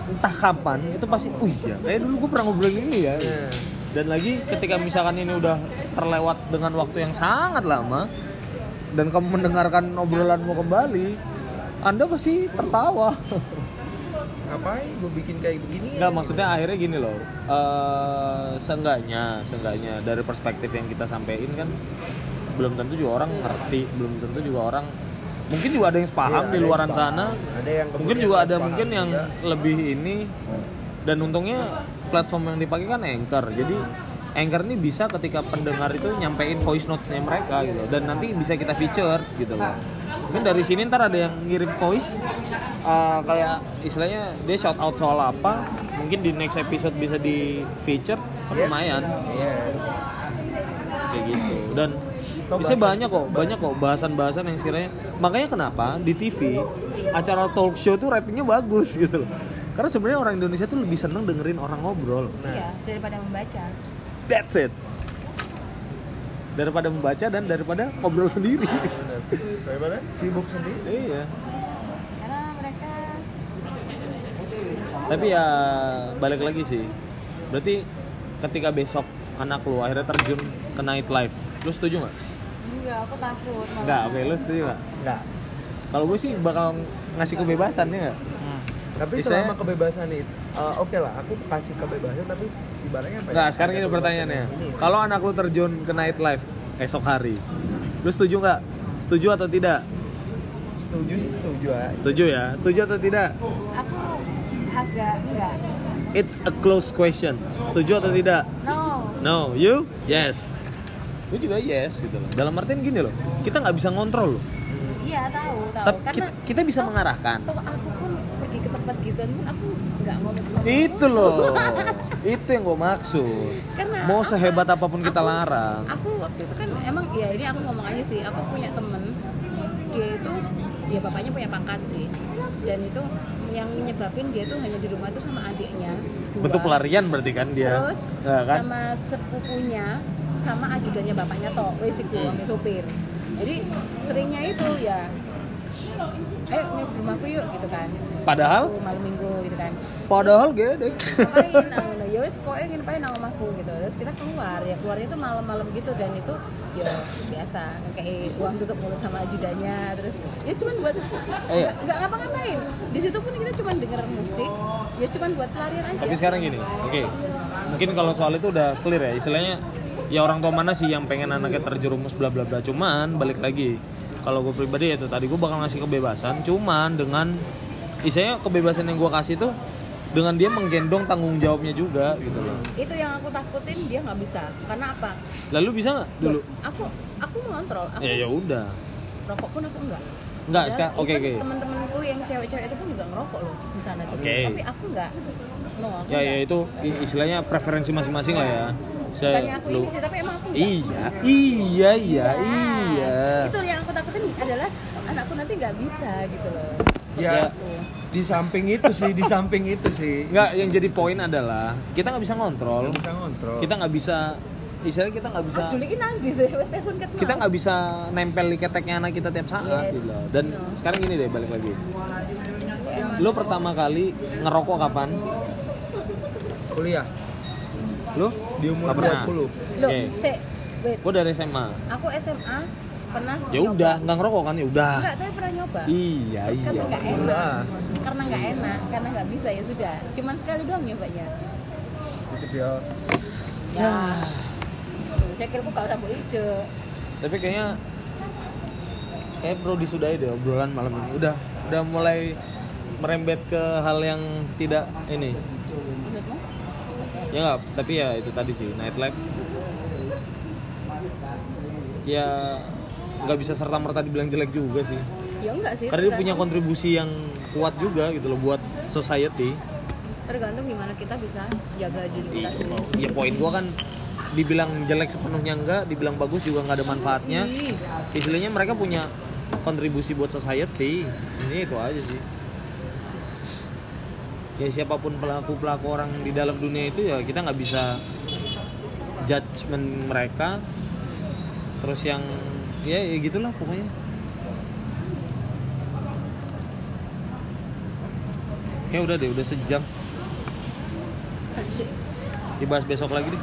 entah 0.08 0.32
kapan 0.40 0.80
itu 0.96 1.04
pasti, 1.04 1.28
oh 1.36 1.52
iya, 1.52 1.76
kayak 1.84 2.00
dulu 2.00 2.26
gue 2.26 2.30
pernah 2.32 2.46
ngobrol 2.48 2.72
gini 2.72 2.98
ya. 3.04 3.20
Nah, 3.20 3.52
Dan 3.92 4.06
lagi 4.08 4.40
ketika 4.48 4.80
misalkan 4.80 5.20
ini 5.20 5.36
udah 5.36 5.60
terlewat 6.00 6.48
dengan 6.48 6.72
waktu 6.80 7.04
yang 7.04 7.12
sangat 7.12 7.68
lama 7.68 8.08
dan 8.96 9.12
kamu 9.12 9.28
mendengarkan 9.36 9.92
obrolanmu 10.00 10.56
kembali, 10.64 11.08
Anda 11.84 12.08
pasti 12.08 12.48
tertawa. 12.48 13.12
ngapain 14.48 14.90
gue 14.98 15.12
bikin 15.14 15.36
kayak 15.38 15.60
begini? 15.62 15.88
Enggak, 15.96 16.12
maksudnya 16.12 16.46
akhirnya 16.50 16.78
gini 16.78 16.98
loh. 16.98 17.18
eh 17.48 18.50
seenggaknya, 18.58 19.44
seenggaknya 19.44 20.00
dari 20.02 20.22
perspektif 20.22 20.70
yang 20.70 20.88
kita 20.88 21.06
sampaikan 21.06 21.52
kan 21.56 21.70
belum 22.56 22.74
tentu 22.74 22.94
juga 22.96 23.12
orang 23.22 23.32
ngerti, 23.38 23.82
belum 23.94 24.14
tentu 24.18 24.40
juga 24.42 24.60
orang 24.66 24.86
mungkin 25.48 25.70
juga 25.72 25.86
ada 25.88 25.98
yang 25.98 26.10
sepaham 26.10 26.44
Iya, 26.44 26.52
di 26.52 26.60
luaran 26.60 26.90
sepaham. 26.90 27.14
sana. 27.14 27.26
Ada 27.56 27.72
yang 27.72 27.88
mungkin 27.94 28.18
juga 28.18 28.34
nggak 28.34 28.44
ada 28.44 28.56
mungkin 28.60 28.88
yang 28.90 29.08
juga. 29.08 29.26
lebih 29.46 29.76
ini 29.94 30.16
dan 31.04 31.18
untungnya 31.22 31.60
platform 32.08 32.44
yang 32.52 32.58
dipakai 32.60 32.86
kan 32.86 33.02
Anchor. 33.02 33.46
Jadi 33.54 33.76
Anchor 34.36 34.62
ini 34.64 34.76
bisa 34.76 35.08
ketika 35.08 35.40
pendengar 35.42 35.90
itu 35.90 36.12
nyampein 36.14 36.60
voice 36.60 36.86
notes-nya 36.86 37.24
mereka 37.24 37.64
gitu 37.64 37.80
dan 37.88 38.06
nanti 38.06 38.36
bisa 38.36 38.54
kita 38.54 38.76
feature 38.76 39.24
gitu 39.38 39.56
loh. 39.56 39.72
Mungkin 40.28 40.44
dari 40.44 40.62
sini 40.62 40.84
ntar 40.84 41.02
ada 41.04 41.18
yang 41.18 41.34
ngirim 41.44 41.72
voice 41.78 42.20
uh, 42.82 43.20
kayak 43.22 43.56
istilahnya 43.82 44.36
dia 44.44 44.58
shout 44.58 44.76
out 44.76 44.94
soal 44.94 45.16
apa, 45.18 45.64
mungkin 45.98 46.20
di 46.20 46.32
next 46.32 46.56
episode 46.56 46.94
bisa 46.94 47.16
di 47.16 47.64
feature 47.82 48.20
Yes. 48.48 48.64
lumayan 48.64 49.04
Yes. 49.30 49.76
kayak 51.10 51.24
gitu 51.26 51.56
dan 51.74 51.90
bisa 52.56 52.74
banyak 52.76 53.06
kok 53.06 53.28
banyak 53.30 53.58
kok 53.58 53.76
bahasan-bahasan 53.76 54.44
yang 54.46 54.56
sekiranya 54.56 54.88
makanya 55.18 55.48
kenapa 55.50 56.00
di 56.00 56.12
TV 56.12 56.64
acara 57.12 57.52
talk 57.52 57.76
show 57.76 57.96
tuh 57.96 58.08
ratingnya 58.08 58.48
bagus 58.48 58.96
gitu 58.96 59.20
loh 59.20 59.30
karena 59.76 59.90
sebenarnya 59.92 60.20
orang 60.22 60.34
Indonesia 60.38 60.64
tuh 60.64 60.80
lebih 60.80 60.96
seneng 60.96 61.24
dengerin 61.24 61.60
orang 61.60 61.76
ngobrol 61.78 62.32
Iya, 62.42 62.72
daripada 62.82 63.20
membaca. 63.20 63.64
that's 64.26 64.56
it 64.56 64.72
daripada 66.56 66.88
membaca 66.88 67.26
dan 67.28 67.44
daripada 67.46 67.92
ngobrol 68.00 68.26
sendiri. 68.26 68.64
Daripada 69.62 69.98
sibuk 70.08 70.48
sendiri. 70.48 70.80
iya 70.88 71.24
Karena 72.18 72.40
mereka 72.56 72.92
tapi 75.08 75.26
ya 75.30 75.46
balik 76.18 76.42
lagi 76.42 76.64
sih 76.64 76.84
berarti 77.48 77.80
ketika 78.42 78.70
besok 78.70 79.08
anak 79.38 79.64
lu 79.64 79.80
akhirnya 79.80 80.04
terjun 80.04 80.40
ke 80.74 80.82
nightlife 80.82 81.32
lu 81.64 81.72
setuju 81.72 82.04
nggak? 82.04 82.16
enggak, 82.70 82.98
aku 83.04 83.16
takut. 83.18 83.66
malah. 83.66 83.84
Nggak, 83.84 84.02
oke 84.04 84.20
lu 84.22 84.36
setuju 84.36 84.62
nggak? 84.64 84.80
Enggak. 84.98 85.22
Kalau 85.88 86.06
gue 86.06 86.18
sih 86.18 86.32
bakal 86.38 86.68
ngasih 87.16 87.36
kebebasan 87.38 87.88
ya 87.88 88.00
nggak? 88.02 88.18
Tapi 88.98 89.14
Istilahnya- 89.14 89.46
selama 89.46 89.54
kebebasan 89.56 90.08
itu, 90.10 90.26
eh, 90.58 90.74
oke 90.76 90.98
lah, 90.98 91.14
aku 91.16 91.34
kasih 91.46 91.74
kebebasan 91.78 92.24
tapi 92.26 92.46
ibaratnya 92.84 93.18
apa 93.18 93.28
ya? 93.28 93.34
Nggak, 93.34 93.50
sekarang 93.54 93.74
ini 93.76 93.88
pertanyaannya. 93.88 94.44
Kalau 94.74 95.00
anak 95.00 95.20
lu 95.22 95.32
terjun 95.32 95.72
ke 95.84 95.94
nightlife 95.94 96.44
esok 96.78 97.04
hari, 97.06 97.36
lu 98.02 98.10
setuju 98.10 98.36
nggak? 98.40 98.60
Setuju 99.08 99.28
atau 99.34 99.48
tidak? 99.48 99.88
setuju 100.78 101.14
sih 101.16 101.32
setuju 101.32 101.68
ya. 101.72 101.88
Setuju 101.96 102.24
ya? 102.28 102.44
Setuju 102.60 102.80
atau 102.86 103.00
tidak? 103.00 103.30
Aku 103.74 103.98
agak 104.70 105.14
enggak. 105.24 105.56
It's 106.12 106.44
a 106.44 106.52
close 106.60 106.92
question. 106.92 107.40
Setuju 107.72 108.04
atau 108.04 108.12
tidak? 108.12 108.44
No. 108.62 109.08
No, 109.24 109.38
you? 109.56 109.88
Yes. 110.06 110.52
Gue 111.28 111.40
juga 111.40 111.56
yes 111.56 112.04
gitu 112.04 112.20
loh. 112.20 112.30
Dalam 112.36 112.52
artian 112.56 112.80
gini 112.80 113.00
loh, 113.00 113.12
kita 113.42 113.64
nggak 113.64 113.76
bisa 113.76 113.90
ngontrol 113.90 114.36
loh. 114.36 114.44
Iya, 115.02 115.32
tahu, 115.32 115.58
tahu. 115.72 115.86
Tapi 115.88 116.00
kita, 116.14 116.30
kita 116.44 116.60
bisa 116.68 116.80
toh- 116.84 116.88
mengarahkan. 116.92 117.38
toh 117.44 117.58
aku 117.58 117.88
pun 117.96 118.12
pergi 118.44 118.58
ke 118.60 118.70
tempat 118.70 118.96
gituan 119.02 119.30
pun 119.32 119.46
aku 119.48 119.68
nggak 120.10 120.64
Itu 120.64 121.06
loh, 121.08 121.54
itu 122.24 122.48
yang 122.48 122.64
gue 122.64 122.78
maksud. 122.80 123.52
Karena 123.74 124.00
Mau 124.06 124.24
sehebat 124.24 124.64
apa 124.66 124.86
pun 124.86 125.00
kita 125.00 125.20
Aku- 125.20 125.28
larang. 125.28 125.82
Aku 125.86 126.10
waktu 126.18 126.42
itu 126.42 126.54
kan 126.56 126.68
emang 126.82 127.06
ya 127.12 127.28
ini 127.30 127.44
aku 127.46 127.60
ngomong 127.62 127.86
aja 127.86 128.04
sih. 128.06 128.20
Aku 128.22 128.40
punya 128.48 128.70
temen 128.72 129.04
dia 129.90 130.08
itu 130.14 130.34
ya 130.88 131.00
bapaknya 131.00 131.32
punya 131.32 131.50
pangkat 131.50 131.80
sih 131.90 132.06
dan 132.62 132.80
itu 132.80 133.02
yang 133.50 133.68
nyebabin 133.82 134.30
dia 134.30 134.44
tuh 134.46 134.56
hanya 134.56 134.78
di 134.78 134.88
rumah 134.88 135.10
tuh 135.10 135.20
sama 135.20 135.42
adiknya 135.46 135.92
dua. 136.30 136.44
Bentuk 136.44 136.62
pelarian 136.62 137.04
berarti 137.08 137.32
kan 137.34 137.48
dia. 137.52 137.72
terus 137.82 138.02
Ya 138.22 138.40
kan? 138.46 138.58
sama 138.62 138.82
sepupunya 139.02 139.86
sama 140.40 140.66
ajudannya 140.72 141.14
bapaknya 141.14 141.50
toh 141.52 141.72
wes 141.78 141.98
iku 141.98 142.16
Hmm. 142.16 142.36
hmm. 142.36 142.46
sopir 142.46 142.84
jadi 143.36 143.56
seringnya 144.02 144.42
itu 144.48 144.68
ya 144.80 145.12
ayo 146.48 146.62
nginep 146.66 146.88
di 146.88 146.98
rumahku 146.98 147.26
yuk 147.28 147.46
gitu 147.52 147.68
kan 147.68 147.88
Padahal? 148.24 148.64
Aku 148.68 148.80
malam 148.84 149.02
minggu 149.02 149.32
gitu 149.44 149.56
kan 149.56 149.72
Padahal 150.08 150.48
gede. 150.52 150.90
ngapain 150.96 151.52
nah, 151.68 152.08
ya 152.08 152.20
wes 152.24 152.36
pokoknya 152.40 152.66
ngapain 152.80 153.00
nang 153.00 153.14
omahku 153.16 153.46
gitu 153.54 153.72
terus 153.74 153.96
kita 153.96 154.12
keluar 154.16 154.60
ya 154.64 154.76
keluarnya 154.80 155.06
itu 155.06 155.18
malam-malam 155.18 155.68
gitu 155.72 155.92
dan 155.94 156.12
itu 156.12 156.34
ya 156.74 156.88
biasa 157.28 157.62
kayak 157.94 158.32
uang 158.40 158.56
tutup 158.58 158.78
mulut 158.80 159.00
sama 159.00 159.18
ajudannya 159.24 159.78
terus 159.96 160.16
ya 160.44 160.54
cuman 160.56 160.76
buat 160.80 160.96
Iya. 161.48 161.68
nggak 161.74 161.98
ngapa-ngapain 162.00 162.60
di 162.88 163.00
situ 163.00 163.18
pun 163.18 163.32
kita 163.34 163.52
cuman 163.56 163.76
denger 163.78 164.00
musik 164.08 164.52
ya 164.98 165.08
cuman 165.12 165.30
buat 165.36 165.50
pelarian 165.52 165.84
aja 165.86 166.00
Tapi 166.00 166.16
sekarang 166.16 166.40
gini, 166.42 166.60
oke. 166.60 167.02
Mungkin 167.68 167.90
kalau 167.94 168.12
soal 168.16 168.34
itu 168.34 168.48
udah 168.50 168.80
clear 168.82 169.04
ya. 169.04 169.14
Istilahnya 169.14 169.56
ya 170.08 170.24
orang 170.24 170.40
tua 170.40 170.50
mana 170.50 170.72
sih 170.72 170.88
yang 170.88 171.06
pengen 171.06 171.30
anaknya 171.30 171.62
terjerumus 171.62 172.16
bla 172.16 172.32
bla 172.32 172.42
bla. 172.42 172.60
Cuman 172.60 173.14
balik 173.16 173.38
lagi. 173.38 173.78
Kalau 174.28 174.44
gue 174.44 174.52
pribadi 174.54 174.92
itu 174.92 175.08
tadi 175.08 175.24
gue 175.24 175.40
bakal 175.40 175.64
ngasih 175.64 175.80
kebebasan, 175.80 176.44
cuman 176.44 177.00
dengan 177.00 177.32
istilahnya 178.04 178.44
kebebasan 178.44 178.84
yang 178.84 179.00
gue 179.00 179.08
kasih 179.10 179.40
tuh 179.40 179.56
dengan 180.10 180.36
dia 180.36 180.50
menggendong 180.50 181.08
tanggung 181.08 181.36
jawabnya 181.38 181.72
juga 181.72 182.16
gitu 182.18 182.36
loh. 182.38 182.60
itu 182.74 182.92
yang 182.92 183.16
aku 183.16 183.28
takutin 183.30 183.80
dia 183.88 184.00
nggak 184.00 184.18
bisa 184.18 184.52
karena 184.64 184.92
apa 184.92 185.16
Lalu 185.50 185.70
bisa 185.74 185.90
nggak 185.94 186.10
dulu? 186.20 186.40
Aku 186.62 186.84
aku 187.18 187.38
mengontrol 187.42 187.88
aku 187.88 188.02
Ya 188.02 188.14
ya 188.18 188.28
udah. 188.28 188.68
rokok 189.26 189.50
pun 189.50 189.62
aku 189.64 189.78
enggak 189.82 190.02
Enggak, 190.44 190.66
sekarang 190.72 190.94
oke 190.94 191.08
even 191.08 191.20
oke. 191.22 191.32
teman-temanku 191.38 192.00
yang 192.02 192.20
cewek-cewek 192.24 192.64
itu 192.64 192.76
pun 192.76 192.88
juga 192.88 193.04
ngerokok 193.06 193.40
loh 193.42 193.56
di 193.70 193.82
sana 193.82 194.02
tuh 194.04 194.16
Oke. 194.18 194.36
tapi 194.46 194.62
aku 194.66 194.84
enggak 194.88 195.10
no 195.78 195.88
aku 195.94 196.08
Ya 196.08 196.18
ya 196.18 196.24
enggak. 196.34 196.46
itu 196.46 196.58
i- 196.84 197.00
istilahnya 197.02 197.38
preferensi 197.42 197.92
masing-masing 197.92 198.36
lah 198.36 198.48
ya. 198.50 198.66
Saya 199.10 199.40
aku 199.56 199.68
lu 199.70 199.80
ini 199.82 199.90
sih 199.90 200.00
tapi 200.00 200.16
emang 200.20 200.36
aku 200.36 200.48
enggak 200.50 200.60
Iya, 200.60 201.04
iya, 201.24 201.92
iya, 201.96 202.26
Nah, 202.26 202.36
iya. 202.38 202.77
Itu 203.48 203.60
yang 203.62 203.80
aku 203.80 203.92
takutin 203.92 204.24
adalah 204.36 204.70
anakku 205.06 205.34
nanti 205.34 205.54
nggak 205.56 205.76
bisa 205.76 206.12
gitu 206.28 206.50
loh 206.50 206.72
Ya, 207.18 207.50
Gitu. 207.50 207.66
di 208.08 208.22
samping 208.22 208.66
itu 208.70 208.92
sih, 208.94 209.10
di 209.10 209.26
samping 209.26 209.66
itu 209.66 209.90
sih. 209.90 210.30
Enggak, 210.30 210.54
yang 210.54 210.70
jadi 210.70 210.86
poin 210.88 211.18
adalah 211.18 211.74
kita 211.92 212.14
nggak 212.14 212.22
bisa 212.22 212.38
ngontrol. 212.38 212.84
Nggak 212.86 213.02
bisa 213.02 213.12
ngontrol. 213.12 213.58
Kita 213.58 213.74
nggak 213.74 213.90
bisa, 213.92 214.16
istilahnya 214.86 215.14
kita 215.16 215.28
nggak 215.28 215.46
bisa, 215.50 215.62
telepon 215.66 216.96
ke 216.96 217.06
kita 217.18 217.32
nggak 217.34 217.52
bisa 217.52 217.74
nempel 218.14 218.46
di 218.46 218.58
keteknya 218.60 218.96
anak 219.02 219.12
kita 219.12 219.34
tiap 219.34 219.50
saat 219.50 219.66
Yes. 219.66 219.86
gitu 219.90 220.00
loh. 220.06 220.22
Dan 220.30 220.46
No. 220.48 220.78
sekarang 220.78 221.00
gini 221.02 221.14
deh 221.18 221.26
balik 221.28 221.50
lagi. 221.50 221.74
Lo 223.18 223.30
pertama 223.34 223.70
kali 223.74 224.06
ngerokok 224.38 224.78
kapan? 224.78 225.10
kuliah 226.70 227.06
Lo? 228.14 228.30
di 228.56 228.68
umur 228.70 228.86
Nggak 228.86 228.98
pernah. 229.00 229.22
20. 229.26 229.34
Loh, 229.34 229.90
Oke. 229.90 230.00
se, 230.16 230.32
wait, 230.84 230.98
Gue 231.02 231.12
dari 231.12 231.32
SMA. 231.34 231.66
aku 231.90 232.08
SMA 232.14 232.58
pernah 233.08 233.36
Ya 233.50 233.60
udah, 233.64 233.94
nggak 234.04 234.16
ngerokok 234.20 234.44
kan 234.44 234.56
ya 234.56 234.66
udah. 234.68 234.94
Enggak, 235.00 235.16
tapi 235.16 235.32
pernah 235.32 235.52
nyoba. 235.56 235.82
Iya, 235.88 236.44
Terus 236.44 236.58
iya. 236.58 236.66
karena 236.68 236.84
nggak 236.88 237.04
enak, 237.04 237.28
Nah. 237.28 237.58
karena 238.04 238.22
nggak 238.28 238.44
enak, 238.58 238.80
karena 238.92 239.08
nggak 239.16 239.28
bisa 239.32 239.48
ya 239.52 239.64
sudah. 239.64 239.96
Cuman 240.16 240.36
sekali 240.40 240.62
doang 240.68 240.84
nyobanya. 240.84 241.26
Itu 242.36 242.46
dia. 242.52 242.72
Ya. 243.78 243.96
Saya 245.38 245.48
kira 245.54 245.62
buka 245.62 245.80
udah 245.86 245.98
ide. 246.10 246.48
Tapi 247.18 247.36
kayaknya 247.38 247.68
kayak 249.38 249.58
bro 249.62 249.74
disudahi 249.78 250.16
deh 250.18 250.30
obrolan 250.34 250.72
malam 250.74 250.92
ini. 250.98 251.10
Udah, 251.18 251.36
udah 251.70 251.82
mulai 251.86 252.34
merembet 252.98 253.40
ke 253.48 253.62
hal 253.62 254.02
yang 254.02 254.22
tidak 254.58 254.90
ini. 255.08 255.38
Ya 257.30 257.40
nggak 257.44 257.60
tapi 257.76 258.02
ya 258.02 258.18
itu 258.18 258.32
tadi 258.34 258.52
sih 258.56 258.72
nightlife 258.80 259.18
ya 262.08 262.56
nggak 263.26 263.38
bisa 263.40 263.54
serta 263.58 263.78
merta 263.82 264.06
dibilang 264.06 264.30
jelek 264.30 264.54
juga 264.54 264.86
sih. 264.86 265.00
Ya 265.42 265.54
enggak 265.54 265.74
sih. 265.80 265.88
karena 265.88 266.04
dia 266.10 266.14
punya 266.18 266.34
kontribusi 266.34 266.90
yang 266.98 267.10
kuat 267.56 267.74
juga 267.80 268.12
gitu 268.14 268.28
loh 268.30 268.40
buat 268.42 268.62
society. 268.90 269.54
Tergantung 270.28 270.66
gimana 270.68 270.92
kita 270.94 271.16
bisa 271.18 271.48
jaga 271.80 272.04
diri 272.12 272.28
kita 272.44 272.50
sendiri. 272.52 273.00
ya 273.00 273.10
poin 273.16 273.34
gua 273.40 273.62
kan 273.62 273.66
dibilang 274.36 274.70
jelek 274.90 275.08
sepenuhnya 275.08 275.54
enggak 275.56 275.82
dibilang 275.88 276.20
bagus 276.20 276.44
juga 276.44 276.66
nggak 276.68 276.78
ada 276.84 276.86
manfaatnya. 276.86 277.42
Ih, 277.48 277.74
istilahnya 278.12 278.52
mereka 278.52 278.76
punya 278.76 279.08
kontribusi 279.64 280.12
buat 280.18 280.30
society. 280.34 281.08
Ini 281.48 281.58
itu 281.64 281.76
aja 281.80 282.02
sih. 282.02 282.22
Ya 284.58 284.68
siapa 284.74 284.98
pun 284.98 285.14
pelaku 285.22 285.54
pelaku 285.62 285.86
orang 285.94 286.10
di 286.26 286.34
dalam 286.34 286.58
dunia 286.58 286.90
itu 286.90 287.06
ya 287.06 287.22
kita 287.22 287.46
nggak 287.46 287.60
bisa 287.62 288.02
judgement 289.30 289.86
mereka. 290.10 290.58
Terus 291.78 292.02
yang 292.10 292.26
ya, 292.86 293.00
ya 293.02 293.18
gitulah 293.18 293.50
pokoknya 293.56 293.88
Kayak 298.88 299.04
udah 299.04 299.16
deh, 299.20 299.30
udah 299.36 299.46
sejam. 299.46 299.84
Dibahas 302.58 302.88
besok 302.88 303.12
lagi 303.12 303.36
deh. 303.36 303.42